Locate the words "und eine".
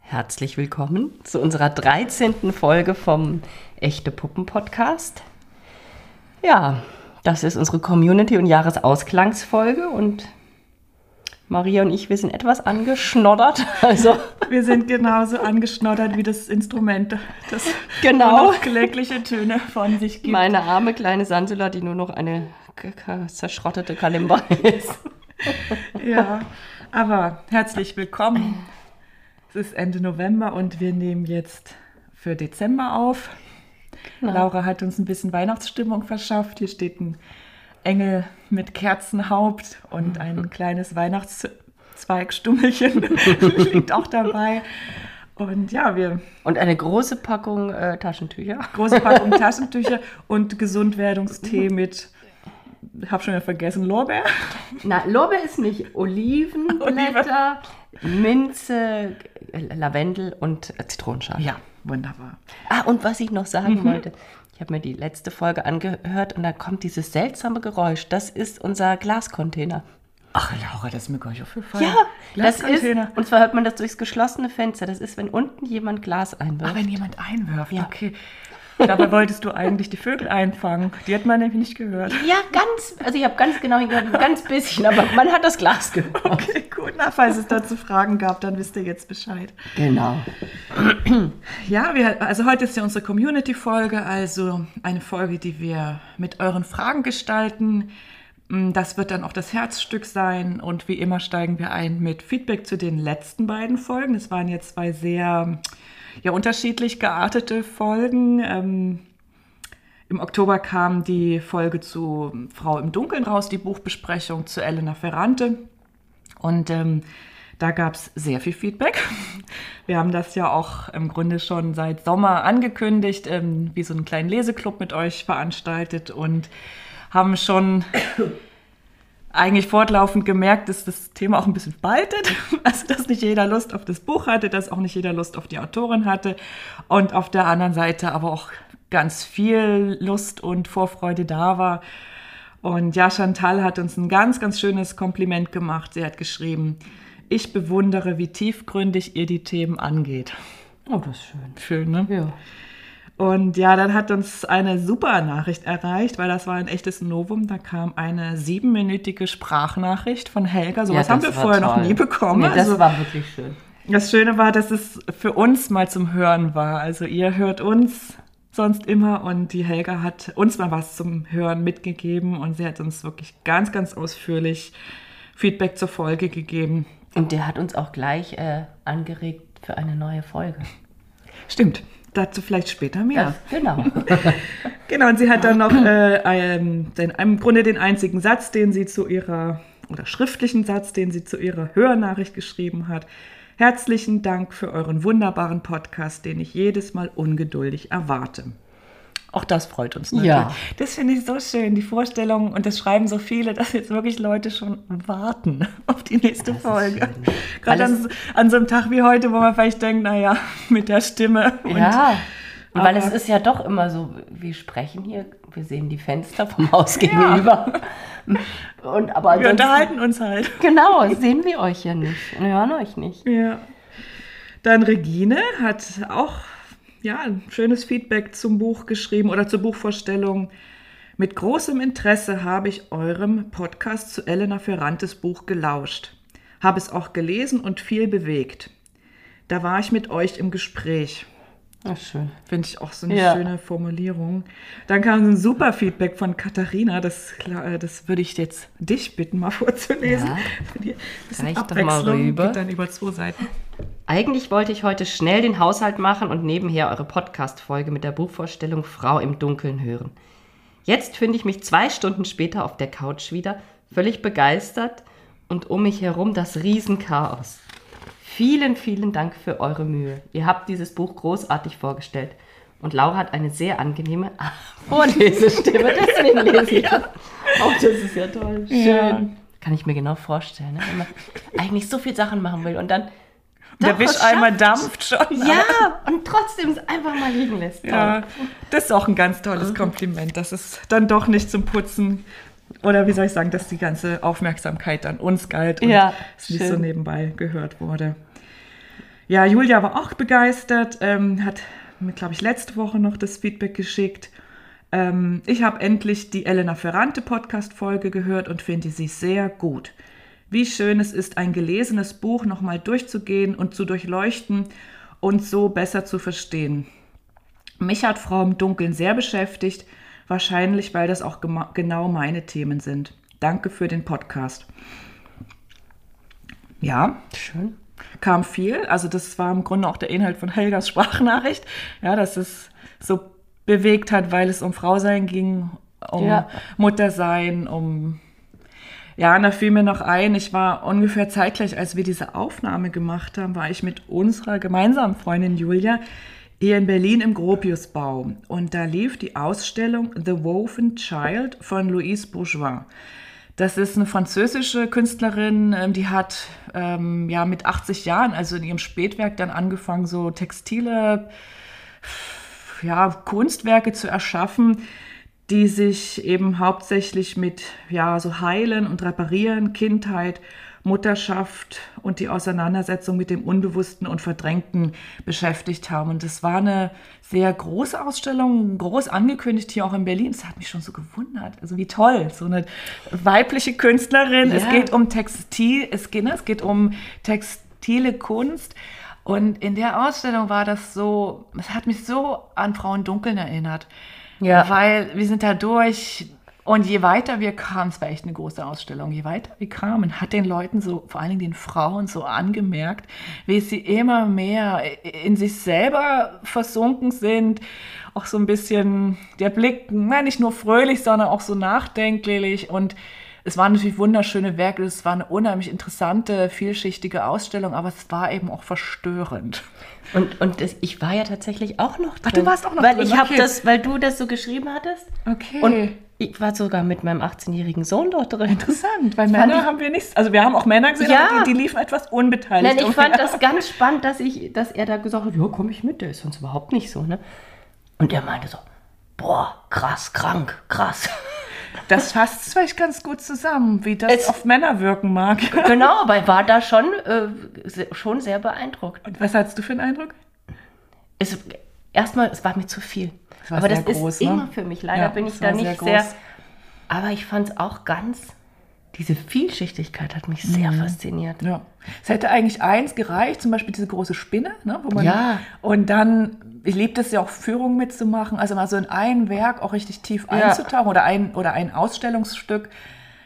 46.44-46.76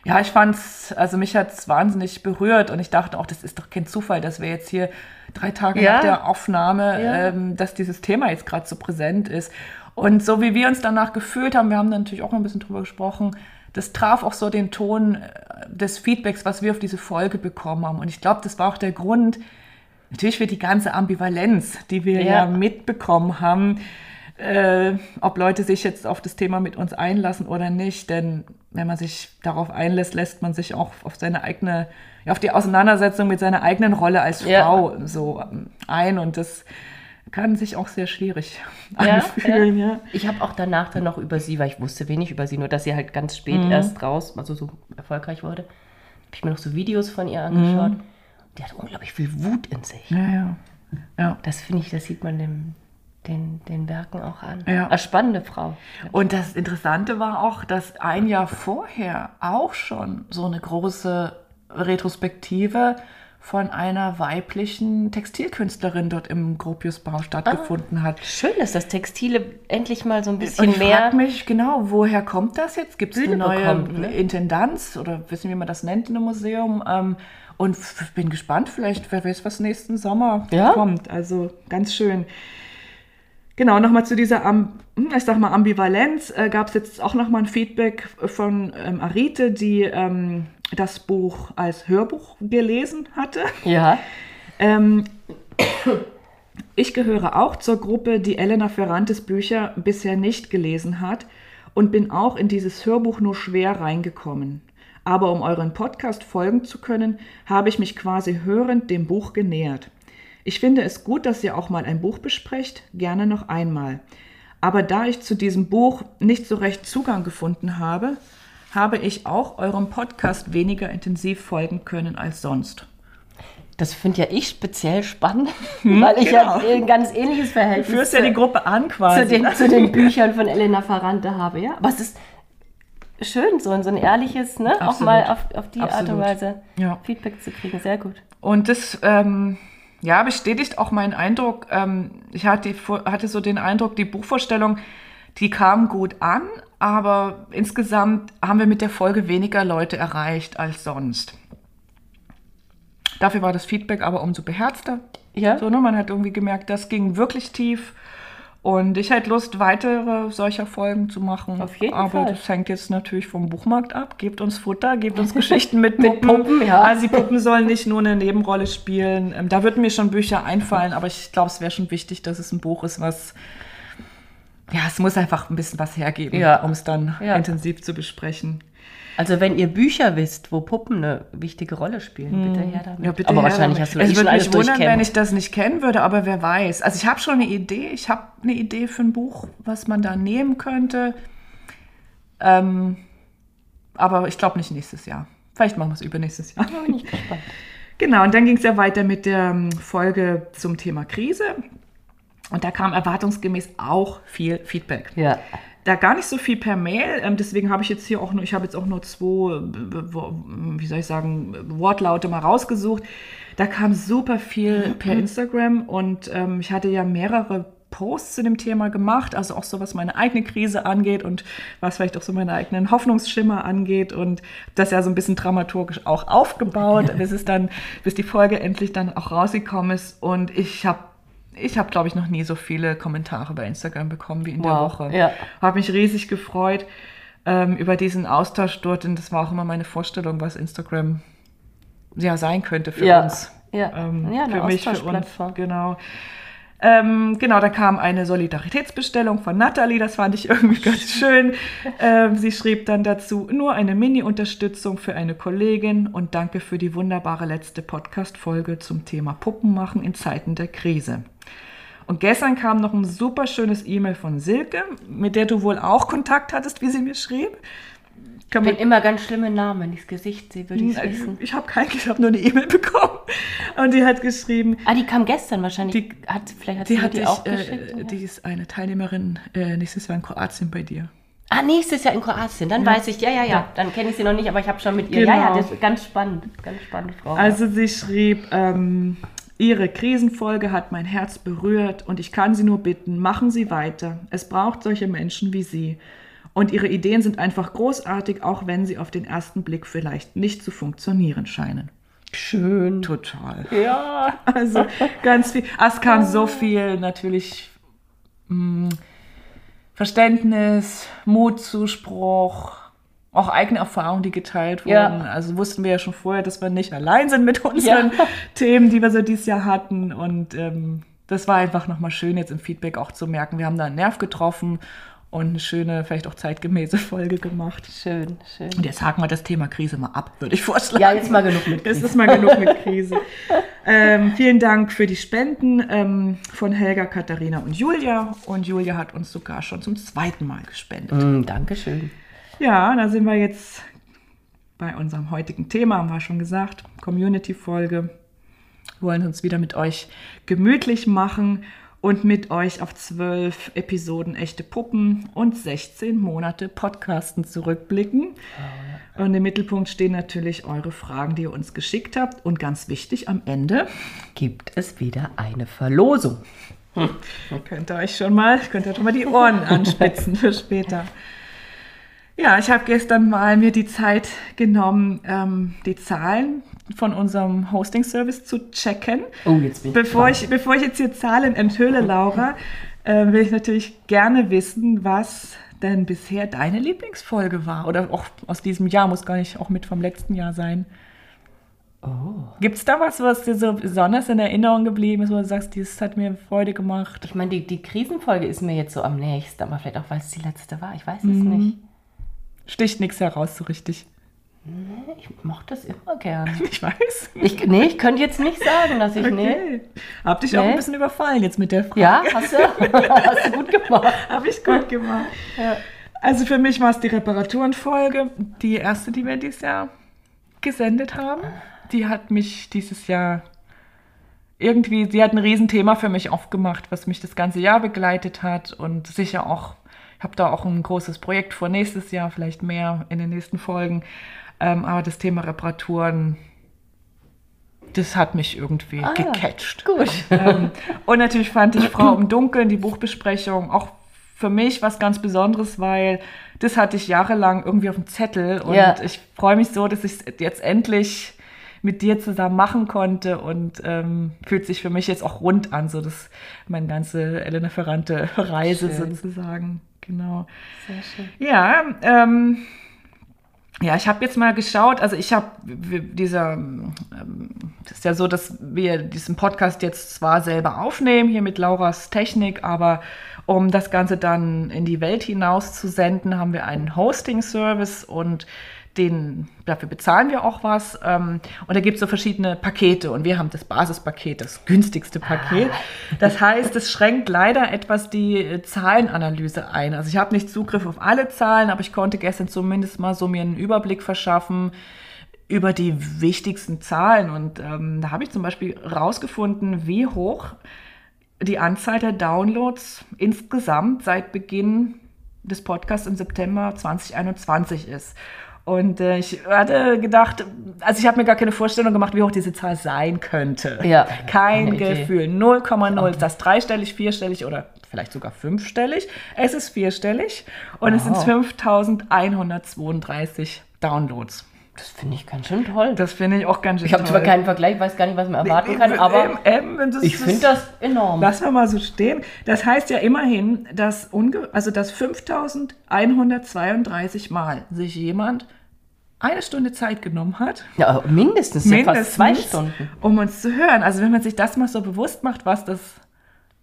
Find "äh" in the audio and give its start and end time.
15.17-15.29, 24.37-24.93, 86.37-86.49, 277.99-278.05, 279.55-279.77, 383.05-383.27, 488.39-488.63, 509.01-509.19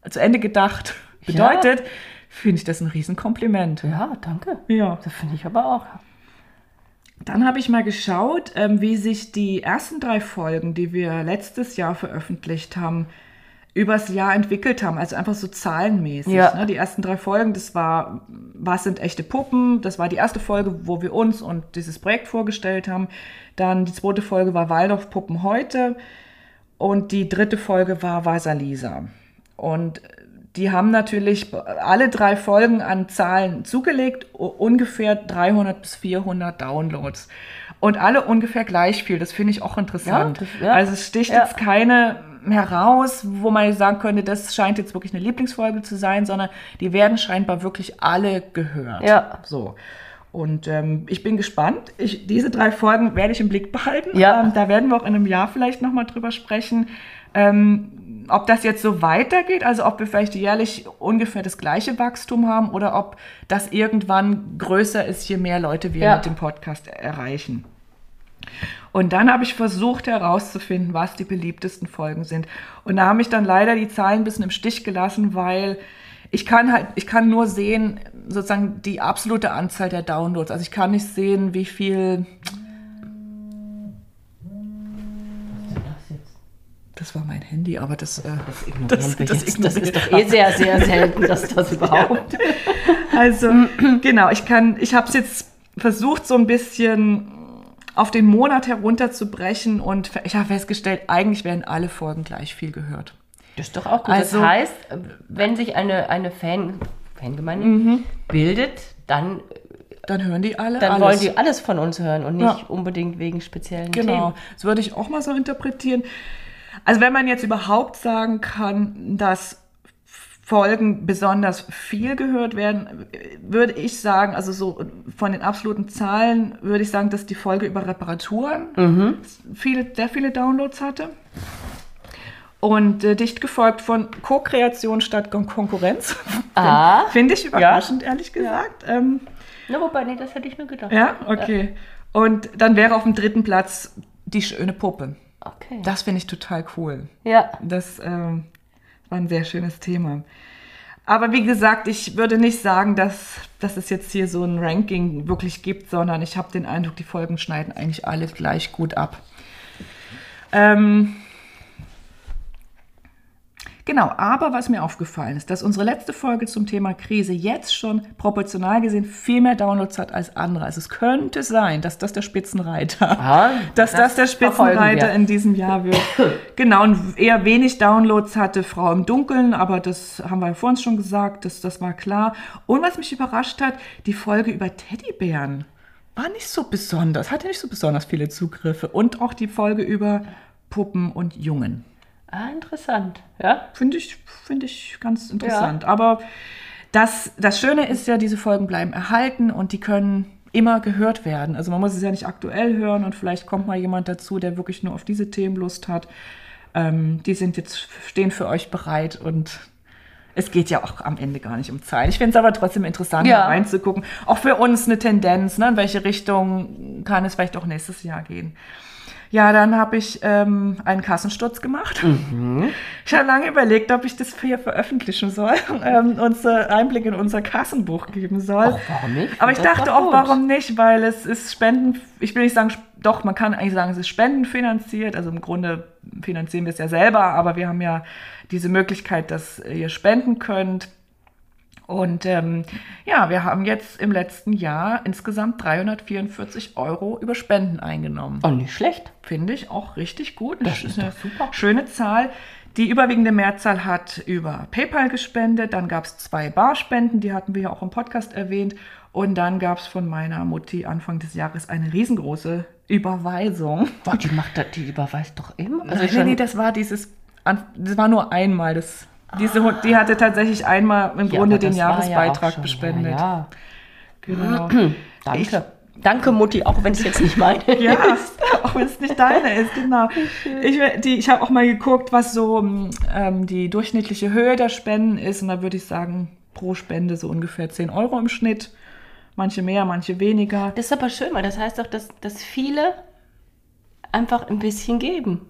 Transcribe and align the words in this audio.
zu 0.10 0.20
Ende 0.20 0.40
gedacht 0.40 0.94
bedeutet, 1.26 1.84
finde 2.30 2.58
ich 2.58 2.64
das 2.64 2.82
ein 2.82 2.88
Riesenkompliment. 2.88 3.84
Ja, 3.84 4.14
danke. 4.22 4.58
Ja. 4.68 5.00
Das 5.04 5.14
finde 5.14 5.36
ich 5.36 5.46
aber 5.46 5.66
auch. 5.66 5.86
Dann 7.26 7.46
habe 7.46 7.60
ich 7.60 7.70
mal 7.70 7.84
geschaut, 7.84 8.52
ähm, 8.56 8.82
wie 8.82 8.98
sich 8.98 9.32
die 9.32 9.64
ersten 9.64 10.00
drei 10.00 10.20
Folgen, 10.20 10.74
die 10.74 10.94
wir 10.94 11.24
letztes 11.24 11.78
Jahr 11.78 11.96
veröffentlicht 11.96 12.78
haben, 12.78 13.08
übers 13.74 14.10
Jahr 14.10 14.36
entwickelt 14.36 14.84
haben. 14.84 14.98
Also 14.98 15.16
einfach 15.16 15.34
so 15.34 15.48
zahlenmäßig. 15.48 16.34
Ja. 16.34 16.56
Ne? 16.56 16.66
Die 16.66 16.76
ersten 16.76 17.02
drei 17.02 17.18
Folgen, 17.18 17.54
das 17.54 17.74
war 17.74 18.22
Was 18.54 18.84
sind 18.84 19.00
echte 19.00 19.24
Puppen? 19.24 19.82
Das 19.82 19.98
war 19.98 20.10
die 20.10 20.18
erste 20.18 20.40
Folge, 20.40 20.88
wo 20.88 21.02
wir 21.02 21.14
uns 21.14 21.42
und 21.42 21.64
dieses 21.76 22.00
Projekt 22.00 22.28
vorgestellt 22.28 22.88
haben. 22.88 23.08
Dann 23.56 23.86
die 23.86 23.94
zweite 23.94 24.22
Folge 24.22 24.54
war 24.54 24.70
Waldorf-Puppen 24.70 25.44
heute. 25.44 25.96
Und 26.78 27.12
die 27.12 27.30
dritte 27.30 27.58
Folge 27.58 28.02
war 28.02 28.26
Vasalisa. 28.26 29.06
Und 29.56 30.02
die 30.56 30.72
haben 30.72 30.92
natürlich 30.92 31.54
alle 31.82 32.10
drei 32.10 32.36
Folgen 32.36 32.82
an 32.82 33.08
Zahlen 33.10 33.64
zugelegt, 33.66 34.28
ungefähr 34.34 35.16
300 35.16 35.82
bis 35.82 35.96
400 35.96 36.62
Downloads. 36.62 37.28
Und 37.80 37.98
alle 37.98 38.24
ungefähr 38.26 38.64
gleich 38.64 39.04
viel. 39.04 39.18
Das 39.18 39.32
finde 39.32 39.52
ich 39.52 39.62
auch 39.64 39.78
interessant. 39.78 40.40
Ja, 40.40 40.46
das- 40.60 40.62
ja. 40.68 40.74
Also 40.74 40.92
es 40.94 41.08
sticht 41.08 41.32
Ja. 41.32 41.40
jetzt 41.44 41.58
keine 41.58 42.18
heraus, 42.48 43.22
wo 43.28 43.50
man 43.52 43.72
sagen 43.74 44.00
könnte, 44.00 44.24
das 44.24 44.54
scheint 44.56 44.78
jetzt 44.78 44.94
wirklich 44.94 45.14
eine 45.14 45.24
Lieblingsfolge 45.24 45.82
zu 45.84 45.96
sein, 45.96 46.26
sondern 46.26 46.50
die 46.80 46.92
werden 46.94 47.18
scheinbar 47.18 47.64
wirklich 47.64 48.02
alle 48.04 48.42
gehört. 48.54 49.04
Ja. 49.04 49.40
So. 49.44 49.76
Und 50.32 50.68
ähm, 50.68 51.06
ich 51.08 51.24
bin 51.24 51.38
gespannt. 51.38 51.92
Ich, 51.98 52.26
diese 52.28 52.50
drei 52.50 52.72
Folgen 52.72 53.16
werde 53.16 53.32
ich 53.34 53.40
im 53.42 53.50
Blick 53.50 53.72
behalten. 53.72 54.18
Ja. 54.18 54.42
Ähm, 54.44 54.54
da 54.54 54.68
werden 54.68 54.90
wir 54.90 54.96
auch 54.98 55.02
in 55.06 55.14
einem 55.16 55.26
Jahr 55.28 55.48
vielleicht 55.48 55.82
nochmal 55.82 56.06
drüber 56.06 56.32
sprechen. 56.32 56.88
Ähm, 57.34 57.92
ob 58.32 58.48
das 58.48 58.64
jetzt 58.64 58.82
so 58.82 59.02
weitergeht, 59.02 59.64
also 59.64 59.86
ob 59.86 60.00
wir 60.00 60.08
vielleicht 60.08 60.36
jährlich 60.36 60.86
ungefähr 61.00 61.44
das 61.44 61.58
gleiche 61.58 61.98
Wachstum 62.00 62.48
haben 62.48 62.70
oder 62.70 62.96
ob 62.96 63.18
das 63.48 63.70
irgendwann 63.72 64.58
größer 64.58 65.06
ist, 65.06 65.28
je 65.30 65.38
mehr 65.38 65.60
Leute 65.60 65.94
wir 65.94 66.02
Ja. 66.02 66.16
mit 66.16 66.26
dem 66.26 66.36
Podcast 66.36 66.88
erreichen. 66.88 67.66
Und 68.92 69.14
dann 69.14 69.32
habe 69.32 69.44
ich 69.44 69.54
versucht 69.54 70.08
herauszufinden, 70.08 70.94
was 70.94 71.16
die 71.16 71.24
beliebtesten 71.24 71.88
Folgen 71.88 72.24
sind. 72.26 72.48
Und 72.84 72.98
da 72.98 73.06
haben 73.06 73.18
mich 73.18 73.30
dann 73.30 73.46
leider 73.46 73.76
die 73.76 73.88
Zahlen 73.88 74.22
ein 74.22 74.24
bisschen 74.24 74.44
im 74.44 74.50
Stich 74.52 74.84
gelassen, 74.84 75.34
weil 75.34 75.78
ich 76.32 76.46
kann 76.46 76.72
halt, 76.72 76.88
ich 76.96 77.08
kann 77.08 77.30
nur 77.30 77.48
sehen, 77.48 78.00
sozusagen 78.28 78.82
die 78.82 79.00
absolute 79.02 79.52
Anzahl 79.52 79.90
der 79.90 80.02
Downloads. 80.02 80.52
Also 80.52 80.62
ich 80.62 80.72
kann 80.72 80.92
nicht 80.92 81.06
sehen, 81.06 81.54
wie 81.54 81.66
viel. 81.66 82.26
Das 87.02 87.16
war 87.16 87.24
mein 87.26 87.42
Handy, 87.42 87.80
aber 87.80 87.96
das. 87.96 88.20
Äh, 88.20 88.30
Das 88.88 89.18
Das- 89.18 89.44
das. 89.44 89.56
Das 89.58 89.76
ist 89.76 89.96
doch 89.96 90.12
eh 90.12 90.24
sehr, 90.26 90.52
sehr 90.52 90.80
selten, 90.86 91.24
dass 91.24 91.48
das 91.48 91.72
überhaupt. 91.78 92.38
Also, 93.18 93.50
genau, 94.02 94.30
ich 94.30 94.46
kann, 94.46 94.78
ich 94.80 94.94
habe 94.94 95.08
es 95.08 95.16
jetzt 95.16 95.48
versucht, 95.76 96.28
so 96.28 96.36
ein 96.36 96.46
bisschen 96.46 97.26
auf 97.96 98.12
den 98.12 98.26
Monat 98.26 98.68
herunterzubrechen 98.68 99.82
und 99.82 100.12
ich 100.26 100.36
habe 100.36 100.46
festgestellt, 100.46 101.02
eigentlich 101.08 101.44
werden 101.44 101.64
alle 101.64 101.90
Folgen 101.90 102.24
gleich 102.24 102.54
viel 102.54 102.72
gehört. 102.72 103.16
Das 103.58 103.68
ist 103.68 103.76
doch 103.78 103.88
auch 103.88 104.04
gut. 104.04 104.14
Also- 104.14 104.40
das 104.40 104.48
heißt, 104.48 104.74
wenn 105.28 105.56
sich 105.56 105.76
eine, 105.76 106.08
eine 106.10 106.30
Fan, 106.30 106.76
Fangemeinde 107.16 107.66
Mhm. 107.66 108.04
bildet, 108.28 108.80
dann, 109.08 109.40
Dann 110.06 110.24
hören 110.24 110.42
die 110.44 110.58
alle 110.60 110.78
dann 110.78 110.92
alles. 110.94 111.04
wollen 111.04 111.20
die 111.20 111.36
alles 111.38 111.60
von 111.60 111.80
uns 111.80 112.00
hören 112.00 112.26
und 112.26 112.38
nicht 112.38 112.60
Ja. 112.60 112.66
unbedingt 112.68 113.18
wegen 113.18 113.42
speziellen 113.42 113.92
Genau, 113.92 114.14
Themen. 114.32 114.34
das 114.54 114.64
würde 114.66 114.82
ich 114.82 114.94
auch 114.94 115.10
mal 115.10 115.22
so 115.24 115.32
interpretieren. 115.32 116.04
Also 116.86 117.02
wenn 117.02 117.14
man 117.14 117.28
jetzt 117.28 117.44
überhaupt 117.44 117.96
sagen 117.98 118.42
kann, 118.42 119.18
dass 119.18 119.58
Folgen 120.44 121.06
besonders 121.06 121.62
viel 121.70 122.16
gehört 122.18 122.56
werden, 122.56 123.06
würde 123.42 123.74
ich 123.74 124.00
sagen, 124.02 124.36
also 124.36 124.52
so 124.52 124.84
von 125.16 125.32
den 125.32 125.42
absoluten 125.42 125.88
Zahlen 125.88 126.58
würde 126.62 126.84
ich 126.84 126.92
sagen, 126.92 127.10
dass 127.10 127.26
die 127.26 127.36
Folge 127.36 127.66
über 127.68 127.88
Reparaturen 127.88 128.68
Mhm. 128.76 129.18
viele, 129.54 129.88
sehr 129.96 130.10
viele 130.10 130.32
Downloads 130.32 130.82
hatte. 130.82 131.10
Und 132.60 133.04
äh, 133.04 133.16
dicht 133.16 133.42
gefolgt 133.42 133.82
von 133.82 134.10
Co-Kreation 134.22 135.02
statt 135.02 135.32
Kon 135.32 135.46
Konkurrenz. 135.48 136.16
Ah. 136.54 137.06
Finde 137.12 137.34
ich 137.34 137.46
überraschend, 137.46 138.04
ehrlich 138.04 138.34
gesagt. 138.34 138.84
Ähm, 138.86 139.22
Na, 139.70 139.80
wobei, 139.80 140.04
nee, 140.04 140.18
das 140.18 140.36
hätte 140.36 140.50
ich 140.50 140.58
mir 140.58 140.66
gedacht. 140.66 140.92
ja, 140.92 141.16
okay. 141.26 141.76
Und 142.12 142.50
dann 142.58 142.76
wäre 142.76 142.94
auf 142.94 143.04
dem 143.04 143.16
dritten 143.16 143.44
Platz 143.46 143.94
die 144.26 144.42
schöne 144.42 144.74
Puppe. 144.74 145.16
Okay. 145.44 145.82
Das 145.84 146.04
finde 146.04 146.20
ich 146.20 146.28
total 146.28 146.66
cool. 146.78 147.08
ja. 147.24 147.52
Das 147.62 148.00
ähm, 148.00 148.46
war 149.10 149.18
ein 149.18 149.28
sehr 149.28 149.44
schönes 149.44 149.80
Thema. 149.80 150.24
Aber 151.06 151.32
wie 151.32 151.44
gesagt, 151.44 151.88
ich 151.88 152.16
würde 152.16 152.38
nicht 152.38 152.62
sagen, 152.62 152.96
dass, 152.96 153.36
dass 153.60 153.76
es 153.76 153.90
jetzt 153.90 154.12
hier 154.12 154.28
so 154.28 154.44
ein 154.44 154.60
Ranking 154.60 155.28
wirklich 155.28 155.64
gibt, 155.64 155.90
sondern 155.90 156.22
ich 156.22 156.38
habe 156.38 156.52
den 156.52 156.66
Eindruck, 156.66 156.96
die 156.96 157.04
Folgen 157.04 157.38
schneiden 157.38 157.74
eigentlich 157.74 158.08
alle 158.08 158.28
gleich 158.28 158.72
gut 158.72 158.96
ab. 158.96 159.18
Ähm, 160.52 161.16
Genau, 163.86 164.12
aber 164.18 164.54
was 164.54 164.70
mir 164.70 164.84
aufgefallen 164.84 165.38
ist, 165.38 165.50
dass 165.50 165.64
unsere 165.64 165.86
letzte 165.86 166.14
Folge 166.14 166.46
zum 166.46 166.66
Thema 166.68 166.94
Krise 166.94 167.34
jetzt 167.34 167.76
schon 167.76 168.04
proportional 168.18 168.82
gesehen 168.82 169.06
viel 169.06 169.42
mehr 169.42 169.56
Downloads 169.56 169.98
hat 169.98 170.14
als 170.14 170.36
andere. 170.36 170.66
Also 170.66 170.80
es 170.80 170.90
könnte 170.90 171.44
sein, 171.44 171.82
dass 171.82 171.98
das 171.98 172.14
der 172.14 172.22
Spitzenreiter, 172.22 173.12
Aha, 173.12 173.52
dass 173.76 173.92
das, 173.92 174.00
das 174.00 174.16
der 174.16 174.28
Spitzenreiter 174.28 175.12
in 175.14 175.26
diesem 175.26 175.56
Jahr 175.56 175.84
wird. 175.84 176.00
genau, 176.56 176.84
und 176.84 177.18
eher 177.18 177.44
wenig 177.44 177.78
Downloads 177.78 178.36
hatte 178.36 178.64
Frau 178.64 178.92
im 178.92 179.06
Dunkeln, 179.06 179.54
aber 179.54 179.80
das 179.80 180.22
haben 180.30 180.40
wir 180.40 180.48
ja 180.48 180.54
vorhin 180.54 180.78
schon 180.78 180.98
gesagt, 180.98 181.46
das, 181.46 181.62
das 181.62 181.82
war 181.82 181.94
klar. 181.94 182.36
Und 182.68 182.84
was 182.84 182.98
mich 182.98 183.12
überrascht 183.12 183.62
hat, 183.62 183.76
die 184.06 184.14
Folge 184.14 184.52
über 184.52 184.76
Teddybären 184.76 185.66
war 186.16 186.30
nicht 186.30 186.48
so 186.48 186.64
besonders, 186.64 187.32
hatte 187.32 187.48
nicht 187.48 187.60
so 187.60 187.68
besonders 187.68 188.06
viele 188.06 188.30
Zugriffe. 188.30 188.88
Und 188.90 189.22
auch 189.22 189.34
die 189.34 189.48
Folge 189.48 189.82
über 189.82 190.22
Puppen 190.70 191.12
und 191.12 191.36
Jungen. 191.36 191.86
Ah, 192.32 192.50
interessant. 192.54 193.22
Ja. 193.42 193.68
Finde 193.74 193.98
ich, 193.98 194.18
finde 194.46 194.66
ich 194.66 194.98
ganz 195.02 195.30
interessant. 195.30 195.84
Aber 195.84 196.20
das, 196.92 197.32
das 197.38 197.60
Schöne 197.60 197.88
ist 197.88 198.08
ja, 198.08 198.18
diese 198.18 198.38
Folgen 198.38 198.68
bleiben 198.68 198.94
erhalten 198.94 199.52
und 199.52 199.74
die 199.74 199.80
können 199.80 200.26
immer 200.54 200.80
gehört 200.80 201.26
werden. 201.26 201.56
Also 201.56 201.72
man 201.72 201.80
muss 201.80 201.94
es 201.94 202.02
ja 202.02 202.12
nicht 202.12 202.28
aktuell 202.28 202.76
hören 202.78 203.06
und 203.06 203.16
vielleicht 203.16 203.46
kommt 203.46 203.68
mal 203.68 203.78
jemand 203.78 204.08
dazu, 204.08 204.40
der 204.40 204.58
wirklich 204.58 204.84
nur 204.84 204.94
auf 204.94 205.04
diese 205.04 205.32
Themen 205.32 205.56
Lust 205.56 205.88
hat. 205.88 206.08
Ähm, 206.74 207.22
die 207.24 207.34
sind 207.34 207.58
jetzt, 207.58 207.88
stehen 208.08 208.32
für 208.32 208.48
euch 208.48 208.72
bereit 208.72 209.18
und 209.18 209.60
es 210.36 210.52
geht 210.52 210.70
ja 210.70 210.84
auch 210.84 211.02
am 211.02 211.18
Ende 211.18 211.40
gar 211.40 211.58
nicht 211.58 211.72
um 211.72 211.82
Zeit. 211.84 212.10
Ich 212.10 212.18
finde 212.18 212.32
es 212.32 212.36
aber 212.38 212.54
trotzdem 212.54 212.86
interessant, 212.86 213.28
Ja. 213.28 213.46
reinzugucken. 213.46 214.04
Auch 214.26 214.38
für 214.38 214.56
uns 214.56 214.86
eine 214.86 214.98
Tendenz, 214.98 215.58
ne? 215.58 215.70
in 215.70 215.78
welche 215.78 216.04
Richtung 216.06 217.04
kann 217.04 217.26
es 217.26 217.36
vielleicht 217.36 217.58
auch 217.58 217.66
nächstes 217.66 218.04
Jahr 218.04 218.22
gehen. 218.22 218.56
Ja, 219.32 219.54
dann 219.54 219.76
habe 219.78 219.96
ich 219.96 220.20
ähm, 220.24 220.78
einen 220.86 221.02
Kassensturz 221.02 221.62
gemacht. 221.62 222.04
Ich 223.04 223.16
habe 223.16 223.26
lange 223.26 223.48
überlegt, 223.48 223.92
ob 223.92 224.06
ich 224.06 224.16
das 224.16 224.40
hier 224.40 224.60
veröffentlichen 224.60 225.32
soll, 225.32 225.56
ähm, 225.84 226.18
unser 226.20 226.72
Einblick 226.72 227.06
in 227.06 227.16
unser 227.16 227.42
Kassenbuch 227.42 228.08
geben 228.08 228.40
soll. 228.40 228.76
Ach, 228.78 228.80
warum 228.88 229.16
nicht? 229.16 229.42
Aber 229.42 229.52
ich 229.52 229.58
Das 229.58 229.76
dachte 229.76 229.94
auch, 229.96 230.12
warum 230.14 230.48
nicht, 230.48 230.78
weil 230.78 231.04
es 231.04 231.26
ist 231.26 231.52
Spenden, 231.52 232.00
ich 232.20 232.36
will 232.36 232.44
nicht 232.44 232.54
sagen, 232.54 232.72
doch, 233.02 233.24
man 233.24 233.36
kann 233.36 233.54
eigentlich 233.54 233.74
sagen, 233.74 233.92
es 233.92 233.98
ist 233.98 234.08
spendenfinanziert. 234.08 235.16
Also 235.16 235.30
im 235.30 235.42
Grunde 235.42 235.88
finanzieren 236.22 236.66
wir 236.66 236.72
es 236.72 236.78
ja 236.78 236.88
selber, 236.88 237.24
aber 237.24 237.56
wir 237.56 237.68
haben 237.68 237.82
ja 237.82 238.04
diese 238.52 238.70
Möglichkeit, 238.70 239.32
dass 239.32 239.60
ihr 239.60 239.90
spenden 239.90 240.40
könnt. 240.40 240.90
Und 241.92 242.26
ähm, 242.26 242.64
ja, 243.04 243.30
wir 243.30 243.44
haben 243.44 243.66
jetzt 243.66 244.00
im 244.00 244.14
letzten 244.14 244.54
Jahr 244.54 245.02
insgesamt 245.06 245.62
344 245.62 246.78
Euro 246.78 247.20
über 247.22 247.36
Spenden 247.36 247.82
eingenommen. 247.82 248.40
Oh, 248.44 248.50
nicht 248.50 248.72
schlecht. 248.72 249.12
Finde 249.22 249.52
ich 249.52 249.70
auch 249.70 249.98
richtig 249.98 250.38
gut. 250.38 250.60
Das 250.62 250.86
ist 250.86 250.98
doch 250.98 251.12
super. 251.12 251.50
Schöne 251.52 251.86
Zahl. 251.86 252.30
Die 252.78 252.90
überwiegende 252.90 253.34
Mehrzahl 253.34 253.84
hat 253.84 254.20
über 254.26 254.68
PayPal 254.72 255.10
gespendet. 255.10 255.74
Dann 255.74 255.90
gab 255.90 256.06
es 256.06 256.18
zwei 256.18 256.50
Barspenden, 256.50 257.20
die 257.20 257.34
hatten 257.34 257.54
wir 257.54 257.64
ja 257.64 257.70
auch 257.72 257.82
im 257.82 257.90
Podcast 257.90 258.32
erwähnt. 258.32 258.76
Und 259.12 259.36
dann 259.36 259.60
gab 259.60 259.80
es 259.80 259.88
von 259.88 260.08
meiner 260.08 260.46
Mutti 260.46 260.86
Anfang 260.86 261.20
des 261.20 261.34
Jahres 261.34 261.68
eine 261.68 261.92
riesengroße 261.92 262.64
Überweisung. 262.88 263.90
Boah, 264.06 264.16
die 264.16 264.30
macht 264.30 264.58
das, 264.58 264.68
die 264.74 264.88
überweist 264.88 265.38
doch 265.38 265.54
immer. 265.58 265.84
Also 265.90 266.06
nee, 266.20 266.24
nee, 266.24 266.36
das 266.38 266.56
war 266.56 266.72
dieses, 266.72 267.14
das 267.44 267.98
war 267.98 268.08
nur 268.08 268.32
einmal. 268.32 268.76
Das, 268.76 269.08
diese, 269.40 269.64
Hund- 269.64 269.84
die 269.84 269.96
hatte 269.96 270.18
tatsächlich 270.18 270.66
einmal 270.66 271.14
im 271.18 271.28
Ja, 271.28 271.40
Grunde 271.40 271.60
den 271.60 271.74
ja 271.74 271.90
Jahresbeitrag 271.90 272.54
schon- 272.54 272.62
bespendet. 272.62 273.12
Ja, 273.20 273.48
Genau. 274.22 274.68
ja. 274.70 274.92
Danke. 275.26 275.66
Danke, 275.98 276.32
Mutti, 276.32 276.64
auch 276.64 276.84
wenn 276.84 276.94
es 276.94 277.04
jetzt 277.04 277.22
nicht 277.22 277.38
meine 277.38 277.64
Ja, 277.80 277.94
ist. 277.94 278.40
auch 278.64 278.74
wenn 278.76 278.86
es 278.88 279.00
nicht 279.00 279.20
deine 279.20 279.54
ist, 279.56 279.74
genau. 279.76 280.08
Ich, 280.64 280.80
die- 281.02 281.18
ich 281.18 281.30
habe 281.30 281.44
auch 281.44 281.50
mal 281.50 281.68
geguckt, 281.68 282.12
was 282.12 282.34
so 282.34 282.60
ähm, 283.14 283.46
die 283.46 283.70
durchschnittliche 283.70 284.32
Höhe 284.32 284.56
der 284.56 284.70
Spenden 284.70 285.18
ist. 285.18 285.42
Und 285.44 285.50
da 285.50 285.62
würde 285.62 285.78
ich 285.78 285.86
sagen, 285.86 286.30
pro 286.54 286.74
Spende 286.74 287.18
so 287.18 287.30
ungefähr 287.30 287.70
10 287.70 287.90
Euro 287.92 288.18
im 288.18 288.30
Schnitt. 288.30 288.72
Manche 289.36 289.62
mehr, 289.62 289.86
manche 289.86 290.20
weniger. 290.20 290.72
Das 290.76 290.86
ist 290.86 290.94
aber 290.94 291.10
schön, 291.10 291.30
weil 291.34 291.44
das 291.44 291.58
heißt 291.58 291.78
doch, 291.80 291.88
dass, 291.88 292.10
dass 292.20 292.42
viele 292.44 292.94
einfach 294.12 294.50
ein 294.50 294.60
bisschen 294.60 295.00
geben. 295.00 295.42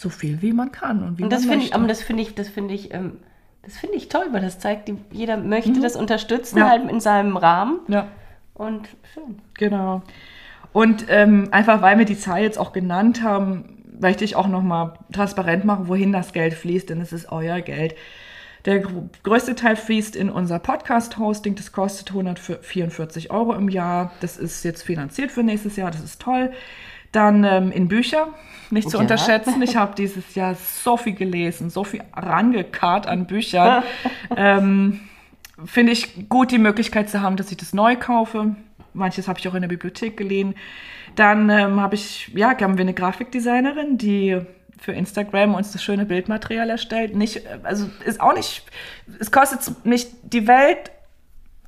So 0.00 0.08
viel 0.10 0.42
wie 0.42 0.52
man 0.52 0.70
kann 0.72 1.02
und 1.02 1.18
wie 1.18 1.24
Und 1.24 1.32
das 1.32 1.40
man 1.42 1.50
finde 1.50 1.64
ich, 1.64 1.70
möchte. 1.70 1.74
aber 1.76 1.88
das 1.88 2.02
finde 2.02 2.22
ich, 2.22 2.34
das 2.34 2.48
finde 2.48 2.74
ich, 2.74 2.94
ähm, 2.94 3.18
das 3.62 3.76
finde 3.78 3.96
ich 3.96 4.08
toll, 4.08 4.26
weil 4.30 4.40
das 4.42 4.58
zeigt, 4.58 4.90
jeder 5.10 5.36
möchte 5.36 5.80
das 5.80 5.96
unterstützen, 5.96 6.56
Mhm. 6.56 6.60
Ja. 6.62 6.68
halt 6.70 6.90
in 6.90 7.00
seinem 7.00 7.36
Rahmen. 7.36 7.80
ja. 7.88 8.06
Und 8.54 8.88
schön. 9.14 9.38
Genau. 9.54 10.02
Und 10.72 11.06
ähm, 11.08 11.48
einfach, 11.52 11.80
weil 11.80 11.96
wir 11.98 12.04
die 12.04 12.18
Zahl 12.18 12.42
jetzt 12.42 12.58
auch 12.58 12.72
genannt 12.72 13.22
haben, 13.22 13.84
möchte 14.00 14.24
ich 14.24 14.34
auch 14.36 14.48
nochmal 14.48 14.94
transparent 15.12 15.64
machen, 15.64 15.86
wohin 15.88 16.12
das 16.12 16.32
Geld 16.32 16.54
fließt, 16.54 16.90
denn 16.90 17.00
es 17.00 17.12
ist 17.12 17.30
euer 17.30 17.60
Geld. 17.60 17.94
Der 18.64 18.80
gr- 18.80 19.08
größte 19.22 19.54
Teil 19.54 19.76
fließt 19.76 20.16
in 20.16 20.28
unser 20.28 20.58
Podcast-Hosting. 20.58 21.54
Das 21.54 21.70
kostet 21.70 22.10
144 22.10 23.30
Euro 23.30 23.54
im 23.54 23.68
Jahr. 23.68 24.10
Das 24.20 24.36
ist 24.36 24.64
jetzt 24.64 24.82
finanziert 24.82 25.30
für 25.30 25.42
nächstes 25.44 25.76
Jahr. 25.76 25.90
Das 25.92 26.00
ist 26.02 26.20
toll. 26.20 26.50
Dann 27.12 27.44
ähm, 27.44 27.72
in 27.72 27.88
Bücher, 27.88 28.28
nicht 28.70 28.90
zu 28.90 28.98
Ja. 28.98 29.02
unterschätzen. 29.02 29.60
Ich 29.62 29.76
habe 29.76 29.94
dieses 29.94 30.34
Jahr 30.34 30.54
so 30.54 30.96
viel 30.96 31.14
gelesen, 31.14 31.70
so 31.70 31.84
viel 31.84 32.02
rangekarrt 32.14 33.06
an 33.06 33.26
Büchern. 33.26 33.82
ähm, 34.36 35.00
Finde 35.64 35.92
ich 35.92 36.28
gut, 36.28 36.50
die 36.52 36.58
Möglichkeit 36.58 37.10
zu 37.10 37.20
haben, 37.20 37.36
dass 37.36 37.50
ich 37.50 37.56
das 37.56 37.72
neu 37.72 37.96
kaufe. 37.96 38.54
Manches 38.92 39.26
habe 39.26 39.38
ich 39.38 39.48
auch 39.48 39.54
in 39.54 39.62
der 39.62 39.68
Bibliothek 39.68 40.16
geliehen. 40.16 40.54
Dann 41.16 41.50
ähm, 41.50 41.80
habe 41.80 41.94
ich, 41.94 42.30
ja, 42.34 42.50
haben 42.60 42.78
wir 42.78 42.82
eine 42.82 42.94
Grafikdesignerin, 42.94 43.98
die 43.98 44.40
für 44.80 44.92
Instagram 44.92 45.54
uns 45.54 45.72
das 45.72 45.82
schöne 45.82 46.04
Bildmaterial 46.04 46.70
erstellt. 46.70 47.16
Nicht, 47.16 47.42
also 47.64 47.88
ist 48.04 48.20
auch 48.20 48.34
nicht, 48.34 48.64
es 49.18 49.32
kostet 49.32 49.84
nicht 49.84 50.10
die 50.22 50.46
Welt, 50.46 50.92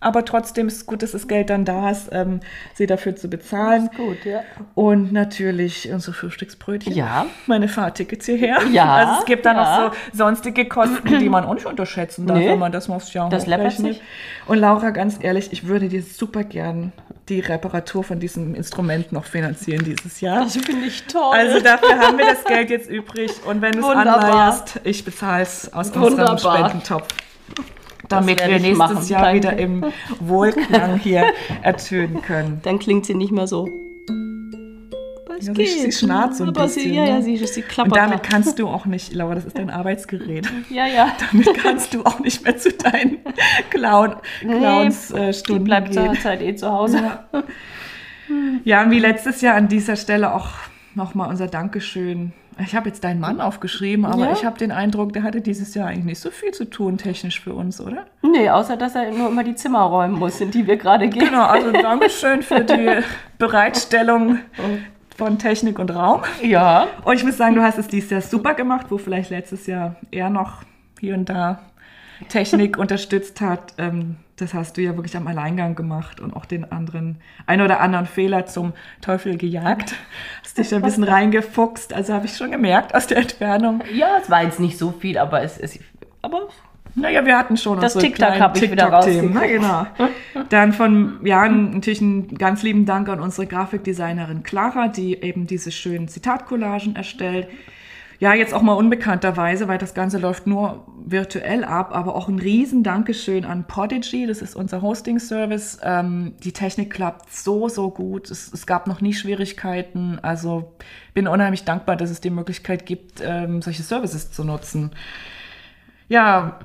aber 0.00 0.24
trotzdem 0.24 0.66
ist 0.68 0.76
es 0.76 0.86
gut, 0.86 1.02
dass 1.02 1.12
das 1.12 1.28
Geld 1.28 1.50
dann 1.50 1.64
da 1.64 1.90
ist, 1.90 2.08
ähm, 2.10 2.40
sie 2.74 2.86
dafür 2.86 3.14
zu 3.16 3.28
bezahlen. 3.28 3.90
Gut, 3.96 4.24
ja. 4.24 4.40
Und 4.74 5.12
natürlich 5.12 5.90
unsere 5.92 6.14
Frühstücksbrötchen. 6.14 6.94
Ja. 6.94 7.26
Meine 7.46 7.68
Fahrtickets 7.68 8.26
hierher. 8.26 8.58
Ja, 8.72 8.94
Also 8.94 9.20
es 9.20 9.24
gibt 9.26 9.44
dann 9.46 9.56
ja. 9.56 9.84
noch 9.86 9.94
so 9.94 9.98
sonstige 10.24 10.66
Kosten, 10.66 11.18
die 11.18 11.28
man 11.28 11.44
auch 11.44 11.54
nicht 11.54 11.66
unterschätzen 11.66 12.26
darf, 12.26 12.38
Nee. 12.38 12.48
wenn 12.48 12.58
man 12.58 12.72
das 12.72 12.88
mal 12.88 12.96
aufs 12.96 13.12
Jahr 13.12 13.28
Das 13.28 13.46
läppert 13.46 13.72
sich. 13.72 14.00
Und 14.46 14.58
Laura, 14.58 14.90
ganz 14.90 15.18
ehrlich, 15.20 15.52
ich 15.52 15.66
würde 15.66 15.88
dir 15.88 16.02
super 16.02 16.44
gern 16.44 16.92
die 17.28 17.40
Reparatur 17.40 18.02
von 18.02 18.18
diesem 18.18 18.54
Instrument 18.56 19.12
noch 19.12 19.24
finanzieren 19.24 19.84
dieses 19.84 20.20
Jahr. 20.20 20.42
Das 20.44 20.56
finde 20.56 20.86
ich 20.86 21.04
toll. 21.06 21.32
Also 21.32 21.60
dafür 21.60 21.98
haben 22.00 22.18
wir 22.18 22.26
das 22.26 22.44
Geld 22.44 22.70
jetzt 22.70 22.90
übrig. 22.90 23.30
Und 23.46 23.60
wenn 23.62 23.72
du 23.72 23.80
es 23.80 23.84
anleierst, 23.96 24.80
ich 24.82 25.04
bezahle 25.04 25.42
es 25.42 25.72
aus 25.72 25.88
unserem 25.90 26.12
Wunderbar. 26.18 26.38
Spendentopf. 26.38 27.06
Damit 28.10 28.40
wir 28.40 28.58
nächstes 28.58 28.76
machen. 28.78 29.06
Jahr 29.08 29.22
Danke. 29.22 29.36
wieder 29.36 29.56
im 29.56 29.84
Wohlklang 30.20 30.98
hier 30.98 31.24
ertönen 31.62 32.20
können. 32.22 32.60
Dann 32.62 32.78
klingt 32.78 33.06
sie 33.06 33.14
nicht 33.14 33.32
mehr 33.32 33.46
so. 33.46 33.68
Es 35.38 35.46
Ja, 35.46 35.54
sie- 35.54 35.64
sie 35.64 35.92
schnarrt 35.92 36.36
so 36.36 36.44
ein 36.44 36.50
aber 36.50 36.64
bisschen, 36.64 36.82
Sie, 36.82 36.94
ja, 36.96 37.04
ja, 37.06 37.14
ne? 37.14 37.22
sie, 37.22 37.36
sie 37.38 37.62
Und 37.62 37.68
klappert 37.68 37.96
damit 37.96 38.18
da. 38.18 38.28
kannst 38.28 38.58
du 38.58 38.68
auch 38.68 38.84
nicht, 38.84 39.14
Laura, 39.14 39.34
das 39.36 39.46
ist 39.46 39.56
dein 39.56 39.70
Arbeitsgerät. 39.70 40.46
Ja, 40.70 40.86
ja. 40.86 41.12
Damit 41.30 41.54
kannst 41.56 41.94
du 41.94 42.02
auch 42.04 42.20
nicht 42.20 42.44
mehr 42.44 42.58
zu 42.58 42.70
deinen 42.72 43.18
Clown, 43.70 44.16
Clowns 44.40 45.10
äh, 45.12 45.28
Die 45.28 45.32
Stunden 45.38 45.64
bleibt 45.64 45.94
zur 45.94 46.02
gehen. 46.08 46.16
Zeit 46.20 46.42
eh 46.42 46.54
zu 46.56 46.70
Hause. 46.70 46.98
Ja. 46.98 47.42
ja, 48.64 48.82
und 48.82 48.90
wie 48.90 48.98
letztes 48.98 49.40
Jahr 49.40 49.54
an 49.54 49.68
dieser 49.68 49.96
Stelle 49.96 50.34
auch 50.34 50.48
nochmal 50.94 51.28
unser 51.30 51.46
Dankeschön. 51.46 52.32
Ich 52.58 52.74
habe 52.74 52.88
jetzt 52.88 53.04
deinen 53.04 53.20
Mann 53.20 53.40
aufgeschrieben, 53.40 54.04
aber 54.04 54.26
Ja. 54.26 54.32
ich 54.32 54.44
habe 54.44 54.58
den 54.58 54.70
Eindruck, 54.72 55.12
der 55.12 55.22
hatte 55.22 55.40
dieses 55.40 55.74
Jahr 55.74 55.88
eigentlich 55.88 56.04
nicht 56.04 56.20
so 56.20 56.30
viel 56.30 56.50
zu 56.52 56.64
tun, 56.66 56.98
technisch 56.98 57.40
für 57.40 57.54
uns, 57.54 57.80
oder? 57.80 58.06
Nee, 58.22 58.50
außer 58.50 58.76
dass 58.76 58.94
er 58.94 59.10
nur 59.12 59.28
immer 59.28 59.44
die 59.44 59.54
Zimmer 59.54 59.80
räumen 59.82 60.18
muss, 60.18 60.40
in 60.40 60.50
die 60.50 60.66
wir 60.66 60.76
gerade 60.76 61.08
gehen. 61.08 61.24
Genau, 61.26 61.44
also 61.44 61.70
Dankeschön 61.72 62.42
für 62.42 62.60
die 62.60 63.00
Bereitstellung 63.38 64.40
von 65.16 65.38
Technik 65.38 65.78
und 65.78 65.90
Raum. 65.94 66.22
Ja. 66.42 66.86
Und 67.04 67.14
ich 67.14 67.24
muss 67.24 67.36
sagen, 67.36 67.54
du 67.54 67.62
hast 67.62 67.78
es 67.78 67.88
dieses 67.88 68.10
Jahr 68.10 68.20
super 68.22 68.54
gemacht, 68.54 68.86
wo 68.90 68.98
vielleicht 68.98 69.30
letztes 69.30 69.66
Jahr 69.66 69.96
eher 70.10 70.30
noch 70.30 70.62
hier 71.00 71.14
und 71.14 71.28
da 71.28 71.60
Technik 72.28 72.76
unterstützt 72.78 73.40
hat. 73.40 73.74
Ähm, 73.78 74.16
das 74.40 74.54
hast 74.54 74.76
du 74.76 74.82
ja 74.82 74.96
wirklich 74.96 75.16
am 75.16 75.26
Alleingang 75.26 75.74
gemacht 75.74 76.20
und 76.20 76.34
auch 76.34 76.44
den 76.44 76.70
anderen, 76.70 77.18
ein 77.46 77.60
oder 77.60 77.80
anderen 77.80 78.06
Fehler 78.06 78.46
zum 78.46 78.72
Teufel 79.00 79.36
gejagt. 79.36 79.94
Hast 80.42 80.58
dich 80.58 80.74
ein 80.74 80.82
bisschen 80.82 81.04
reingefuchst. 81.14 81.92
Also 81.92 82.14
habe 82.14 82.26
ich 82.26 82.36
schon 82.36 82.50
gemerkt 82.50 82.94
aus 82.94 83.06
der 83.06 83.18
Entfernung. 83.18 83.82
Ja, 83.92 84.18
es 84.22 84.30
war 84.30 84.42
jetzt 84.42 84.60
nicht 84.60 84.78
so 84.78 84.92
viel, 84.92 85.18
aber 85.18 85.42
es 85.42 85.58
ist. 85.58 85.78
Aber 86.22 86.48
Naja, 86.94 87.24
wir 87.24 87.38
hatten 87.38 87.56
schon 87.56 87.80
Das 87.80 87.94
TikTok 87.94 88.14
kleinen 88.14 88.42
hab 88.42 88.56
ich 88.56 88.70
wieder 88.70 88.90
ne? 88.90 89.48
Genau. 89.48 89.86
Dann 90.48 90.72
von, 90.72 91.20
ja, 91.24 91.48
natürlich 91.48 92.00
einen 92.00 92.36
ganz 92.36 92.62
lieben 92.62 92.86
Dank 92.86 93.08
an 93.08 93.20
unsere 93.20 93.46
Grafikdesignerin 93.46 94.42
Clara, 94.42 94.88
die 94.88 95.22
eben 95.22 95.46
diese 95.46 95.70
schönen 95.70 96.08
Zitatcollagen 96.08 96.96
erstellt. 96.96 97.48
Ja, 98.20 98.34
jetzt 98.34 98.52
auch 98.52 98.60
mal 98.60 98.74
unbekannterweise, 98.74 99.66
weil 99.66 99.78
das 99.78 99.94
Ganze 99.94 100.18
läuft 100.18 100.46
nur 100.46 100.84
virtuell 101.02 101.64
ab, 101.64 101.96
aber 101.96 102.14
auch 102.14 102.28
ein 102.28 102.38
riesen 102.38 102.82
Dankeschön 102.82 103.46
an 103.46 103.64
Podigy, 103.64 104.26
das 104.26 104.42
ist 104.42 104.54
unser 104.54 104.82
Hosting-Service. 104.82 105.78
Ähm, 105.82 106.34
die 106.44 106.52
Technik 106.52 106.92
klappt 106.92 107.32
so, 107.32 107.70
so 107.70 107.90
gut. 107.90 108.30
Es, 108.30 108.52
es, 108.52 108.66
gab 108.66 108.86
noch 108.86 109.00
nie 109.00 109.14
Schwierigkeiten. 109.14 110.18
Also 110.20 110.74
bin 111.14 111.28
unheimlich 111.28 111.64
dankbar, 111.64 111.96
dass 111.96 112.10
es 112.10 112.20
die 112.20 112.28
Möglichkeit 112.28 112.84
gibt, 112.84 113.22
ähm, 113.24 113.62
solche 113.62 113.82
Services 113.82 114.30
zu 114.30 114.44
nutzen. 114.44 114.90
Ja, 116.08 116.60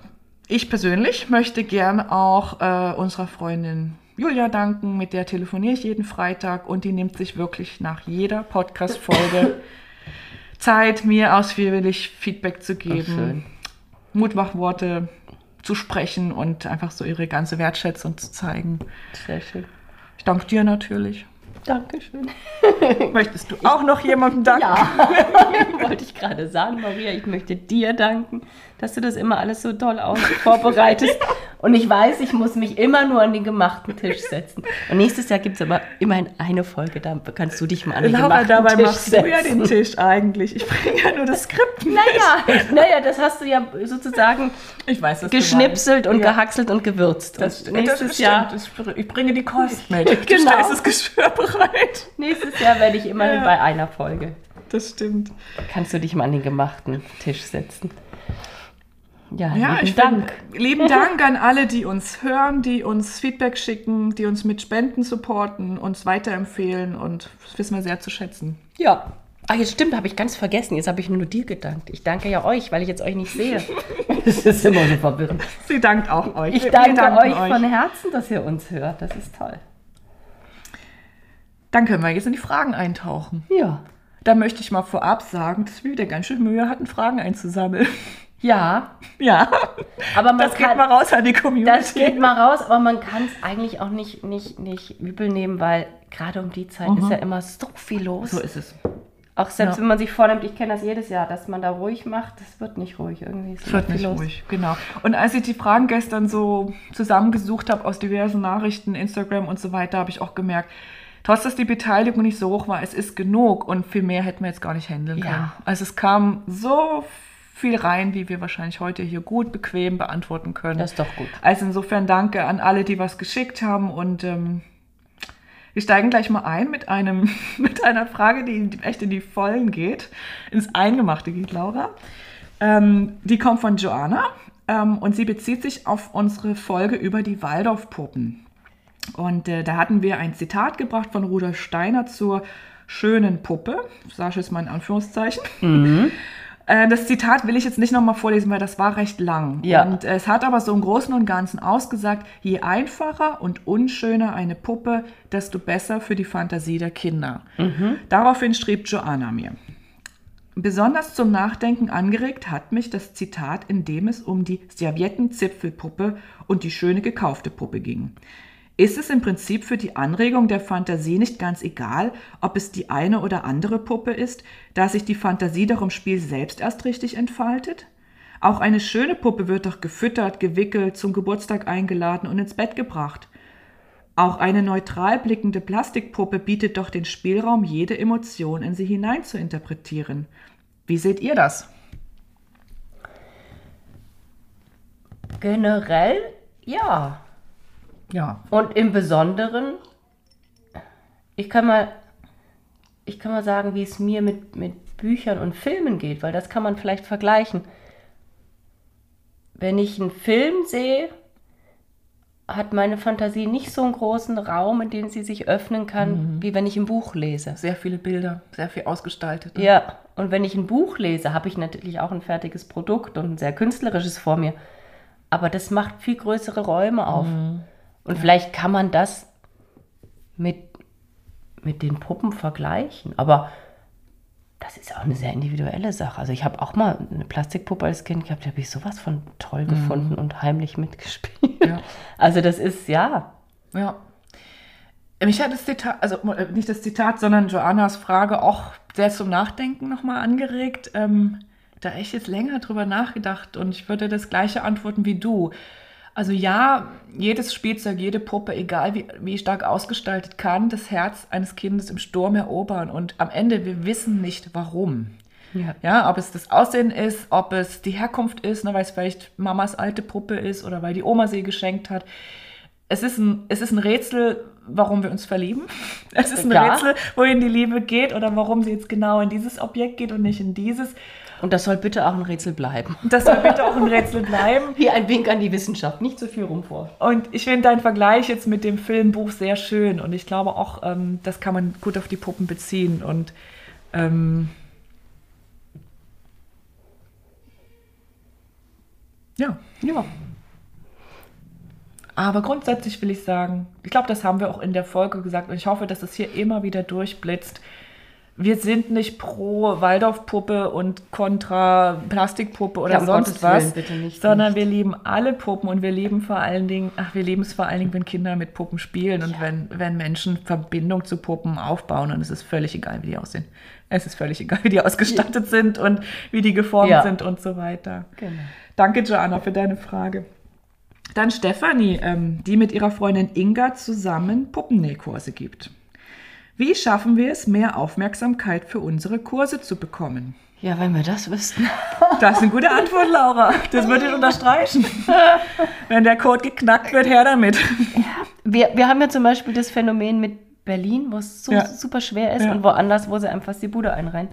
ich 0.50 0.70
persönlich 0.70 1.30
möchte 1.30 1.64
gern 1.64 2.02
auch 2.02 2.60
äh, 2.60 2.96
unserer 2.98 3.28
Freundin 3.28 3.94
Julia 4.18 4.50
danken, 4.50 4.98
mit 4.98 5.14
der 5.14 5.26
telefoniere 5.26 5.74
ich 5.74 5.84
jeden 5.84 6.04
Freitag 6.04 6.68
und 6.68 6.84
die 6.84 6.92
nimmt 6.92 7.18
sich 7.18 7.38
wirklich 7.38 7.80
nach 7.80 8.02
jeder 8.02 8.44
Podcast-Folge 8.44 9.62
Zeit, 10.60 11.06
mir 11.06 11.36
ausführlich 11.36 12.10
Feedback 12.10 12.64
zu 12.64 12.76
geben, 12.76 13.46
Mutmachworte 14.14 15.10
zu 15.62 15.76
sprechen 15.76 16.32
und 16.32 16.66
einfach 16.68 16.92
so 16.92 17.04
ihre 17.06 17.28
ganze 17.28 17.58
Wertschätzung 17.58 18.18
zu 18.18 18.32
zeigen. 18.32 18.80
Sehr 19.26 19.42
schön. 19.42 19.66
Ich 20.18 20.24
danke 20.24 20.46
dir 20.46 20.64
natürlich. 20.64 21.26
Dankeschön. 21.66 22.30
Möchtest 23.14 23.52
du 23.52 23.56
auch 23.64 23.82
noch 23.82 24.02
jemandem 24.02 24.44
danken? 24.44 24.62
Ja, 24.62 24.88
wollte 25.82 26.04
ich 26.04 26.14
gerade 26.14 26.48
sagen, 26.48 26.82
Maria. 26.82 27.12
Ich 27.12 27.26
möchte 27.26 27.56
dir 27.56 27.94
danken, 27.94 28.42
dass 28.80 28.94
du 28.94 29.02
das 29.02 29.16
immer 29.16 29.38
alles 29.38 29.62
so 29.62 29.74
toll 29.74 30.00
aus 30.00 30.20
vorbereitest. 30.44 31.18
Und 31.60 31.74
ich 31.74 31.90
weiß, 31.90 32.20
ich 32.20 32.32
muss 32.32 32.54
mich 32.56 32.78
immer 32.78 33.06
nur 33.06 33.22
an 33.24 33.34
den 33.34 33.44
gemachten 33.44 33.96
Tisch 33.96 34.20
setzen. 34.20 34.64
Und 34.92 34.98
nächstes 34.98 35.30
Jahr 35.30 35.40
gibt 35.40 35.56
es 35.56 35.62
aber 35.64 35.82
immerhin 36.00 36.30
eine 36.38 36.64
Folge, 36.64 37.00
da 37.00 37.20
kannst 37.34 37.60
du 37.60 37.66
dich 37.66 37.88
mal 37.88 37.96
an 37.96 38.04
den 38.04 38.12
Laura, 38.12 38.44
gemachten 38.44 38.48
dabei 38.50 38.76
Tisch 38.76 38.86
machst 38.86 39.06
setzen. 39.06 39.24
du 39.24 39.30
ja 39.32 39.42
den 39.42 39.64
Tisch 39.64 39.98
eigentlich. 39.98 40.56
Ich 40.56 40.68
bringe 40.68 41.02
ja 41.02 41.16
nur 41.16 41.26
das 41.26 41.44
Skript 41.44 41.86
mit. 41.86 41.96
Naja, 41.96 42.62
naja, 42.72 43.02
das 43.02 43.18
hast 43.18 43.42
du 43.42 43.46
ja 43.46 43.66
sozusagen 43.86 44.52
Ich 44.86 45.02
weiß, 45.02 45.28
geschnipselt 45.32 46.06
und. 46.06 46.20
Ja. 46.20 46.32
gehackselt 46.34 46.70
und 46.70 46.84
gewürzt. 46.84 47.42
Das, 47.42 47.64
und 47.64 47.74
nächstes 47.74 48.02
nächstes 48.02 48.20
Jahr. 48.20 48.50
Das, 48.52 48.70
ich 48.96 49.08
bringe 49.08 49.34
die 49.34 49.46
Kost 49.46 49.90
mit. 49.90 50.06
Genau. 50.28 50.52
stellst 50.52 50.72
das 50.72 50.84
Geschirr 50.84 51.30
bereit. 51.32 52.08
nächstes 52.18 52.60
Jahr 52.60 52.80
werde 52.80 52.98
ich 52.98 53.06
immerhin 53.08 53.38
Ja. 53.38 53.44
bei 53.44 53.60
einer 53.60 53.88
Folge. 53.88 54.36
Das 54.70 54.90
stimmt. 54.90 55.32
Kannst 55.72 55.94
du 55.94 56.00
dich 56.00 56.14
mal 56.16 56.26
an 56.26 56.32
den 56.34 56.44
gemachten 56.44 57.02
Tisch 57.20 57.42
setzen. 57.44 57.90
Ja, 59.38 59.56
Ja, 59.56 59.80
lieben 59.82 59.96
Dank. 59.96 60.32
Find, 60.32 60.62
lieben 60.62 60.88
Dank 60.90 61.24
an 61.24 61.36
alle, 61.36 61.68
die 61.68 61.86
uns 61.86 62.24
hören, 62.24 62.62
die 62.62 62.84
uns 62.84 63.20
Feedback 63.20 63.58
schicken, 63.58 64.16
die 64.16 64.26
uns 64.26 64.44
mit 64.44 64.62
Spenden 64.62 65.04
supporten, 65.04 65.78
uns 65.78 66.06
weiterempfehlen 66.06 66.96
und 66.96 67.30
das 67.44 67.58
wissen 67.58 67.76
wir 67.76 67.82
sehr 67.84 68.00
zu 68.00 68.10
schätzen. 68.10 68.58
Ja. 68.78 69.14
Ah, 69.48 69.54
jetzt 69.54 69.74
stimmt, 69.74 69.96
habe 69.96 70.08
ich 70.08 70.16
ganz 70.16 70.36
vergessen. 70.36 70.76
Jetzt 70.76 70.88
habe 70.88 71.00
ich 71.02 71.10
nur 71.10 71.26
dir 71.26 71.46
gedankt. 71.46 71.92
Ich 71.92 72.02
danke 72.04 72.30
ja 72.30 72.44
euch, 72.44 72.72
weil 72.72 72.82
ich 72.82 72.88
jetzt 72.88 73.02
euch 73.02 73.16
nicht 73.16 73.32
sehe. 73.32 73.62
Das 74.26 74.38
ist 74.44 74.66
immer 74.66 74.88
so 74.88 74.96
verwirrend. 74.96 75.44
Sie 75.68 75.80
dankt 75.80 76.10
auch 76.10 76.36
euch. 76.36 76.56
Ich 76.56 76.72
danke 76.72 76.96
danken 76.96 77.20
euch 77.20 77.36
von 77.36 77.64
Herzen, 77.64 78.12
dass 78.12 78.32
ihr 78.32 78.44
uns 78.44 78.72
hört. 78.72 79.00
Das 79.00 79.16
ist 79.16 79.36
toll. 79.38 79.60
Dann 81.70 81.86
können 81.86 82.02
wir 82.02 82.10
jetzt 82.10 82.26
in 82.26 82.32
die 82.32 82.40
Fragen 82.40 82.74
eintauchen. 82.74 83.44
Ja. 83.56 83.82
Da 84.24 84.34
möchte 84.34 84.62
ich 84.62 84.72
mal 84.72 84.82
vorab 84.82 85.22
sagen, 85.22 85.66
dass 85.66 85.84
wir 85.84 85.92
wieder 85.92 86.08
ganz 86.08 86.26
schön 86.26 86.42
Mühe 86.42 86.68
hatten, 86.68 86.88
Fragen 86.88 87.20
einzusammeln. 87.20 87.86
Ja, 88.46 88.92
ja, 89.20 89.50
aber 90.16 90.34
man 90.34 90.38
das 90.48 90.56
geht 90.56 90.68
kann, 90.68 90.78
mal 90.78 90.92
raus 90.92 91.12
an 91.14 91.24
die 91.24 91.34
Community. 91.34 91.66
das 91.78 91.94
geht 91.94 92.20
mal 92.20 92.34
raus, 92.40 92.62
aber 92.66 92.80
man 92.80 93.00
kann 93.00 93.26
es 93.26 93.44
eigentlich 93.44 93.82
auch 93.82 93.90
nicht, 93.90 94.24
nicht, 94.24 94.60
nicht 94.60 95.00
übel 95.00 95.30
nehmen, 95.30 95.60
weil 95.60 95.88
gerade 96.12 96.42
um 96.42 96.52
die 96.52 96.68
Zeit 96.68 96.90
ist 96.98 97.10
ja 97.10 97.18
immer 97.18 97.42
so 97.42 97.68
viel 97.74 98.04
los. 98.04 98.32
so 98.32 98.40
ist 98.40 98.56
es. 98.56 98.76
Auch 99.38 99.50
selbst 99.50 99.76
Ja. 99.76 99.82
wenn 99.82 99.88
man 99.88 99.98
sich 99.98 100.12
vornimmt, 100.12 100.44
ich 100.46 100.56
kenne 100.56 100.74
das 100.74 100.82
jedes 100.84 101.10
Jahr, 101.10 101.28
dass 101.28 101.48
man 101.50 101.62
da 101.62 101.70
ruhig 101.72 102.06
macht, 102.06 102.36
das 102.40 102.62
wird 102.62 102.78
nicht 102.78 103.00
ruhig. 103.00 103.22
Irgendwie 103.24 103.56
Es 103.62 103.74
wird 103.74 103.90
nicht 103.90 104.04
los. 104.04 104.18
ruhig, 104.20 104.44
genau. 104.48 104.78
Und 105.04 105.14
als 105.16 105.34
ich 105.34 105.42
die 105.42 105.54
Fragen 105.54 105.88
gestern 105.88 106.30
so 106.30 106.72
zusammengesucht 106.94 107.70
habe 107.70 107.84
aus 107.84 108.00
diversen 108.00 108.40
Nachrichten, 108.42 108.96
Instagram 108.96 109.48
und 109.48 109.60
so 109.60 109.72
weiter, 109.74 109.98
habe 109.98 110.10
ich 110.10 110.22
auch 110.22 110.36
gemerkt, 110.36 110.70
trotz 111.24 111.44
dass 111.44 111.56
die 111.56 111.66
Beteiligung 111.66 112.22
nicht 112.22 112.38
so 112.40 112.50
hoch 112.50 112.68
war, 112.70 112.82
es 112.82 112.94
ist 112.94 113.16
genug 113.18 113.68
und 113.68 113.86
viel 113.86 114.04
mehr 114.04 114.24
hätten 114.24 114.42
wir 114.44 114.50
jetzt 114.52 114.62
gar 114.62 114.74
nicht 114.74 114.90
handeln 114.90 115.18
Ja. 115.18 115.26
können. 115.26 115.52
Also 115.66 115.84
es 115.84 115.96
kam 115.98 116.44
so 116.48 117.04
viel 117.56 117.78
rein, 117.78 118.14
wie 118.14 118.28
wir 118.28 118.42
wahrscheinlich 118.42 118.82
heute 118.82 119.02
hier 119.02 119.22
gut, 119.22 119.54
bequem 119.54 119.98
beantworten 119.98 120.54
können. 120.54 120.78
Das 120.78 120.92
ist 120.92 121.00
doch 121.00 121.16
gut. 121.16 121.30
Also 121.42 121.66
insofern 121.66 122.06
danke 122.06 122.44
an 122.44 122.60
alle, 122.60 122.84
die 122.84 123.00
was 123.00 123.18
geschickt 123.18 123.62
haben 123.62 123.90
und 123.90 124.26
ähm, 124.26 124.62
wir 125.72 125.82
steigen 125.82 126.10
gleich 126.10 126.30
mal 126.30 126.42
ein 126.42 126.70
mit 126.70 126.90
einem 126.90 127.30
mit 127.58 127.82
einer 127.86 128.08
Frage, 128.08 128.44
die 128.44 128.78
echt 128.82 129.02
in 129.02 129.10
die 129.10 129.22
Vollen 129.22 129.72
geht, 129.72 130.10
ins 130.52 130.76
Eingemachte 130.76 131.32
geht, 131.32 131.54
Laura. 131.54 131.92
Ähm, 132.60 133.14
die 133.24 133.40
kommt 133.40 133.62
von 133.62 133.78
Joanna 133.78 134.26
ähm, 134.68 134.98
und 134.98 135.16
sie 135.16 135.24
bezieht 135.24 135.62
sich 135.62 135.88
auf 135.88 136.14
unsere 136.14 136.56
Folge 136.56 136.98
über 136.98 137.24
die 137.24 137.42
Waldorfpuppen. 137.42 138.46
Und 139.14 139.48
äh, 139.48 139.64
da 139.64 139.78
hatten 139.78 140.02
wir 140.02 140.18
ein 140.18 140.34
Zitat 140.34 140.78
gebracht 140.78 141.14
von 141.14 141.24
Rudolf 141.24 141.58
Steiner 141.58 142.06
zur 142.06 142.44
schönen 142.86 143.44
Puppe. 143.44 143.88
Sascha 144.14 144.42
ist 144.42 144.52
mal 144.52 144.60
in 144.60 144.68
Anführungszeichen. 144.68 145.42
Äh, 145.62 146.12
Das 146.68 147.06
Zitat 147.06 147.46
will 147.46 147.56
ich 147.56 147.64
jetzt 147.64 147.78
nicht 147.78 147.94
nochmal 147.94 148.16
vorlesen, 148.16 148.50
weil 148.50 148.60
das 148.60 148.80
war 148.80 148.98
recht 148.98 149.20
lang. 149.20 149.60
Ja. 149.64 149.84
Und 149.84 150.04
äh, 150.04 150.16
es 150.16 150.28
hat 150.28 150.44
aber 150.44 150.60
so 150.60 150.74
im 150.74 150.82
Großen 150.82 151.14
und 151.14 151.26
Ganzen 151.26 151.60
ausgesagt, 151.60 152.26
je 152.42 152.62
einfacher 152.62 153.42
und 153.42 153.68
unschöner 153.68 154.34
eine 154.34 154.56
Puppe, 154.56 155.04
desto 155.32 155.60
besser 155.60 156.02
für 156.02 156.16
die 156.16 156.24
Fantasie 156.24 156.80
der 156.80 156.90
Kinder. 156.92 157.42
Daraufhin 158.10 158.56
schrieb 158.56 158.88
Joanna 158.88 159.32
mir. 159.32 159.52
Besonders 160.56 161.14
zum 161.14 161.32
Nachdenken 161.32 161.90
angeregt 161.90 162.50
hat 162.50 162.72
mich 162.72 162.90
das 162.90 163.14
Zitat, 163.14 163.66
in 163.68 163.84
dem 163.84 164.08
es 164.08 164.22
um 164.22 164.46
die 164.46 164.62
Serviettenzipfelpuppe 164.74 166.18
und 166.48 166.64
die 166.64 166.72
schöne 166.72 167.02
gekaufte 167.02 167.50
Puppe 167.50 167.82
ging. 167.82 168.14
Ist 168.78 168.98
es 168.98 169.10
im 169.10 169.22
Prinzip 169.22 169.64
für 169.64 169.78
die 169.78 169.96
Anregung 169.96 170.50
der 170.50 170.60
Fantasie 170.60 171.18
nicht 171.18 171.40
ganz 171.40 171.62
egal, 171.62 172.12
ob 172.42 172.58
es 172.58 172.72
die 172.72 172.90
eine 172.90 173.22
oder 173.22 173.46
andere 173.46 173.80
Puppe 173.80 174.12
ist, 174.12 174.44
da 174.74 174.90
sich 174.90 175.06
die 175.06 175.16
Fantasie 175.16 175.66
doch 175.66 175.82
im 175.82 175.90
Spiel 175.90 176.20
selbst 176.20 176.60
erst 176.60 176.84
richtig 176.84 177.16
entfaltet? 177.16 177.88
Auch 178.42 178.60
eine 178.60 178.82
schöne 178.82 179.16
Puppe 179.16 179.48
wird 179.48 179.66
doch 179.66 179.80
gefüttert, 179.80 180.42
gewickelt, 180.42 180.98
zum 180.98 181.14
Geburtstag 181.14 181.70
eingeladen 181.70 182.28
und 182.28 182.38
ins 182.38 182.54
Bett 182.54 182.76
gebracht. 182.76 183.30
Auch 184.18 184.38
eine 184.38 184.62
neutral 184.62 185.20
blickende 185.20 185.62
Plastikpuppe 185.62 186.40
bietet 186.40 186.78
doch 186.78 186.90
den 186.90 187.06
Spielraum, 187.06 187.64
jede 187.64 187.98
Emotion 187.98 188.62
in 188.62 188.76
sie 188.76 188.86
hinein 188.86 189.24
zu 189.24 189.38
interpretieren. 189.38 190.28
Wie 190.86 190.98
seht 190.98 191.22
ihr 191.22 191.36
das? 191.36 191.70
Generell 195.40 196.20
ja. 196.62 197.25
Ja. 198.16 198.40
Und 198.50 198.78
im 198.78 198.94
Besonderen, 198.94 199.74
ich 201.36 201.50
kann 201.50 201.68
mal, 201.68 201.90
ich 203.04 203.20
kann 203.20 203.34
mal 203.34 203.44
sagen, 203.44 203.76
wie 203.76 203.84
es 203.84 204.00
mir 204.00 204.22
mit, 204.22 204.56
mit 204.56 204.96
Büchern 204.96 205.38
und 205.38 205.54
Filmen 205.54 206.00
geht, 206.00 206.24
weil 206.24 206.32
das 206.32 206.48
kann 206.48 206.64
man 206.64 206.78
vielleicht 206.78 207.06
vergleichen. 207.06 207.66
Wenn 209.54 209.78
ich 209.78 210.00
einen 210.00 210.12
Film 210.12 210.66
sehe, 210.66 211.10
hat 212.48 212.72
meine 212.72 212.98
Fantasie 212.98 213.48
nicht 213.48 213.74
so 213.74 213.84
einen 213.84 213.92
großen 213.92 214.38
Raum, 214.38 214.80
in 214.80 214.90
den 214.90 215.10
sie 215.10 215.24
sich 215.24 215.50
öffnen 215.50 215.86
kann, 215.86 216.42
wie 216.42 216.54
wenn 216.54 216.66
ich 216.66 216.78
ein 216.78 216.86
Buch 216.86 217.16
lese. 217.16 217.58
Sehr 217.58 217.76
viele 217.76 217.98
Bilder, 217.98 218.44
sehr 218.54 218.70
viel 218.70 218.84
ausgestaltet. 218.86 219.58
Ja, 219.58 219.98
und 220.16 220.32
wenn 220.32 220.46
ich 220.46 220.56
ein 220.56 220.68
Buch 220.68 221.00
lese, 221.00 221.34
habe 221.34 221.50
ich 221.50 221.58
natürlich 221.58 222.00
auch 222.00 222.12
ein 222.12 222.22
fertiges 222.22 222.64
Produkt 222.64 223.18
und 223.18 223.34
ein 223.34 223.38
sehr 223.38 223.52
künstlerisches 223.52 224.18
vor 224.18 224.38
mir. 224.38 224.54
Aber 225.30 225.50
das 225.50 225.70
macht 225.70 226.02
viel 226.02 226.16
größere 226.16 226.62
Räume 226.62 227.08
auf. 227.08 227.28
Und 228.06 228.18
vielleicht 228.18 228.54
kann 228.54 228.72
man 228.72 228.92
das 228.92 229.28
mit, 230.38 230.58
mit 231.62 231.82
den 231.82 232.00
Puppen 232.00 232.32
vergleichen. 232.32 233.18
Aber 233.18 233.52
das 234.60 234.78
ist 234.78 234.96
auch 234.96 235.04
eine 235.04 235.16
sehr 235.16 235.34
individuelle 235.34 235.92
Sache. 235.92 236.20
Also 236.20 236.32
ich 236.32 236.44
habe 236.44 236.62
auch 236.62 236.76
mal 236.76 237.08
eine 237.12 237.26
Plastikpuppe 237.26 237.86
als 237.86 238.04
Kind 238.04 238.26
gehabt, 238.26 238.46
die 238.46 238.50
habe 238.50 238.60
ich 238.60 238.70
sowas 238.70 239.00
von 239.00 239.22
toll 239.38 239.66
gefunden 239.66 240.16
und 240.16 240.42
heimlich 240.42 240.78
mitgespielt. 240.78 241.66
Ja. 241.66 241.82
Also 242.18 242.42
das 242.42 242.60
ist, 242.60 242.88
ja, 242.88 243.34
Ja. 243.74 243.98
Mich 245.24 245.42
hat 245.42 245.52
das 245.52 245.66
Zitat, 245.66 246.04
also 246.04 246.18
äh, 246.34 246.52
nicht 246.52 246.70
das 246.70 246.82
Zitat, 246.82 247.20
sondern 247.20 247.48
Joannas 247.48 247.96
Frage 247.96 248.44
auch 248.44 248.74
sehr 248.94 249.10
zum 249.10 249.30
Nachdenken 249.30 249.90
nochmal 249.90 250.22
angeregt. 250.22 250.92
Ähm, 250.94 251.40
da 251.80 251.92
habe 251.92 252.02
ich 252.02 252.14
jetzt 252.14 252.28
länger 252.28 252.60
drüber 252.60 252.86
nachgedacht 252.86 253.58
und 253.58 253.70
ich 253.70 253.90
würde 253.90 254.10
das 254.10 254.30
gleiche 254.30 254.64
antworten 254.64 255.06
wie 255.06 255.20
du. 255.20 255.52
Also 256.16 256.32
ja, 256.32 256.88
jedes 257.16 257.54
Spielzeug, 257.54 258.00
jede 258.00 258.22
Puppe, 258.22 258.56
egal 258.56 258.96
wie, 258.96 259.06
wie 259.20 259.38
stark 259.38 259.64
ausgestaltet, 259.64 260.38
kann 260.38 260.70
das 260.70 260.90
Herz 260.90 261.28
eines 261.30 261.56
Kindes 261.58 261.90
im 261.90 261.98
Sturm 261.98 262.36
erobern. 262.36 262.90
Und 262.90 263.16
am 263.18 263.30
Ende, 263.30 263.66
wir 263.66 263.86
wissen 263.86 264.22
nicht 264.22 264.50
warum. 264.54 265.08
Ja. 265.54 265.76
Ja, 265.82 266.10
ob 266.10 266.18
es 266.18 266.32
das 266.32 266.52
Aussehen 266.52 266.90
ist, 266.90 267.28
ob 267.30 267.52
es 267.52 267.82
die 267.82 267.92
Herkunft 267.92 268.40
ist, 268.42 268.64
ne, 268.64 268.74
weil 268.74 268.82
es 268.82 268.92
vielleicht 268.92 269.38
Mamas 269.38 269.76
alte 269.76 270.02
Puppe 270.02 270.36
ist 270.36 270.64
oder 270.64 270.82
weil 270.82 270.94
die 270.94 271.04
Oma 271.04 271.28
sie 271.28 271.44
geschenkt 271.44 271.90
hat. 271.90 272.06
Es 272.88 273.04
ist 273.04 273.18
ein, 273.18 273.44
es 273.50 273.62
ist 273.62 273.72
ein 273.72 273.80
Rätsel, 273.80 274.44
warum 274.68 275.04
wir 275.04 275.12
uns 275.12 275.26
verlieben. 275.26 275.64
Es 276.14 276.32
ist 276.32 276.46
ein 276.46 276.52
Ja. 276.52 276.74
Rätsel, 276.74 276.96
wohin 277.16 277.42
die 277.42 277.50
Liebe 277.50 277.82
geht 277.82 278.14
oder 278.14 278.36
warum 278.38 278.64
sie 278.64 278.72
jetzt 278.72 278.88
genau 278.88 279.20
in 279.20 279.30
dieses 279.30 279.60
Objekt 279.60 279.98
geht 279.98 280.14
und 280.14 280.22
nicht 280.22 280.40
in 280.40 280.54
dieses. 280.54 280.96
Und 281.46 281.54
das 281.54 281.66
soll 281.66 281.78
bitte 281.78 282.08
auch 282.08 282.16
ein 282.16 282.24
Rätsel 282.24 282.54
bleiben. 282.54 282.96
Das 283.04 283.26
soll 283.26 283.36
bitte 283.36 283.64
auch 283.64 283.76
ein 283.76 283.88
Rätsel 283.88 284.24
bleiben. 284.24 284.76
Wie 284.78 284.90
ein 284.90 285.08
Wink 285.08 285.30
an 285.30 285.40
die 285.40 285.52
Wissenschaft, 285.52 286.02
nicht 286.02 286.18
zu 286.18 286.28
viel 286.28 286.44
rumvor. 286.44 286.90
Und 286.98 287.30
ich 287.34 287.44
finde 287.44 287.62
deinen 287.62 287.82
Vergleich 287.82 288.30
jetzt 288.30 288.48
mit 288.48 288.64
dem 288.64 288.80
Filmbuch 288.80 289.30
sehr 289.30 289.56
schön. 289.56 290.02
Und 290.02 290.12
ich 290.14 290.26
glaube 290.26 290.56
auch, 290.56 290.82
ähm, 290.82 291.20
das 291.22 291.40
kann 291.40 291.54
man 291.54 291.76
gut 291.82 292.00
auf 292.00 292.08
die 292.08 292.18
Puppen 292.18 292.48
beziehen. 292.48 293.04
Und 293.04 293.32
ähm, 293.94 294.50
ja. 299.38 299.58
Ja. 299.84 300.04
Aber 302.16 302.42
grundsätzlich 302.42 303.00
will 303.04 303.12
ich 303.12 303.24
sagen, 303.24 303.68
ich 303.84 303.92
glaube, 303.92 304.08
das 304.08 304.24
haben 304.24 304.40
wir 304.40 304.50
auch 304.50 304.62
in 304.62 304.74
der 304.74 304.84
Folge 304.84 305.22
gesagt 305.22 305.52
und 305.52 305.58
ich 305.58 305.68
hoffe, 305.68 305.86
dass 305.86 306.02
es 306.02 306.16
hier 306.16 306.34
immer 306.34 306.64
wieder 306.64 306.82
durchblitzt. 306.82 307.62
Wir 308.38 308.58
sind 308.58 308.92
nicht 308.92 309.18
pro 309.18 309.80
Waldorfpuppe 309.80 310.70
und 310.70 311.10
kontra 311.12 312.02
Plastikpuppe 312.10 312.82
oder 312.82 312.96
Ja, 312.96 313.06
sonst 313.06 313.42
was, 313.42 313.74
Willen, 313.78 314.12
sondern 314.12 314.54
nicht. 314.54 314.58
wir 314.58 314.66
lieben 314.66 314.94
alle 315.06 315.32
Puppen 315.32 315.70
und 315.70 315.82
wir 315.82 315.92
lieben 315.92 316.20
vor 316.22 316.36
allen 316.36 316.68
Dingen, 316.68 316.92
ach, 316.98 317.16
wir 317.16 317.24
lieben 317.24 317.44
es 317.44 317.54
vor 317.54 317.68
allen 317.68 317.80
Dingen, 317.80 317.94
wenn 317.94 318.04
Kinder 318.04 318.36
mit 318.36 318.54
Puppen 318.54 318.78
spielen 318.78 319.24
und 319.24 319.40
wenn, 319.40 319.70
wenn 319.72 319.96
Menschen 319.96 320.38
Verbindung 320.44 321.06
zu 321.06 321.16
Puppen 321.16 321.58
aufbauen 321.58 322.12
und 322.12 322.20
es 322.20 322.30
ist 322.30 322.42
völlig 322.44 322.76
egal, 322.76 323.00
wie 323.04 323.08
die 323.08 323.18
aussehen. 323.18 323.46
Es 323.88 324.06
ist 324.06 324.16
völlig 324.16 324.42
egal, 324.42 324.60
wie 324.64 324.70
die 324.70 324.82
ausgestattet 324.82 325.48
sind 325.48 325.78
und 325.78 326.02
wie 326.32 326.42
die 326.42 326.54
geformt 326.54 326.90
Ja. 326.90 327.04
sind 327.04 327.22
und 327.22 327.40
so 327.42 327.56
weiter. 327.56 328.04
Genau. 328.18 328.34
Danke, 328.76 329.00
Joanna, 329.00 329.40
für 329.40 329.54
deine 329.54 329.78
Frage. 329.78 330.26
Dann 331.14 331.32
Stefanie, 331.32 332.00
ähm, 332.02 332.44
die 332.46 332.58
mit 332.58 332.74
ihrer 332.74 332.92
Freundin 332.92 333.30
Inga 333.34 333.76
zusammen 333.76 334.52
Puppennähkurse 334.52 335.32
gibt. 335.32 335.70
Wie 336.58 336.74
schaffen 336.76 337.18
wir 337.18 337.32
es, 337.32 337.48
mehr 337.48 337.78
Aufmerksamkeit 337.78 338.66
für 338.66 338.80
unsere 338.80 339.20
Kurse 339.20 339.60
zu 339.62 339.76
bekommen? 339.76 340.36
Ja, 340.62 340.80
wenn 340.80 340.96
wir 340.96 341.04
das 341.04 341.30
wüssten. 341.30 341.70
Das 342.22 342.38
ist 342.38 342.44
eine 342.44 342.52
gute 342.52 342.72
Antwort, 342.72 343.10
Laura. 343.12 343.54
Das 343.72 343.88
würde 343.88 344.08
ich 344.08 344.14
unterstreichen. 344.14 344.86
Wenn 345.90 346.04
der 346.06 346.18
Code 346.18 346.50
geknackt 346.50 346.94
wird, 346.94 347.08
her 347.08 347.24
damit. 347.26 347.58
Wir, 348.46 348.70
wir 348.74 348.88
haben 348.88 349.02
ja 349.02 349.10
zum 349.10 349.22
Beispiel 349.24 349.54
das 349.54 349.70
Phänomen 349.70 350.20
mit 350.22 350.64
Berlin, 350.64 351.08
wo 351.12 351.18
es 351.18 351.44
so 351.44 351.52
Ja. 351.52 351.66
super 351.68 352.00
schwer 352.02 352.36
ist 352.36 352.46
Ja. 352.46 352.52
und 352.52 352.64
woanders, 352.64 353.10
wo 353.10 353.20
sie 353.20 353.30
einem 353.30 353.42
fast 353.42 353.62
die 353.62 353.68
Bude 353.68 353.94
einreihen. 353.94 354.30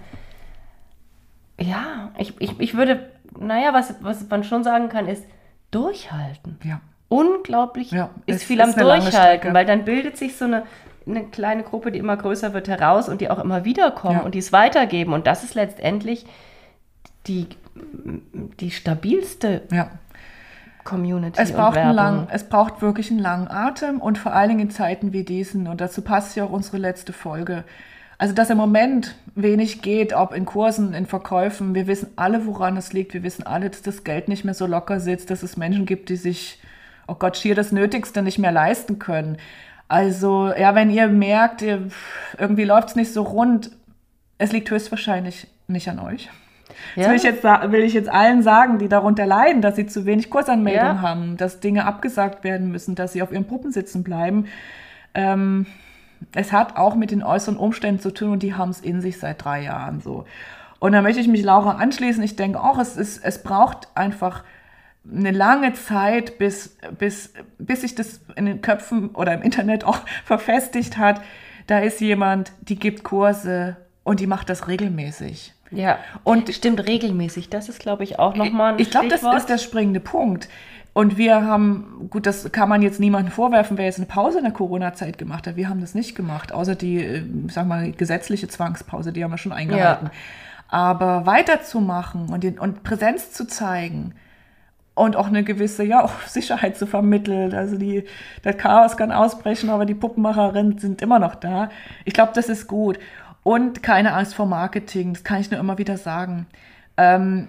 Ja, 1.60 2.10
ich, 2.18 2.34
ich, 2.40 2.58
ich 2.60 2.74
würde, 2.74 3.10
naja, 3.38 3.72
was, 3.72 3.94
was 4.00 4.26
man 4.28 4.44
schon 4.44 4.64
sagen 4.64 4.88
kann, 4.88 5.06
ist 5.08 5.24
durchhalten. 5.70 6.58
Ja. 6.64 6.80
Unglaublich 7.08 7.90
Ja, 7.90 8.10
ist 8.26 8.42
viel 8.44 8.60
ist 8.60 8.78
am 8.78 8.80
Durchhalten, 8.86 9.52
weil 9.52 9.66
dann 9.66 9.84
bildet 9.84 10.16
sich 10.16 10.36
so 10.36 10.46
eine, 10.46 10.62
eine 11.06 11.24
kleine 11.24 11.62
Gruppe, 11.62 11.90
die 11.92 11.98
immer 11.98 12.16
größer 12.16 12.54
wird, 12.54 12.68
heraus 12.68 13.08
und 13.08 13.20
die 13.20 13.30
auch 13.30 13.38
immer 13.38 13.64
wiederkommen 13.64 14.18
Ja. 14.18 14.22
und 14.24 14.34
die 14.34 14.38
es 14.38 14.52
weitergeben. 14.52 15.12
Und 15.12 15.26
das 15.26 15.44
ist 15.44 15.54
letztendlich 15.54 16.26
die, 17.26 17.46
die 18.60 18.70
stabilste 18.70 19.62
Ja. 19.70 19.90
Community. 20.84 21.40
Es 21.40 21.52
braucht, 21.52 21.76
einen 21.76 21.96
Werbung. 21.96 22.16
lang, 22.16 22.28
es 22.32 22.44
braucht 22.48 22.82
wirklich 22.82 23.10
einen 23.10 23.20
langen 23.20 23.48
Atem 23.48 24.00
und 24.00 24.18
vor 24.18 24.32
allen 24.32 24.48
Dingen 24.48 24.60
in 24.62 24.70
Zeiten 24.70 25.12
wie 25.12 25.22
diesen. 25.24 25.68
Und 25.68 25.80
dazu 25.80 26.02
passt 26.02 26.34
ja 26.36 26.44
auch 26.44 26.50
unsere 26.50 26.78
letzte 26.78 27.12
Folge. 27.12 27.62
Also, 28.18 28.34
dass 28.34 28.50
im 28.50 28.56
Moment 28.58 29.16
wenig 29.34 29.82
geht, 29.82 30.12
ob 30.12 30.32
in 30.34 30.44
Kursen, 30.44 30.92
in 30.94 31.06
Verkäufen. 31.06 31.74
Wir 31.74 31.86
wissen 31.86 32.10
alle, 32.16 32.46
woran 32.46 32.76
es 32.76 32.92
liegt. 32.92 33.14
Wir 33.14 33.22
wissen 33.22 33.44
alle, 33.46 33.70
dass 33.70 33.82
das 33.82 34.04
Geld 34.04 34.28
nicht 34.28 34.44
mehr 34.44 34.54
so 34.54 34.66
locker 34.66 35.00
sitzt, 35.00 35.30
dass 35.30 35.42
es 35.42 35.56
Menschen 35.56 35.86
gibt, 35.86 36.08
die 36.08 36.16
sich, 36.16 36.60
oh 37.06 37.14
Gott, 37.14 37.36
schier 37.36 37.54
das 37.54 37.72
Nötigste 37.72 38.22
nicht 38.22 38.38
mehr 38.38 38.52
leisten 38.52 38.98
können. 38.98 39.38
Also, 39.88 40.52
ja, 40.56 40.74
wenn 40.74 40.90
ihr 40.90 41.08
merkt, 41.08 41.62
ihr, 41.62 41.88
irgendwie 42.38 42.64
läuft 42.64 42.90
es 42.90 42.96
nicht 42.96 43.12
so 43.12 43.22
rund, 43.22 43.70
es 44.38 44.52
liegt 44.52 44.70
höchstwahrscheinlich 44.70 45.48
nicht 45.68 45.88
an 45.88 45.98
euch. 45.98 46.30
Das 46.96 47.04
Ja. 47.04 47.10
will 47.10 47.16
ich, 47.16 47.22
jetzt, 47.22 47.44
will 47.44 47.82
ich 47.82 47.92
jetzt 47.92 48.08
allen 48.08 48.42
sagen, 48.42 48.78
die 48.78 48.88
darunter 48.88 49.26
leiden, 49.26 49.60
dass 49.62 49.76
sie 49.76 49.86
zu 49.86 50.06
wenig 50.06 50.30
Kursanmeldungen 50.30 50.96
Ja. 50.96 51.02
haben, 51.02 51.36
dass 51.36 51.60
Dinge 51.60 51.84
abgesagt 51.84 52.42
werden 52.44 52.70
müssen, 52.72 52.94
dass 52.94 53.12
sie 53.12 53.22
auf 53.22 53.30
ihren 53.32 53.44
Puppen 53.46 53.72
sitzen 53.72 54.02
bleiben. 54.02 54.46
Ähm, 55.14 55.66
es 56.34 56.52
hat 56.52 56.76
auch 56.76 56.94
mit 56.94 57.10
den 57.10 57.22
äußeren 57.22 57.56
Umständen 57.58 58.00
zu 58.00 58.10
tun 58.12 58.30
und 58.32 58.42
die 58.42 58.54
haben 58.54 58.70
es 58.70 58.80
in 58.80 59.00
sich 59.00 59.18
seit 59.18 59.44
drei 59.44 59.62
Jahren 59.62 60.00
so. 60.00 60.24
Und 60.78 60.92
da 60.92 61.02
möchte 61.02 61.20
ich 61.20 61.28
mich 61.28 61.42
Laura 61.42 61.72
anschließen. 61.72 62.22
Ich 62.22 62.34
denke 62.36 62.60
auch, 62.60 62.78
es, 62.78 62.96
ist, 62.96 63.22
es 63.24 63.42
braucht 63.42 63.88
einfach 63.94 64.42
eine 65.10 65.30
lange 65.32 65.72
Zeit, 65.72 66.38
bis, 66.38 66.76
bis, 66.98 67.32
bis 67.58 67.80
sich 67.80 67.94
das 67.94 68.20
in 68.36 68.46
den 68.46 68.62
Köpfen 68.62 69.10
oder 69.10 69.34
im 69.34 69.42
Internet 69.42 69.84
auch 69.84 69.98
verfestigt 70.24 70.98
hat. 70.98 71.20
Da 71.66 71.78
ist 71.80 72.00
jemand, 72.00 72.52
die 72.60 72.76
gibt 72.76 73.04
Kurse 73.04 73.76
und 74.04 74.20
die 74.20 74.26
macht 74.26 74.48
das 74.48 74.68
regelmäßig. 74.68 75.54
Ja, 75.70 75.98
Und- 76.24 76.50
stimmt 76.50 76.86
regelmäßig. 76.86 77.48
Das 77.48 77.68
ist, 77.68 77.80
glaube 77.80 78.04
ich, 78.04 78.18
auch 78.18 78.34
nochmal 78.34 78.74
ein 78.74 78.78
Ich 78.78 78.90
glaube, 78.90 79.08
das 79.08 79.22
ist 79.22 79.48
der 79.48 79.58
springende 79.58 80.00
Punkt. 80.00 80.48
Und 80.94 81.16
wir 81.16 81.46
haben, 81.46 82.08
gut, 82.10 82.26
das 82.26 82.52
kann 82.52 82.68
man 82.68 82.82
jetzt 82.82 83.00
niemandem 83.00 83.32
vorwerfen, 83.32 83.78
wer 83.78 83.86
jetzt 83.86 83.96
eine 83.96 84.04
Pause 84.06 84.38
in 84.38 84.44
der 84.44 84.52
Corona-Zeit 84.52 85.16
gemacht 85.16 85.46
hat. 85.46 85.56
Wir 85.56 85.70
haben 85.70 85.80
das 85.80 85.94
nicht 85.94 86.14
gemacht, 86.14 86.52
außer 86.52 86.74
die, 86.74 87.02
äh, 87.02 87.22
sag 87.48 87.66
mal, 87.66 87.92
gesetzliche 87.92 88.48
Zwangspause, 88.48 89.10
die 89.12 89.24
haben 89.24 89.30
wir 89.30 89.38
schon 89.38 89.52
eingehalten. 89.52 90.10
Aber 90.68 91.24
weiterzumachen 91.24 92.28
und, 92.28 92.44
den, 92.44 92.58
und 92.58 92.82
Präsenz 92.82 93.32
zu 93.32 93.46
zeigen 93.46 94.14
und 94.94 95.16
auch 95.16 95.26
eine 95.28 95.42
gewisse 95.42 95.84
ja, 95.84 96.04
auch 96.04 96.20
Sicherheit 96.26 96.76
zu 96.76 96.86
vermitteln. 96.86 97.54
Also 97.54 97.76
die, 97.78 98.04
das 98.42 98.56
Chaos 98.58 98.96
kann 98.96 99.10
ausbrechen, 99.12 99.70
aber 99.70 99.86
die 99.86 99.94
Puppenmacherinnen 99.94 100.78
sind 100.78 101.00
immer 101.00 101.18
noch 101.18 101.34
da. 101.34 101.70
Ich 102.04 102.12
glaube, 102.14 102.32
das 102.34 102.48
ist 102.48 102.66
gut. 102.66 102.98
Und 103.42 103.82
keine 103.82 104.12
Angst 104.12 104.34
vor 104.34 104.46
Marketing, 104.46 105.14
das 105.14 105.24
kann 105.24 105.40
ich 105.40 105.50
nur 105.50 105.58
immer 105.58 105.78
wieder 105.78 105.96
sagen. 105.96 106.46
Ähm, 106.96 107.48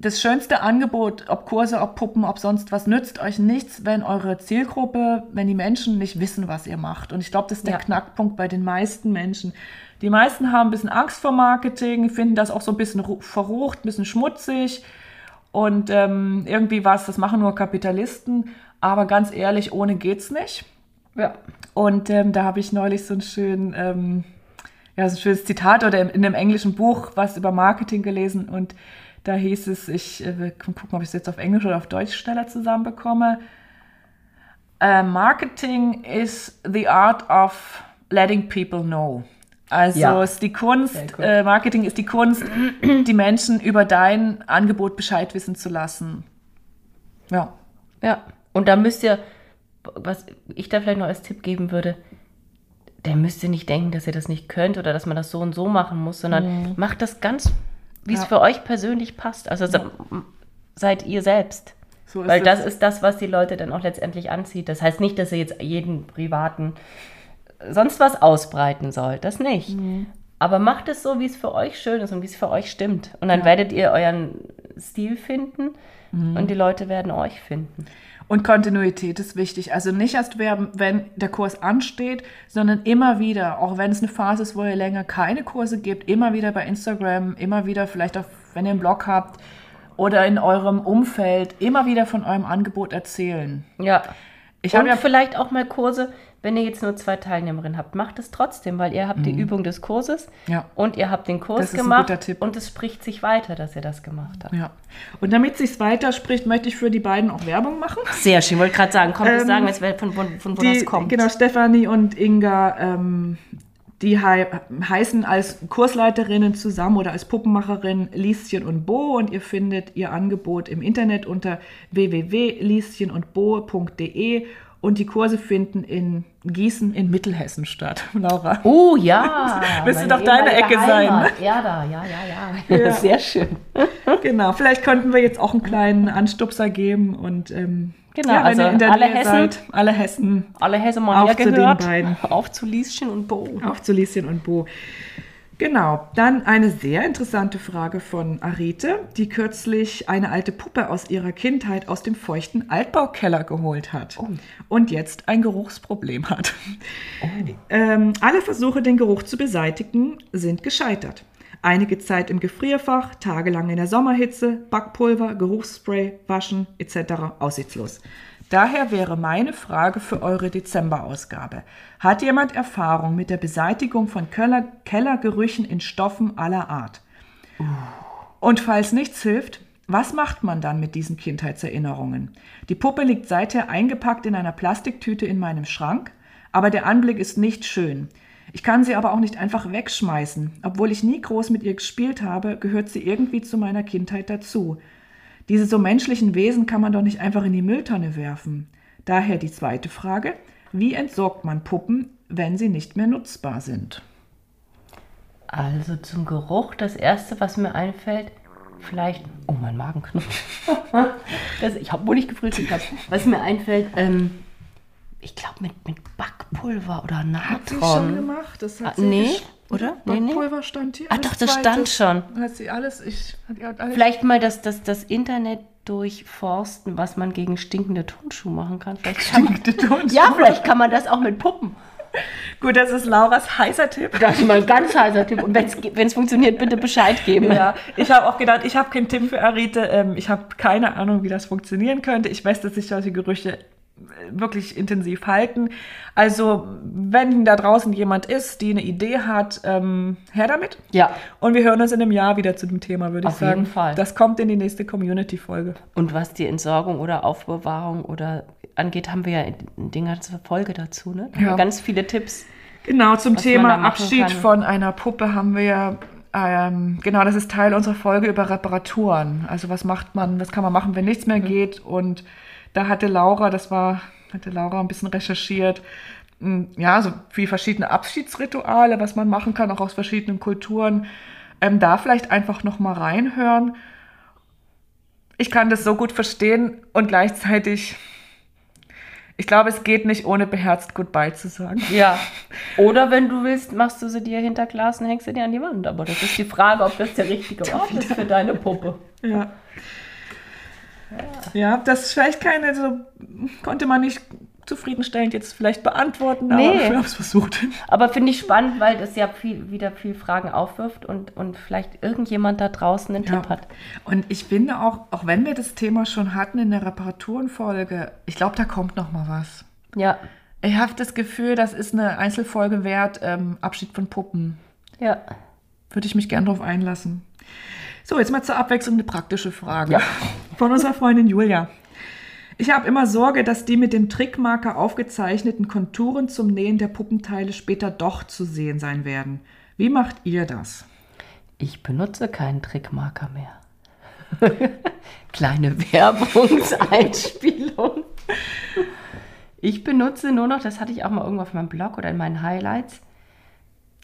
das 0.00 0.20
schönste 0.20 0.60
Angebot, 0.60 1.24
ob 1.28 1.44
Kurse, 1.46 1.80
ob 1.80 1.96
Puppen, 1.96 2.24
ob 2.24 2.38
sonst 2.38 2.70
was, 2.70 2.86
nützt 2.86 3.20
euch 3.20 3.40
nichts, 3.40 3.84
wenn 3.84 4.04
eure 4.04 4.38
Zielgruppe, 4.38 5.24
wenn 5.32 5.48
die 5.48 5.56
Menschen 5.56 5.98
nicht 5.98 6.20
wissen, 6.20 6.46
was 6.46 6.68
ihr 6.68 6.76
macht. 6.76 7.12
Und 7.12 7.20
ich 7.20 7.32
glaube, 7.32 7.48
das 7.48 7.58
ist 7.58 7.66
der 7.66 7.74
Ja. 7.74 7.80
Knackpunkt 7.80 8.36
bei 8.36 8.46
den 8.46 8.62
meisten 8.62 9.10
Menschen. 9.10 9.52
Die 10.00 10.10
meisten 10.10 10.52
haben 10.52 10.68
ein 10.68 10.70
bisschen 10.70 10.88
Angst 10.88 11.20
vor 11.20 11.32
Marketing, 11.32 12.08
finden 12.10 12.36
das 12.36 12.52
auch 12.52 12.60
so 12.60 12.70
ein 12.70 12.76
bisschen 12.76 13.00
ru- 13.00 13.20
verrucht, 13.20 13.80
ein 13.80 13.86
bisschen 13.86 14.04
schmutzig 14.04 14.84
und 15.58 15.90
ähm, 15.90 16.44
irgendwie 16.46 16.84
was, 16.84 17.06
das 17.06 17.18
machen 17.18 17.40
nur 17.40 17.52
Kapitalisten. 17.52 18.50
Aber 18.80 19.06
ganz 19.06 19.34
ehrlich, 19.34 19.72
ohne 19.72 19.96
geht's 19.96 20.30
nicht. 20.30 20.64
Ja. 21.16 21.34
Und 21.74 22.10
ähm, 22.10 22.30
da 22.30 22.44
habe 22.44 22.60
ich 22.60 22.72
neulich 22.72 23.04
so 23.04 23.14
ein, 23.14 23.22
schön, 23.22 23.74
ähm, 23.76 24.22
ja, 24.94 25.08
so 25.08 25.16
ein 25.16 25.20
schönes 25.20 25.44
Zitat 25.44 25.82
oder 25.82 26.00
in, 26.00 26.10
in 26.10 26.24
einem 26.24 26.36
englischen 26.36 26.76
Buch 26.76 27.10
was 27.16 27.36
über 27.36 27.50
Marketing 27.50 28.04
gelesen 28.04 28.48
und 28.48 28.76
da 29.24 29.34
hieß 29.34 29.66
es, 29.66 29.88
ich 29.88 30.24
äh, 30.24 30.38
will 30.38 30.52
gucken, 30.52 30.90
ob 30.92 31.02
ich 31.02 31.08
es 31.08 31.12
jetzt 31.12 31.28
auf 31.28 31.38
Englisch 31.38 31.66
oder 31.66 31.76
auf 31.76 31.88
Deutsch 31.88 32.14
schneller 32.14 32.46
zusammenbekomme. 32.46 33.40
Äh, 34.78 35.02
Marketing 35.02 36.04
is 36.04 36.60
the 36.64 36.86
art 36.86 37.28
of 37.28 37.82
letting 38.10 38.48
people 38.48 38.82
know. 38.84 39.24
Also 39.70 40.00
Ja. 40.00 40.22
ist 40.22 40.40
die 40.42 40.52
Kunst, 40.52 40.96
äh, 41.18 41.42
Marketing 41.42 41.84
ist 41.84 41.98
die 41.98 42.06
Kunst, 42.06 42.42
die 42.82 43.12
Menschen 43.14 43.60
über 43.60 43.84
dein 43.84 44.46
Angebot 44.48 44.96
Bescheid 44.96 45.34
wissen 45.34 45.54
zu 45.54 45.68
lassen. 45.68 46.24
Ja. 47.30 47.52
Ja. 48.02 48.22
Und 48.52 48.66
da 48.68 48.76
müsst 48.76 49.02
ihr, 49.02 49.18
was 49.94 50.24
ich 50.54 50.68
da 50.68 50.80
vielleicht 50.80 50.98
noch 50.98 51.06
als 51.06 51.22
Tipp 51.22 51.42
geben 51.42 51.70
würde, 51.70 51.96
der 53.04 53.14
müsst 53.16 53.42
ihr 53.42 53.48
nicht 53.48 53.68
denken, 53.68 53.90
dass 53.92 54.06
ihr 54.06 54.12
das 54.12 54.28
nicht 54.28 54.48
könnt 54.48 54.78
oder 54.78 54.92
dass 54.92 55.06
man 55.06 55.16
das 55.16 55.30
so 55.30 55.38
und 55.40 55.54
so 55.54 55.68
machen 55.68 55.98
muss, 55.98 56.20
sondern 56.20 56.72
macht 56.76 57.00
das 57.02 57.20
ganz, 57.20 57.52
wie 58.04 58.14
es 58.14 58.20
Ja. 58.20 58.26
für 58.26 58.40
euch 58.40 58.64
persönlich 58.64 59.16
passt. 59.16 59.50
Also 59.50 59.66
se- 59.66 59.90
seid 60.74 61.06
ihr 61.06 61.22
selbst. 61.22 61.74
So 62.06 62.22
ist 62.22 62.28
Weil 62.28 62.42
das 62.42 62.60
es. 62.60 62.66
ist 62.66 62.82
das, 62.82 63.02
was 63.02 63.18
die 63.18 63.26
Leute 63.26 63.56
dann 63.58 63.70
auch 63.72 63.82
letztendlich 63.82 64.30
anzieht. 64.30 64.68
Das 64.68 64.80
heißt 64.80 64.98
nicht, 65.00 65.18
dass 65.18 65.30
ihr 65.30 65.38
jetzt 65.38 65.60
jeden 65.60 66.06
privaten 66.06 66.72
sonst 67.70 68.00
was 68.00 68.20
ausbreiten 68.22 68.92
sollt. 68.92 69.24
Das 69.24 69.38
nicht. 69.38 69.76
Mhm. 69.76 70.06
Aber 70.38 70.58
macht 70.58 70.88
es 70.88 71.02
so, 71.02 71.18
wie 71.18 71.26
es 71.26 71.36
für 71.36 71.52
euch 71.52 71.80
schön 71.80 72.00
ist 72.00 72.12
und 72.12 72.22
wie 72.22 72.26
es 72.26 72.36
für 72.36 72.48
euch 72.50 72.70
stimmt. 72.70 73.16
Und 73.20 73.28
dann 73.28 73.40
Ja. 73.40 73.44
werdet 73.46 73.72
ihr 73.72 73.90
euren 73.90 74.36
Stil 74.78 75.16
finden 75.16 75.70
Mhm. 76.12 76.36
und 76.36 76.48
die 76.48 76.54
Leute 76.54 76.88
werden 76.88 77.10
euch 77.10 77.40
finden. 77.40 77.86
Und 78.28 78.44
Kontinuität 78.44 79.18
ist 79.20 79.36
wichtig. 79.36 79.72
Also 79.74 79.90
nicht 79.90 80.14
erst 80.14 80.38
werben, 80.38 80.68
wenn 80.74 81.06
der 81.16 81.30
Kurs 81.30 81.62
ansteht, 81.62 82.22
sondern 82.46 82.82
immer 82.84 83.18
wieder, 83.18 83.58
auch 83.58 83.78
wenn 83.78 83.90
es 83.90 84.00
eine 84.02 84.08
Phase 84.12 84.42
ist, 84.42 84.54
wo 84.54 84.62
ihr 84.64 84.76
länger 84.76 85.02
keine 85.02 85.42
Kurse 85.42 85.80
gibt, 85.80 86.08
immer 86.10 86.34
wieder 86.34 86.52
bei 86.52 86.64
Instagram, 86.66 87.34
immer 87.38 87.64
wieder 87.66 87.86
vielleicht 87.86 88.18
auch, 88.18 88.24
wenn 88.54 88.66
ihr 88.66 88.72
einen 88.72 88.80
Blog 88.80 89.06
habt 89.06 89.40
oder 89.96 90.26
in 90.26 90.38
eurem 90.38 90.78
Umfeld, 90.80 91.54
immer 91.58 91.86
wieder 91.86 92.04
von 92.06 92.22
eurem 92.22 92.44
Angebot 92.44 92.92
erzählen. 92.92 93.64
Ja. 93.80 94.02
Ich 94.62 94.72
und 94.72 94.78
habe 94.80 94.88
ja 94.88 94.96
vielleicht 94.96 95.36
auch 95.38 95.50
mal 95.50 95.64
Kurse, 95.64 96.12
wenn 96.42 96.56
ihr 96.56 96.62
jetzt 96.64 96.82
nur 96.82 96.94
zwei 96.96 97.16
Teilnehmerinnen 97.16 97.76
habt, 97.78 97.94
macht 97.94 98.18
es 98.18 98.30
trotzdem, 98.30 98.78
weil 98.78 98.92
ihr 98.92 99.08
habt 99.08 99.24
die 99.26 99.30
Übung 99.32 99.62
des 99.64 99.80
Kurses 99.80 100.26
Mhm. 100.46 100.52
Ja. 100.52 100.64
und 100.74 100.96
ihr 100.96 101.10
habt 101.10 101.26
den 101.28 101.40
Kurs 101.40 101.60
Das 101.60 101.68
ist 101.70 101.74
ein 101.74 101.82
gemacht 101.84 102.06
guter 102.08 102.20
Tipp. 102.20 102.40
und 102.42 102.56
es 102.56 102.68
spricht 102.68 103.02
sich 103.04 103.22
weiter, 103.22 103.54
dass 103.54 103.74
ihr 103.76 103.82
das 103.82 104.02
gemacht 104.02 104.38
habt. 104.44 104.54
ja. 104.54 104.70
Und 105.20 105.32
damit 105.32 105.56
sich's 105.56 105.78
weiterspricht, 105.80 106.46
möchte 106.46 106.68
ich 106.68 106.76
für 106.76 106.90
die 106.90 107.00
beiden 107.00 107.30
auch 107.30 107.44
Werbung 107.46 107.78
machen. 107.78 108.02
Sehr 108.12 108.40
schön, 108.42 108.58
wollte 108.58 108.74
gerade 108.74 108.92
sagen, 108.92 109.12
komm, 109.16 109.26
Ähm, 109.28 109.46
sagen, 109.46 109.66
jetzt, 109.66 109.84
von, 110.00 110.12
von, 110.12 110.40
von 110.40 110.56
wo 110.56 110.62
die, 110.62 110.74
das 110.74 110.84
kommt. 110.84 111.08
Genau, 111.08 111.28
Stefanie 111.28 111.86
und 111.86 112.16
Inga, 112.18 112.76
ähm, 112.78 113.38
Die 114.02 114.20
hei 114.20 114.46
heißen 114.88 115.24
als 115.24 115.58
Kursleiterinnen 115.68 116.54
zusammen 116.54 116.98
oder 116.98 117.10
als 117.10 117.24
Puppenmacherin 117.24 118.10
Lieschen 118.12 118.64
und 118.64 118.86
Bo 118.86 119.16
und 119.16 119.30
ihr 119.30 119.40
findet 119.40 119.96
ihr 119.96 120.12
Angebot 120.12 120.68
im 120.68 120.82
Internet 120.82 121.26
unter 121.26 121.58
www.lieschenundbo.de 121.90 124.46
und 124.80 124.98
die 124.98 125.06
Kurse 125.06 125.38
finden 125.38 125.82
in 125.82 126.24
Gießen 126.44 126.94
in 126.94 127.10
Mittelhessen 127.10 127.66
statt, 127.66 128.04
Laura. 128.12 128.60
Oh 128.62 128.94
ja. 128.96 129.60
Müsste 129.84 130.06
doch 130.06 130.22
deine 130.22 130.52
Ecke 130.52 130.74
sein, 130.74 131.10
Heimat. 131.10 131.32
Ja, 131.40 131.60
da, 131.60 131.82
ja, 131.84 132.04
ja, 132.04 132.18
ja. 132.68 132.76
Ja. 132.76 132.92
Sehr 132.92 133.18
schön. 133.18 133.48
Genau, 134.22 134.52
vielleicht 134.52 134.84
könnten 134.84 135.12
wir 135.12 135.20
jetzt 135.20 135.40
auch 135.40 135.52
einen 135.52 135.64
kleinen 135.64 136.08
Anstupser 136.08 136.70
geben 136.70 137.16
und 137.16 137.50
ähm, 137.50 137.94
Genau, 138.20 138.32
ja, 138.32 138.42
also 138.42 138.62
ihr 138.62 138.70
in 138.70 138.78
der 138.80 138.90
alle 138.90 139.04
Hessen. 139.04 139.30
seid, 139.30 139.62
alle 139.70 139.92
Hessen 139.92 140.46
Alle 140.58 140.76
Hesse 140.76 140.98
mal 140.98 141.22
Auf 141.22 141.36
zu 141.36 141.52
den 141.52 141.76
beiden. 141.76 142.16
Auf 142.22 142.50
zu 142.50 142.66
Lieschen 142.66 143.10
und 143.10 143.28
Bo. 143.28 143.60
Auf 143.64 143.80
zu 143.80 143.92
Lieschen 143.92 144.26
und 144.26 144.42
Bo. 144.42 144.66
Genau, 145.58 146.08
dann 146.16 146.44
eine 146.44 146.70
sehr 146.70 147.04
interessante 147.04 147.60
Frage 147.60 148.00
von 148.00 148.42
Arete, 148.42 148.98
die 149.16 149.28
kürzlich 149.28 150.08
eine 150.08 150.30
alte 150.30 150.50
Puppe 150.50 150.90
aus 150.90 151.10
ihrer 151.10 151.30
Kindheit 151.30 151.88
aus 151.88 152.02
dem 152.02 152.16
feuchten 152.16 152.70
Altbaukeller 152.70 153.44
geholt 153.44 153.92
hat 153.92 154.18
und 154.68 154.90
jetzt 154.90 155.28
ein 155.28 155.40
Geruchsproblem 155.40 156.28
hat. 156.28 156.54
Ähm, 157.70 158.14
alle 158.20 158.42
Versuche, 158.42 158.82
den 158.82 158.96
Geruch 158.96 159.22
zu 159.22 159.36
beseitigen, 159.36 160.18
sind 160.32 160.64
gescheitert. 160.64 161.22
Einige 161.60 161.98
Zeit 161.98 162.30
im 162.30 162.38
Gefrierfach, 162.38 163.16
tagelang 163.16 163.68
in 163.68 163.76
der 163.76 163.88
Sommerhitze, 163.88 164.58
Backpulver, 164.70 165.34
Geruchsspray, 165.34 166.20
Waschen 166.28 166.68
etc. 166.78 167.14
aussichtslos. 167.40 168.00
Daher 168.48 168.90
wäre 168.90 169.16
meine 169.16 169.52
Frage 169.52 170.00
für 170.00 170.22
eure 170.22 170.50
Dezemberausgabe. 170.50 171.64
Hat 171.98 172.22
jemand 172.22 172.54
Erfahrung 172.54 173.14
mit 173.16 173.28
der 173.28 173.36
Beseitigung 173.36 174.08
von 174.08 174.30
Keller 174.30 174.72
Kellergerüchen 174.84 175.64
in 175.64 175.80
Stoffen 175.80 176.38
aller 176.38 176.70
Art? 176.70 177.02
Und 178.40 178.60
falls 178.60 178.92
nichts 178.92 179.22
hilft, 179.22 179.60
was 179.86 180.12
macht 180.12 180.44
man 180.44 180.60
dann 180.60 180.80
mit 180.80 180.94
diesen 180.94 181.16
Kindheitserinnerungen? 181.16 182.36
Die 182.68 182.74
Puppe 182.74 183.02
liegt 183.02 183.26
seither 183.26 183.68
eingepackt 183.68 184.26
in 184.26 184.34
einer 184.34 184.52
Plastiktüte 184.52 185.26
in 185.26 185.38
meinem 185.38 185.64
Schrank, 185.64 186.12
aber 186.52 186.70
der 186.70 186.86
Anblick 186.86 187.18
ist 187.18 187.36
nicht 187.36 187.64
schön. 187.64 188.08
Ich 188.58 188.64
kann 188.64 188.82
sie 188.82 188.96
aber 188.96 189.12
auch 189.12 189.20
nicht 189.20 189.36
einfach 189.36 189.70
wegschmeißen. 189.70 190.50
Obwohl 190.64 190.90
ich 190.90 191.04
nie 191.04 191.20
groß 191.20 191.50
mit 191.50 191.62
ihr 191.62 191.74
gespielt 191.74 192.22
habe, 192.22 192.56
gehört 192.56 192.88
sie 192.88 193.00
irgendwie 193.00 193.40
zu 193.40 193.56
meiner 193.56 193.84
Kindheit 193.84 194.30
dazu. 194.30 194.78
Diese 195.48 195.64
so 195.64 195.78
menschlichen 195.78 196.34
Wesen 196.34 196.66
kann 196.66 196.80
man 196.80 196.90
doch 196.90 197.02
nicht 197.02 197.20
einfach 197.20 197.44
in 197.44 197.52
die 197.52 197.62
Mülltonne 197.62 198.16
werfen. 198.16 198.68
Daher 199.04 199.38
die 199.38 199.52
zweite 199.52 199.88
Frage, 199.88 200.34
wie 200.72 200.94
entsorgt 200.94 201.44
man 201.44 201.62
Puppen, 201.62 202.10
wenn 202.28 202.58
sie 202.58 202.68
nicht 202.68 202.96
mehr 202.96 203.06
nutzbar 203.06 203.60
sind? 203.60 204.02
Also 205.46 205.94
zum 205.94 206.24
Geruch, 206.24 206.74
das 206.74 206.96
erste, 206.96 207.38
was 207.38 207.58
mir 207.58 207.76
einfällt, 207.76 208.32
vielleicht. 208.80 209.24
Oh, 209.46 209.54
mein 209.60 209.76
Magen 209.76 210.02
knurrt. 210.02 210.26
das, 211.60 211.76
ich 211.76 211.92
habe 211.92 212.08
wohl 212.08 212.16
nicht 212.16 212.28
gefrühstückt. 212.28 212.72
Was 213.08 213.24
mir 213.24 213.40
einfällt, 213.40 213.86
ähm, 213.94 214.32
ich 215.20 215.34
glaube 215.34 215.56
mit, 215.60 215.72
mit 215.86 215.96
Backpulver 216.16 217.02
oder 217.04 217.24
Natron. 217.24 218.14
gemacht? 218.14 218.62
Das 218.62 218.82
Ah, 218.82 218.92
nee, 218.96 219.36
oder? 219.70 219.96
Nee, 220.04 220.20
nee. 220.20 220.26
Backpulver 220.28 220.62
stand 220.62 220.96
hier. 220.96 221.06
Ah, 221.10 221.18
doch, 221.18 221.34
das 221.34 221.54
stand 221.54 221.88
schon. 221.88 222.22
Hat 222.38 222.56
sie 222.56 222.70
alles, 222.70 223.00
ich, 223.00 223.36
hat 223.48 223.58
die 223.58 223.64
alles 223.64 223.94
Vielleicht 223.94 224.22
mal 224.22 224.38
das, 224.40 224.62
das, 224.62 224.82
das 224.82 225.04
Internet 225.04 225.60
durchforsten, 225.84 226.98
was 226.98 227.16
man 227.16 227.32
gegen 227.32 227.56
stinkende 227.56 228.04
Turnschuhe 228.06 228.52
machen 228.52 228.78
kann. 228.78 228.96
Vielleicht 228.96 229.22
stinkte 229.22 229.76
Turnschuhe. 229.76 230.12
ja, 230.12 230.32
vielleicht 230.36 230.64
kann 230.64 230.78
man 230.78 230.90
das 230.90 231.06
auch 231.06 231.20
mit 231.20 231.38
Puppen. 231.38 231.74
Gut, 232.60 232.76
das 232.76 232.90
ist 232.90 233.04
Lauras 233.04 233.58
heißer 233.58 233.90
Tipp. 233.90 234.18
Das 234.18 234.38
ist 234.38 234.46
mal 234.46 234.58
ein 234.58 234.66
ganz 234.66 234.94
heißer 234.96 235.26
Tipp. 235.26 235.42
Und 235.42 235.54
wenn 235.54 236.06
es 236.06 236.14
funktioniert, 236.14 236.58
bitte 236.58 236.76
Bescheid 236.76 237.24
geben. 237.24 237.52
Ja, 237.52 237.74
ich 237.96 238.10
habe 238.10 238.26
auch 238.26 238.38
gedacht, 238.38 238.62
ich 238.64 238.76
habe 238.76 238.90
keinen 238.90 239.08
Tipp 239.08 239.28
für 239.28 239.42
Arite. 239.42 239.80
Ähm, 239.80 240.16
ich 240.16 240.28
habe 240.28 240.44
keine 240.56 240.96
Ahnung, 240.96 241.22
wie 241.22 241.28
das 241.28 241.46
funktionieren 241.46 242.02
könnte. 242.02 242.28
Ich 242.28 242.44
weiß, 242.44 242.60
dass 242.60 242.74
sich 242.74 242.88
solche 242.88 243.12
Gerüche 243.12 243.58
wirklich 244.30 244.76
intensiv 244.76 245.26
halten. 245.26 245.70
Also, 246.14 246.66
wenn 246.82 247.44
da 247.44 247.56
draußen 247.56 247.92
jemand 247.92 248.26
ist, 248.26 248.60
die 248.60 248.70
eine 248.70 248.82
Idee 248.82 249.18
hat, 249.20 249.60
ähm, 249.64 250.16
her 250.32 250.46
damit. 250.48 250.78
Ja. 250.92 251.10
Und 251.40 251.54
wir 251.54 251.62
hören 251.64 251.80
uns 251.80 251.92
in 251.92 252.02
einem 252.02 252.12
Jahr 252.12 252.36
wieder 252.36 252.56
zu 252.56 252.66
dem 252.66 252.80
Thema, 252.80 253.12
würde 253.12 253.28
ich 253.28 253.34
Auf 253.34 253.38
sagen. 253.40 253.60
jeden 253.60 253.66
Fall. 253.72 253.94
Das 253.94 254.14
kommt 254.14 254.40
in 254.40 254.48
die 254.48 254.56
nächste 254.56 254.84
Community-Folge. 254.84 255.74
Und 255.94 256.12
was 256.14 256.32
die 256.32 256.46
Entsorgung 256.46 257.00
oder 257.00 257.24
Aufbewahrung 257.24 258.04
oder 258.04 258.44
angeht, 258.74 259.10
haben 259.10 259.24
wir 259.24 259.32
ja 259.32 259.44
eine 259.44 260.06
ganze 260.06 260.40
Folge 260.44 260.72
dazu. 260.72 261.12
Ne? 261.14 261.28
Da 261.32 261.38
haben 261.38 261.46
Ja. 261.46 261.56
Ganz 261.56 261.80
viele 261.80 262.06
Tipps. 262.06 262.44
Genau, 262.84 263.16
zum 263.16 263.36
Thema 263.36 263.74
Abschied 263.84 264.28
kann. 264.28 264.36
von 264.36 264.62
einer 264.62 264.92
Puppe 264.92 265.34
haben 265.34 265.54
wir 265.54 265.62
ja, 265.62 265.96
ähm, 266.32 266.98
genau, 267.02 267.22
das 267.24 267.34
ist 267.34 267.50
Teil 267.50 267.74
unserer 267.74 267.94
Folge 267.94 268.28
über 268.28 268.48
Reparaturen. 268.48 269.44
Also 269.48 269.68
was 269.68 269.84
macht 269.84 270.14
man, 270.14 270.40
was 270.40 270.52
kann 270.52 270.62
man 270.62 270.72
machen, 270.72 270.94
wenn 270.94 271.04
nichts 271.04 271.26
Mhm. 271.26 271.32
mehr 271.32 271.40
geht? 271.40 271.80
Und 271.80 272.24
da 272.72 272.88
hatte 272.88 273.06
Laura, 273.06 273.50
das 273.50 273.70
war, 273.70 274.02
hatte 274.32 274.50
Laura 274.50 274.80
ein 274.80 274.88
bisschen 274.88 275.08
recherchiert, 275.08 275.82
m, 276.40 276.68
ja, 276.76 277.02
so 277.02 277.12
wie 277.32 277.46
verschiedene 277.46 277.90
Abschiedsrituale, 277.90 279.00
was 279.00 279.16
man 279.16 279.28
machen 279.28 279.54
kann, 279.54 279.70
auch 279.70 279.80
aus 279.80 279.94
verschiedenen 279.94 280.40
Kulturen. 280.40 281.06
Ähm, 281.60 281.80
da 281.80 281.98
vielleicht 281.98 282.30
einfach 282.30 282.62
noch 282.62 282.78
mal 282.78 282.92
reinhören. 282.92 283.76
Ich 285.38 285.50
kann 285.50 285.70
das 285.70 285.84
so 285.84 285.94
gut 285.96 286.12
verstehen 286.12 286.84
und 286.92 287.08
gleichzeitig, 287.08 287.96
ich 289.36 289.46
glaube, 289.46 289.68
es 289.68 289.84
geht 289.84 290.04
nicht 290.04 290.24
ohne 290.24 290.46
beherzt 290.46 290.94
Goodbye 290.94 291.32
zu 291.34 291.48
sagen. 291.48 291.82
Ja. 291.90 292.18
Oder 292.76 293.10
wenn 293.10 293.28
du 293.28 293.42
willst, 293.44 293.72
machst 293.72 294.02
du 294.02 294.08
sie 294.08 294.22
dir 294.22 294.40
hinter 294.40 294.66
Glas 294.66 295.00
und 295.00 295.06
hängst 295.06 295.26
sie 295.26 295.32
dir 295.32 295.44
an 295.44 295.52
die 295.52 295.60
Wand. 295.60 295.86
Aber 295.86 296.04
das 296.04 296.22
ist 296.22 296.38
die 296.38 296.44
Frage, 296.44 296.84
ob 296.84 296.96
das 296.96 297.14
der 297.14 297.28
richtige 297.28 297.64
Ort 297.74 297.92
ist 297.92 298.12
für 298.12 298.24
deine 298.24 298.54
Puppe. 298.54 298.98
Ja. 299.22 299.52
Ja, 301.54 301.78
das 301.78 302.06
ist 302.06 302.12
vielleicht 302.12 302.40
keine, 302.40 302.74
so 302.74 302.98
konnte 303.62 303.86
man 303.86 304.00
nicht 304.02 304.20
zufriedenstellend 304.66 305.32
jetzt 305.32 305.54
vielleicht 305.54 305.82
beantworten, 305.82 306.52
aber 306.52 306.60
Nee. 306.60 306.78
wir 306.90 306.96
haben 306.96 307.04
es 307.04 307.14
versucht. 307.14 307.64
Aber 307.88 308.10
finde 308.10 308.32
ich 308.32 308.38
spannend, 308.38 308.78
weil 308.80 308.98
das 308.98 309.16
ja 309.16 309.26
viel, 309.26 309.70
wieder 309.70 309.90
viel 309.92 310.14
Fragen 310.14 310.50
aufwirft 310.50 311.06
und, 311.06 311.34
und 311.38 311.56
vielleicht 311.56 312.04
irgendjemand 312.04 312.60
da 312.60 312.68
draußen 312.68 313.14
einen 313.16 313.24
Ja. 313.24 313.40
Tipp 313.40 313.48
hat. 313.48 313.66
Und 314.04 314.26
ich 314.28 314.44
finde 314.44 314.78
auch, 314.80 315.06
auch 315.10 315.24
wenn 315.24 315.46
wir 315.46 315.54
das 315.54 315.74
Thema 315.74 316.04
schon 316.04 316.34
hatten 316.34 316.58
in 316.58 316.70
der 316.70 316.84
Reparaturenfolge, 316.84 318.12
ich 318.26 318.34
glaube, 318.36 318.56
da 318.56 318.66
kommt 318.66 318.94
noch 318.96 319.10
mal 319.10 319.24
was. 319.26 319.64
Ja. 319.96 320.18
Ich 320.60 320.76
habe 320.76 320.92
das 320.96 321.14
Gefühl, 321.14 321.54
das 321.54 321.72
ist 321.72 321.94
eine 321.94 322.18
Einzelfolge 322.18 322.84
wert, 322.84 323.20
ähm, 323.22 323.56
Abschied 323.62 323.94
von 323.94 324.08
Puppen. 324.08 324.58
Ja. 325.00 325.16
Würde 325.90 326.06
ich 326.06 326.14
mich 326.14 326.28
gern 326.28 326.44
drauf 326.44 326.60
einlassen. 326.60 327.22
So, 328.08 328.18
jetzt 328.18 328.32
mal 328.32 328.42
zur 328.42 328.56
Abwechslung 328.56 328.94
eine 328.94 329.04
praktische 329.04 329.52
Frage. 329.52 329.92
Ja. 329.92 330.00
Von 330.56 330.72
unserer 330.72 330.94
Freundin 330.94 331.26
Julia. 331.26 331.68
Ich 332.56 332.70
habe 332.70 332.88
immer 332.88 333.06
Sorge, 333.06 333.44
dass 333.44 333.66
die 333.66 333.76
mit 333.76 333.92
dem 333.92 334.08
Trickmarker 334.08 334.78
aufgezeichneten 334.78 335.68
Konturen 335.68 336.30
zum 336.30 336.46
Nähen 336.46 336.78
der 336.78 336.88
Puppenteile 336.88 337.52
später 337.52 337.90
doch 337.90 338.24
zu 338.24 338.46
sehen 338.46 338.78
sein 338.78 339.04
werden. 339.04 339.40
Wie 339.76 339.90
macht 339.90 340.16
ihr 340.24 340.46
das? 340.46 340.86
Ich 341.58 341.82
benutze 341.82 342.28
keinen 342.28 342.62
Trickmarker 342.62 343.28
mehr. 343.34 343.52
Kleine 345.32 345.76
Werbungseinspielung. 345.92 348.04
Ich 349.60 349.84
benutze 349.84 350.32
nur 350.32 350.48
noch, 350.48 350.62
das 350.62 350.80
hatte 350.80 350.92
ich 350.92 351.04
auch 351.04 351.10
mal 351.10 351.24
irgendwo 351.24 351.42
auf 351.42 351.52
meinem 351.52 351.68
Blog 351.68 351.98
oder 351.98 352.08
in 352.08 352.16
meinen 352.16 352.40
Highlights. 352.40 353.02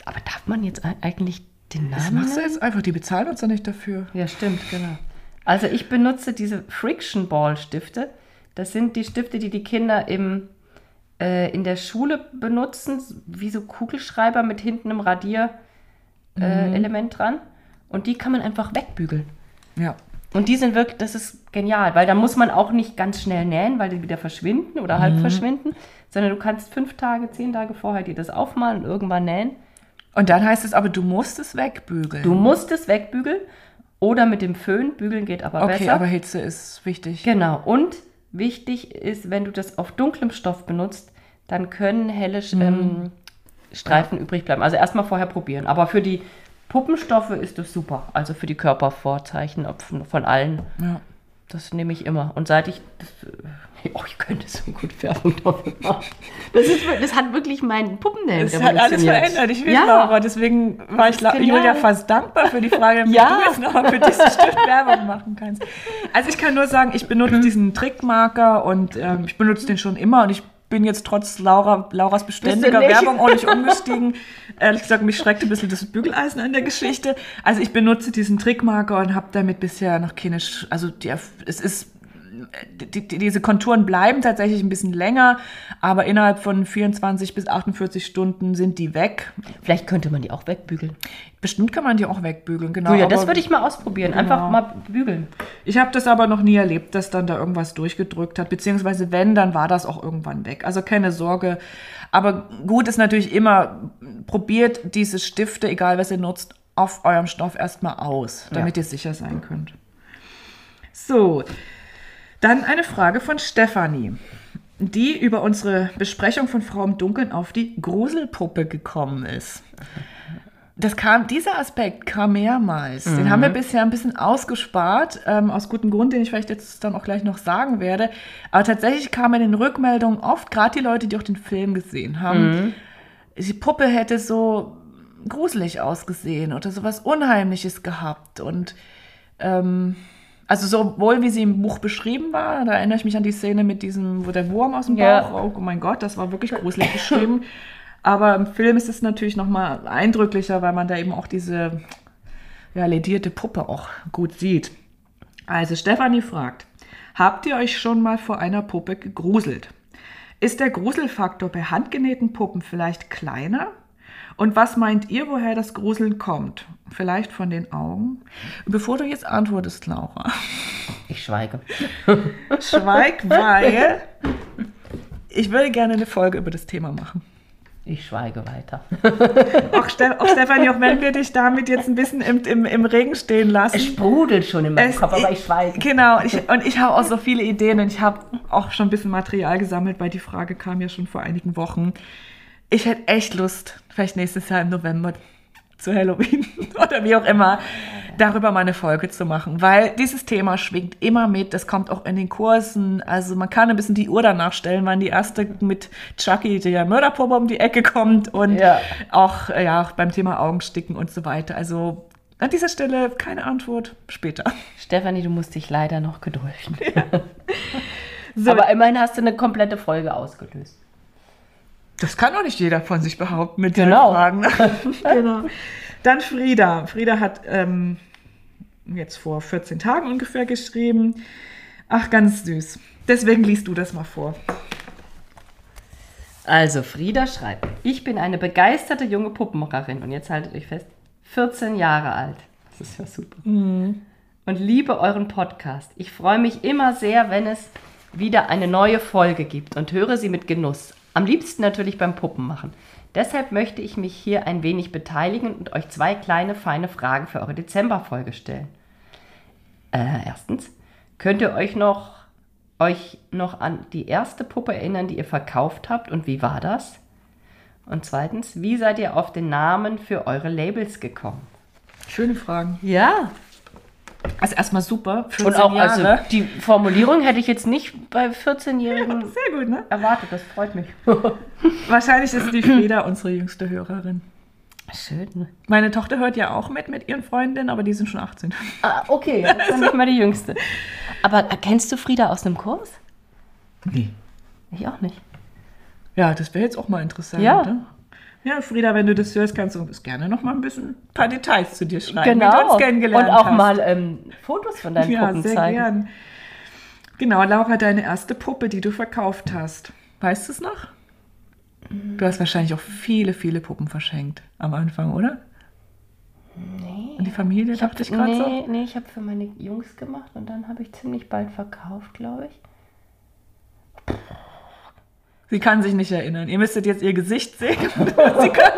Aber 0.04 0.20
darf 0.20 0.46
man 0.46 0.62
jetzt 0.62 0.84
ei- 0.84 0.96
eigentlich 1.00 1.46
den 1.72 1.90
Das 1.90 2.04
Namen 2.04 2.22
machst 2.22 2.36
du 2.36 2.40
jetzt 2.40 2.62
einfach, 2.62 2.82
die 2.82 2.92
bezahlen 2.92 3.28
uns 3.28 3.40
ja 3.40 3.48
nicht 3.48 3.66
dafür. 3.66 4.06
Ja, 4.12 4.28
stimmt, 4.28 4.60
genau. 4.70 4.98
Also 5.44 5.66
ich 5.66 5.88
benutze 5.88 6.32
diese 6.32 6.62
Friction 6.68 7.28
Ball 7.28 7.56
Stifte. 7.56 8.10
Das 8.54 8.72
sind 8.72 8.96
die 8.96 9.04
Stifte, 9.04 9.38
die 9.38 9.50
die 9.50 9.64
Kinder 9.64 10.08
im, 10.08 10.48
äh, 11.20 11.50
in 11.52 11.64
der 11.64 11.76
Schule 11.76 12.26
benutzen, 12.32 13.00
wie 13.26 13.50
so 13.50 13.62
Kugelschreiber 13.62 14.42
mit 14.42 14.60
hinten 14.60 14.90
einem 14.90 15.00
Radierelement 15.00 15.58
äh, 16.38 16.74
Element 16.74 17.18
dran. 17.18 17.40
Und 17.88 18.06
die 18.06 18.14
kann 18.14 18.32
man 18.32 18.40
einfach 18.40 18.74
wegbügeln. 18.74 19.26
Ja. 19.76 19.96
Und 20.32 20.48
die 20.48 20.56
sind 20.56 20.74
wirklich, 20.74 20.96
das 20.96 21.14
ist 21.14 21.52
genial, 21.52 21.94
weil 21.94 22.06
da 22.06 22.14
muss 22.14 22.34
man 22.34 22.50
auch 22.50 22.72
nicht 22.72 22.96
ganz 22.96 23.22
schnell 23.22 23.44
nähen, 23.44 23.78
weil 23.78 23.88
die 23.88 24.02
wieder 24.02 24.18
verschwinden 24.18 24.80
oder 24.80 24.98
halb 24.98 25.20
verschwinden, 25.20 25.76
sondern 26.10 26.32
du 26.32 26.38
kannst 26.38 26.74
fünf 26.74 26.94
Tage, 26.94 27.30
zehn 27.30 27.52
Tage 27.52 27.72
vorher 27.72 28.02
dir 28.02 28.16
das 28.16 28.30
aufmalen 28.30 28.82
und 28.82 28.84
irgendwann 28.84 29.26
nähen. 29.26 29.52
Und 30.14 30.28
dann 30.28 30.44
heißt 30.44 30.64
es 30.64 30.74
aber, 30.74 30.88
du 30.88 31.02
musst 31.02 31.38
es 31.38 31.56
wegbügeln. 31.56 32.22
Du 32.22 32.34
musst 32.34 32.70
es 32.72 32.86
wegbügeln 32.88 33.40
oder 34.00 34.26
mit 34.26 34.42
dem 34.42 34.54
Föhn, 34.54 34.96
bügeln 34.96 35.24
geht 35.26 35.42
aber 35.42 35.62
okay, 35.64 35.78
besser. 35.78 35.94
aber 35.94 36.06
Hitze 36.06 36.40
ist 36.40 36.84
wichtig. 36.84 37.22
Genau. 37.24 37.60
Und 37.64 37.96
wichtig 38.32 38.94
ist, 38.94 39.30
wenn 39.30 39.44
du 39.44 39.50
das 39.50 39.78
auf 39.78 39.92
dunklem 39.92 40.30
Stoff 40.30 40.66
benutzt, 40.66 41.10
dann 41.48 41.70
können 41.70 42.08
helle 42.08 42.38
Sch- 42.38 42.60
ähm, 42.60 43.10
Streifen 43.72 44.18
übrig 44.18 44.44
bleiben. 44.44 44.62
Also 44.62 44.76
erstmal 44.76 45.04
vorher 45.04 45.26
probieren. 45.26 45.66
Aber 45.66 45.86
für 45.86 46.00
die 46.02 46.22
Puppenstoffe 46.68 47.30
ist 47.30 47.58
das 47.58 47.72
super. 47.72 48.04
Also 48.12 48.34
für 48.34 48.46
die 48.46 48.54
Körpervorzeichen 48.54 49.66
von, 50.06 50.24
allen. 50.24 50.62
Ja. 50.80 51.00
Das 51.48 51.74
nehme 51.74 51.92
ich 51.92 52.06
immer. 52.06 52.32
Und 52.34 52.48
seit 52.48 52.68
ich 52.68 52.80
das, 52.98 53.08
Oh, 53.92 54.00
ich 54.06 54.16
könnte 54.18 54.48
so 54.48 54.70
gut 54.72 54.90
Werbung 55.02 55.34
dafür 55.44 55.72
machen. 55.80 56.04
Das, 56.52 56.66
ist, 56.66 56.84
das 57.00 57.14
hat 57.14 57.32
wirklich 57.32 57.62
meinen 57.62 57.98
Puppenname 57.98 58.42
Es 58.44 58.60
hat 58.60 58.76
alles 58.76 59.04
verändert. 59.04 59.50
Ich 59.50 59.64
will, 59.64 59.74
Laura. 59.74 60.20
Deswegen 60.20 60.78
war 60.88 61.10
ich. 61.10 61.20
Julia 61.20 61.74
fast 61.74 62.08
dankbar 62.08 62.48
für 62.48 62.60
die 62.60 62.70
Frage, 62.70 63.00
damit 63.00 63.14
Ja. 63.14 63.38
du 63.42 63.48
jetzt 63.50 63.60
nochmal 63.60 63.90
für 63.90 63.98
dieses 63.98 64.34
Stift 64.34 64.56
Werbung 64.66 65.06
machen 65.06 65.36
kannst. 65.38 65.62
Also 66.12 66.28
ich 66.28 66.38
kann 66.38 66.54
nur 66.54 66.66
sagen, 66.66 66.92
ich 66.94 67.06
benutze 67.06 67.40
diesen 67.40 67.74
Trickmarker 67.74 68.64
und 68.64 68.96
ähm, 68.96 69.24
ich 69.26 69.36
benutze 69.36 69.66
den 69.66 69.78
schon 69.78 69.96
immer 69.96 70.22
und 70.24 70.30
ich 70.30 70.42
bin 70.70 70.82
jetzt 70.82 71.04
trotz 71.06 71.38
Laura, 71.38 71.88
Lauras 71.92 72.26
beständiger? 72.26 72.80
Werbung 72.80 73.20
auch 73.20 73.30
nicht 73.30 73.44
umgestiegen. 73.48 74.14
Ehrlich 74.58 74.82
gesagt, 74.82 75.02
mich 75.02 75.16
schreckt 75.16 75.42
ein 75.42 75.48
bisschen 75.48 75.68
das 75.68 75.84
Bügeleisen 75.86 76.40
an 76.40 76.52
der 76.52 76.62
Geschichte. 76.62 77.14
Also 77.44 77.60
ich 77.60 77.72
benutze 77.72 78.10
diesen 78.10 78.38
Trickmarker 78.38 78.98
und 78.98 79.14
habe 79.14 79.26
damit 79.32 79.60
bisher 79.60 79.98
noch 79.98 80.14
keine, 80.16 80.40
Sch 80.40 80.66
also 80.70 80.88
die, 80.88 81.12
es 81.46 81.60
ist 81.60 81.93
die, 82.80 83.06
die, 83.08 83.18
diese 83.18 83.40
Konturen 83.40 83.86
bleiben 83.86 84.22
tatsächlich 84.22 84.62
ein 84.62 84.68
bisschen 84.68 84.92
länger, 84.92 85.38
aber 85.80 86.04
innerhalb 86.04 86.38
von 86.38 86.66
24 86.66 87.34
bis 87.34 87.46
48 87.48 88.04
Stunden 88.04 88.54
sind 88.54 88.78
die 88.78 88.94
weg. 88.94 89.32
Vielleicht 89.62 89.86
könnte 89.86 90.10
man 90.10 90.22
die 90.22 90.30
auch 90.30 90.46
wegbügeln. 90.46 90.92
Bestimmt 91.40 91.72
kann 91.72 91.84
man 91.84 91.96
die 91.96 92.06
auch 92.06 92.22
wegbügeln, 92.22 92.72
genau. 92.72 92.92
Julia, 92.92 93.06
das 93.06 93.20
aber 93.20 93.28
würde 93.30 93.40
ich 93.40 93.50
mal 93.50 93.62
ausprobieren. 93.62 94.14
Einfach 94.14 94.36
Genau. 94.38 94.50
mal 94.50 94.74
bügeln. 94.88 95.28
ich 95.64 95.76
habe 95.78 95.90
das 95.92 96.06
aber 96.06 96.26
noch 96.26 96.40
nie 96.42 96.56
erlebt, 96.56 96.94
dass 96.94 97.10
dann 97.10 97.26
da 97.26 97.36
irgendwas 97.36 97.74
durchgedrückt 97.74 98.38
hat, 98.38 98.48
beziehungsweise 98.48 99.12
wenn, 99.12 99.34
dann 99.34 99.52
war 99.54 99.68
das 99.68 99.84
auch 99.86 100.02
irgendwann 100.02 100.46
weg. 100.46 100.64
Also 100.64 100.80
keine 100.82 101.12
Sorge. 101.12 101.58
Aber 102.10 102.48
gut 102.66 102.88
ist 102.88 102.96
natürlich 102.96 103.32
immer, 103.34 103.90
probiert 104.26 104.94
diese 104.94 105.18
Stifte, 105.18 105.68
egal 105.68 105.98
was 105.98 106.10
ihr 106.10 106.18
nutzt, 106.18 106.54
auf 106.76 107.04
eurem 107.04 107.26
Stoff 107.26 107.56
erstmal 107.56 107.94
aus, 107.96 108.48
damit 108.50 108.76
Ja. 108.76 108.80
ihr 108.82 108.84
sicher 108.86 109.14
sein 109.14 109.40
könnt. 109.40 109.74
So, 110.92 111.42
dann 112.44 112.62
eine 112.62 112.84
Frage 112.84 113.20
von 113.20 113.38
Stefanie, 113.38 114.12
die 114.78 115.18
über 115.18 115.40
unsere 115.40 115.90
Besprechung 115.96 116.46
von 116.46 116.60
Frau 116.60 116.84
im 116.84 116.98
Dunkeln 116.98 117.32
auf 117.32 117.54
die 117.54 117.80
Gruselpuppe 117.80 118.66
gekommen 118.66 119.24
ist. 119.24 119.62
Das 120.76 120.96
kam, 120.96 121.28
dieser 121.28 121.58
Aspekt 121.58 122.04
kam 122.04 122.32
mehrmals. 122.32 123.04
Den 123.04 123.30
haben 123.30 123.42
wir 123.42 123.48
bisher 123.48 123.80
ein 123.80 123.90
bisschen 123.90 124.16
ausgespart, 124.16 125.20
ähm, 125.24 125.52
aus 125.52 125.68
gutem 125.68 125.90
Grund, 125.90 126.12
den 126.12 126.20
ich 126.20 126.30
vielleicht 126.30 126.50
jetzt 126.50 126.82
dann 126.82 126.96
auch 126.96 127.04
gleich 127.04 127.22
noch 127.22 127.38
sagen 127.38 127.78
werde. 127.78 128.10
Aber 128.50 128.64
tatsächlich 128.64 129.12
kam 129.12 129.32
in 129.34 129.40
den 129.40 129.54
Rückmeldungen 129.54 130.18
oft, 130.18 130.50
gerade 130.50 130.76
die 130.78 130.84
Leute, 130.84 131.06
die 131.06 131.16
auch 131.16 131.22
den 131.22 131.36
Film 131.36 131.74
gesehen 131.74 132.20
haben, 132.20 132.74
die 133.38 133.52
Puppe 133.54 133.86
hätte 133.86 134.18
so 134.18 134.76
gruselig 135.28 135.80
ausgesehen 135.80 136.52
oder 136.52 136.72
sowas 136.72 137.00
Unheimliches 137.00 137.84
gehabt. 137.84 138.40
Und 138.40 138.74
ähm, 139.38 139.94
also 140.46 140.66
sowohl 140.66 141.22
wie 141.22 141.30
sie 141.30 141.42
im 141.42 141.62
Buch 141.62 141.78
beschrieben 141.78 142.32
war, 142.32 142.64
da 142.64 142.72
erinnere 142.72 142.98
ich 142.98 143.04
mich 143.04 143.16
an 143.16 143.22
die 143.22 143.32
Szene 143.32 143.64
mit 143.64 143.82
diesem, 143.82 144.26
wo 144.26 144.30
der 144.30 144.50
Wurm 144.50 144.74
aus 144.74 144.86
dem 144.86 144.96
Ja. 144.96 145.22
Bauch, 145.22 145.52
oh 145.56 145.60
mein 145.60 145.80
Gott, 145.80 146.02
das 146.02 146.16
war 146.16 146.32
wirklich 146.32 146.52
gruselig 146.52 146.92
beschrieben. 146.92 147.42
Aber 148.02 148.34
im 148.34 148.46
Film 148.46 148.76
ist 148.76 148.90
es 148.90 149.00
natürlich 149.00 149.36
noch 149.36 149.48
mal 149.48 149.86
eindrücklicher, 149.88 150.60
weil 150.60 150.74
man 150.74 150.86
da 150.86 150.98
eben 150.98 151.12
auch 151.12 151.26
diese 151.26 151.80
ja, 152.74 152.84
ledierte 152.84 153.30
Puppe 153.30 153.68
auch 153.68 153.88
gut 154.12 154.38
sieht. 154.38 154.70
Also 155.46 155.74
Stefanie 155.74 156.20
fragt, 156.20 156.66
habt 157.14 157.46
ihr 157.46 157.56
euch 157.56 157.78
schon 157.78 158.02
mal 158.02 158.18
vor 158.18 158.38
einer 158.38 158.60
Puppe 158.60 158.96
gegruselt? 158.96 159.70
Ist 160.40 160.60
der 160.60 160.68
Gruselfaktor 160.68 161.48
bei 161.48 161.62
handgenähten 161.62 162.34
Puppen 162.34 162.60
vielleicht 162.60 163.08
kleiner? 163.08 163.68
Und 164.36 164.56
was 164.56 164.76
meint 164.76 165.10
ihr, 165.10 165.28
woher 165.28 165.54
das 165.54 165.74
Gruseln 165.74 166.18
kommt? 166.18 166.66
Vielleicht 166.90 167.32
von 167.32 167.50
den 167.50 167.72
Augen? 167.72 168.22
Bevor 168.66 168.98
du 168.98 169.04
jetzt 169.04 169.24
antwortest, 169.26 169.86
Laura, 169.86 170.30
Ich 171.08 171.22
schweige. 171.24 171.60
schweig, 172.60 173.28
weil 173.28 174.00
ich 175.28 175.50
würde 175.50 175.70
gerne 175.70 175.94
eine 175.94 176.06
Folge 176.06 176.38
über 176.38 176.50
das 176.50 176.66
Thema 176.66 176.92
machen. 176.92 177.22
Ich 177.86 178.06
schweige 178.06 178.42
weiter. 178.46 178.82
Auch, 179.78 179.90
Ste 179.90 180.18
auch 180.18 180.26
Stefanie, 180.26 180.70
auch 180.70 180.80
wenn 180.80 181.02
wir 181.02 181.12
dich 181.12 181.32
damit 181.32 181.68
jetzt 181.68 181.86
ein 181.86 181.94
bisschen 181.94 182.22
im, 182.22 182.38
im, 182.44 182.64
im 182.64 182.86
Regen 182.86 183.14
stehen 183.14 183.50
lassen. 183.50 183.76
Es 183.76 183.84
sprudelt 183.84 184.46
schon 184.46 184.64
in 184.64 184.72
meinem 184.72 184.88
Es- 184.88 184.96
Kopf, 184.96 185.12
aber 185.12 185.30
ich 185.30 185.44
schweige. 185.44 185.78
Genau, 185.78 186.18
ich, 186.24 186.48
und 186.48 186.64
ich 186.66 186.78
habe 186.78 186.94
auch 186.94 187.04
so 187.04 187.18
viele 187.18 187.42
Ideen 187.42 187.80
und 187.80 187.88
ich 187.88 188.00
habe 188.00 188.20
auch 188.48 188.70
schon 188.70 188.86
ein 188.86 188.90
bisschen 188.90 189.10
Material 189.10 189.58
gesammelt, 189.58 190.00
weil 190.00 190.08
die 190.08 190.18
Frage 190.18 190.54
kam 190.54 190.80
ja 190.80 190.88
schon 190.88 191.06
vor 191.06 191.20
einigen 191.20 191.56
Wochen. 191.56 191.92
Ich 192.74 192.86
hätte 192.86 193.06
echt 193.06 193.34
Lust, 193.34 193.78
vielleicht 193.88 194.16
nächstes 194.16 194.48
Jahr 194.48 194.62
im 194.62 194.68
November 194.70 195.12
zu 195.78 195.94
Halloween 195.94 196.44
oder 196.74 197.04
wie 197.04 197.14
auch 197.14 197.24
immer, 197.24 197.60
darüber 198.18 198.50
mal 198.50 198.62
eine 198.62 198.74
Folge 198.74 199.08
zu 199.08 199.24
machen, 199.24 199.62
weil 199.62 199.90
dieses 199.90 200.24
Thema 200.24 200.58
schwingt 200.58 200.96
immer 200.98 201.28
mit, 201.28 201.54
das 201.54 201.68
kommt 201.68 201.88
auch 201.88 202.04
in 202.04 202.16
den 202.16 202.28
Kursen, 202.28 203.00
also 203.00 203.36
man 203.36 203.48
kann 203.48 203.70
ein 203.70 203.76
bisschen 203.76 203.94
die 203.94 204.08
Uhr 204.08 204.22
danach 204.22 204.52
stellen, 204.52 204.84
wann 204.86 204.98
die 204.98 205.06
erste 205.06 205.46
mit 205.60 205.88
Chucky, 206.16 206.58
der 206.58 206.84
Mörderpuppe, 206.84 207.36
um 207.36 207.46
die 207.46 207.60
Ecke 207.60 207.84
kommt 207.84 208.34
und 208.34 208.56
Ja. 208.56 208.80
auch, 209.12 209.50
ja, 209.50 209.80
auch 209.80 209.92
beim 209.92 210.10
Thema 210.10 210.40
Augensticken 210.40 210.96
und 210.96 211.12
so 211.12 211.24
weiter. 211.24 211.56
Also 211.56 212.08
an 212.40 212.50
dieser 212.50 212.68
Stelle 212.68 213.10
keine 213.10 213.44
Antwort, 213.44 213.94
später. 214.08 214.42
Stefanie, 214.80 215.22
du 215.22 215.30
musst 215.30 215.54
dich 215.54 215.70
leider 215.70 216.00
noch 216.00 216.20
gedulden. 216.20 216.76
Aber 218.48 218.68
immerhin 218.68 218.98
hast 218.98 219.16
du 219.16 219.20
eine 219.20 219.36
komplette 219.36 219.76
Folge 219.76 220.12
ausgelöst. 220.12 220.83
Das 222.00 222.16
kann 222.16 222.32
doch 222.34 222.42
nicht 222.42 222.58
jeder 222.60 222.80
von 222.80 223.00
sich 223.00 223.18
behaupten 223.18 223.60
mit 223.60 223.74
Genau. 223.74 224.08
den 224.12 224.42
Fragen. 224.44 224.92
genau. 225.02 225.42
Dann 226.02 226.20
Frieda. 226.20 226.86
Frieda 226.86 227.20
hat 227.20 227.42
ähm, 227.46 227.96
jetzt 228.86 229.16
vor 229.16 229.40
14 229.40 229.78
Tagen 229.78 230.06
ungefähr 230.08 230.44
geschrieben. 230.44 231.22
Ach, 231.88 232.10
ganz 232.10 232.44
süß. 232.44 232.78
Deswegen 233.08 233.44
liest 233.44 233.68
du 233.68 233.74
das 233.74 233.92
mal 233.92 234.04
vor. 234.04 234.34
Also, 236.46 236.82
Frieda 236.82 237.26
schreibt, 237.26 237.66
ich 237.82 238.04
bin 238.04 238.18
eine 238.18 238.36
begeisterte 238.36 239.04
junge 239.04 239.30
Puppenmacherin 239.30 240.02
und 240.02 240.10
jetzt 240.12 240.28
haltet 240.28 240.54
euch 240.54 240.66
fest, 240.66 240.86
14 241.24 241.76
Jahre 241.76 242.12
alt. 242.12 242.36
Das 242.70 242.88
ist 242.88 242.98
ja 242.98 243.06
super. 243.06 243.36
Und 243.46 243.96
liebe 244.46 244.98
euren 245.00 245.28
Podcast. 245.28 245.90
Ich 245.96 246.12
freue 246.12 246.38
mich 246.38 246.62
immer 246.64 246.92
sehr, 246.94 247.30
wenn 247.30 247.46
es 247.46 247.70
wieder 248.12 248.50
eine 248.50 248.66
neue 248.68 249.00
Folge 249.00 249.44
gibt 249.44 249.76
und 249.76 249.92
höre 249.92 250.18
sie 250.18 250.28
mit 250.28 250.46
Genuss. 250.46 250.92
Am 251.14 251.26
liebsten 251.26 251.62
natürlich 251.62 251.96
beim 251.96 252.16
Puppenmachen. 252.16 252.72
Deshalb 253.14 253.52
möchte 253.52 253.80
ich 253.80 253.96
mich 253.96 254.14
hier 254.14 254.48
ein 254.48 254.64
wenig 254.64 254.90
beteiligen 254.90 255.54
und 255.54 255.72
euch 255.72 255.88
zwei 255.88 256.16
kleine, 256.16 256.56
feine 256.56 256.88
Fragen 256.88 257.28
für 257.28 257.40
eure 257.40 257.54
Dezemberfolge 257.54 258.32
stellen. 258.32 258.66
Äh, 259.92 260.26
erstens, 260.26 260.70
könnt 261.18 261.40
ihr 261.40 261.54
euch 261.54 261.76
noch, 261.76 262.10
euch 262.80 263.18
noch 263.30 263.60
an 263.60 263.86
die 263.92 264.08
erste 264.08 264.42
Puppe 264.42 264.74
erinnern, 264.74 265.06
die 265.06 265.16
ihr 265.16 265.24
verkauft 265.24 265.88
habt 265.88 266.10
und 266.10 266.26
wie 266.26 266.42
war 266.42 266.58
das? 266.58 266.98
Und 267.86 268.04
zweitens, 268.04 268.60
wie 268.60 268.76
seid 268.76 268.98
ihr 268.98 269.16
auf 269.16 269.32
den 269.32 269.48
Namen 269.48 269.98
für 269.98 270.26
eure 270.26 270.48
Labels 270.48 270.98
gekommen? 270.98 271.46
Schöne 272.08 272.34
Fragen. 272.34 272.80
Ja, 272.82 273.30
Also 274.40 274.54
erstmal 274.56 274.82
super. 274.82 275.26
14 275.30 275.46
und 275.46 275.56
auch 275.56 275.74
also 275.74 276.02
Jahre. 276.02 276.24
die 276.30 276.42
Formulierung 276.44 277.20
hätte 277.22 277.38
ich 277.38 277.46
jetzt 277.46 277.66
nicht 277.66 278.10
bei 278.10 278.26
14-Jährigen 278.30 279.22
Sehr 279.22 279.58
gut, 279.58 279.68
ne? 279.68 279.84
erwartet, 279.90 280.28
das 280.30 280.42
freut 280.54 280.74
mich. 280.74 280.86
Wahrscheinlich 281.88 282.32
ist 282.32 282.52
die 282.52 282.62
Frieda 282.62 283.00
unsere 283.00 283.30
jüngste 283.30 283.68
Hörerin. 283.68 284.22
Schön. 284.92 285.48
Meine 285.66 285.90
Tochter 285.90 286.18
hört 286.18 286.36
ja 286.36 286.54
auch 286.54 286.68
mit 286.68 286.88
mit 286.88 287.08
ihren 287.08 287.22
Freundinnen, 287.22 287.70
aber 287.70 287.82
die 287.82 287.94
sind 287.94 288.08
schon 288.08 288.20
18. 288.20 288.52
Ah, 288.82 289.02
okay, 289.08 289.42
das 289.42 289.68
ist 289.70 289.80
nicht 289.80 289.94
mal 289.94 290.06
die 290.06 290.16
Jüngste. 290.18 290.54
Aber 291.22 291.42
kennst 291.42 291.90
du 291.90 291.96
Frieda 291.96 292.28
aus 292.28 292.44
einem 292.44 292.56
Kurs? 292.56 292.90
Nee. 293.84 294.10
Ich 294.72 294.86
auch 294.86 295.00
nicht. 295.00 295.20
Ja, 296.16 296.34
das 296.34 296.52
wäre 296.54 296.64
jetzt 296.64 296.76
auch 296.76 296.88
mal 296.88 297.02
interessant. 297.02 297.42
Ja. 297.42 297.62
Ne? 297.62 297.86
Ja, 298.44 298.60
Frieda, 298.60 298.94
wenn 298.94 299.06
du 299.06 299.14
das 299.14 299.34
hörst, 299.34 299.54
kannst 299.54 299.74
du 299.74 299.80
uns 299.80 300.02
gerne 300.02 300.28
noch 300.28 300.42
mal 300.42 300.52
ein 300.52 300.60
bisschen 300.60 300.90
ein 300.90 300.96
paar 301.14 301.28
Details 301.28 301.74
zu 301.78 301.86
dir 301.86 302.00
schreiben, 302.00 302.40
wie 302.40 302.44
du 302.44 302.50
Genau. 302.50 302.72
uns 302.74 302.82
kennengelernt 302.82 303.28
Und 303.28 303.34
auch 303.34 303.46
hast. 303.46 303.56
mal 303.56 303.80
ähm, 303.80 304.18
Fotos 304.42 304.78
von 304.80 304.94
deinen 304.94 305.10
ja, 305.10 305.26
Puppen 305.26 305.42
sehr 305.42 305.54
zeigen. 305.54 305.76
gern. 305.76 306.08
Genau, 307.18 307.42
Laura, 307.44 307.76
deine 307.78 308.02
erste 308.02 308.34
Puppe, 308.34 308.68
die 308.68 308.80
du 308.82 308.90
verkauft 308.90 309.52
hast. 309.52 309.92
Weißt 310.20 310.48
du 310.48 310.52
es 310.52 310.60
noch? 310.60 310.88
Du 311.90 312.24
hast 312.26 312.38
wahrscheinlich 312.38 312.74
auch 312.74 312.80
viele, 312.80 313.32
viele 313.34 313.60
Puppen 313.60 313.88
verschenkt 313.88 314.42
am 314.58 314.74
Anfang, 314.74 315.12
oder? 315.14 315.38
Nee. 316.56 317.16
Und 317.18 317.24
die 317.24 317.30
Familie, 317.30 317.74
Ich 317.74 317.82
hab, 317.82 317.90
dachte 317.90 318.02
ich 318.02 318.10
gerade 318.10 318.30
nee, 318.32 318.38
so. 318.38 318.66
nee, 318.70 318.82
ich 318.84 318.94
habe 318.96 319.06
für 319.08 319.20
meine 319.20 319.44
Jungs 319.58 319.96
gemacht 319.96 320.30
und 320.34 320.48
dann 320.48 320.68
habe 320.68 320.82
ich 320.82 320.92
ziemlich 320.92 321.28
bald 321.28 321.50
verkauft, 321.50 322.14
glaube 322.14 322.46
ich. 322.46 322.60
Sie 325.54 325.60
kann 325.60 325.84
sich 325.84 325.94
nicht 325.94 326.10
erinnern. 326.10 326.48
Ihr 326.48 326.58
müsstet 326.58 326.84
jetzt 326.84 327.00
ihr 327.00 327.12
Gesicht 327.12 327.60
sehen. 327.60 327.76
sie, 327.96 328.48
kann, 328.48 328.72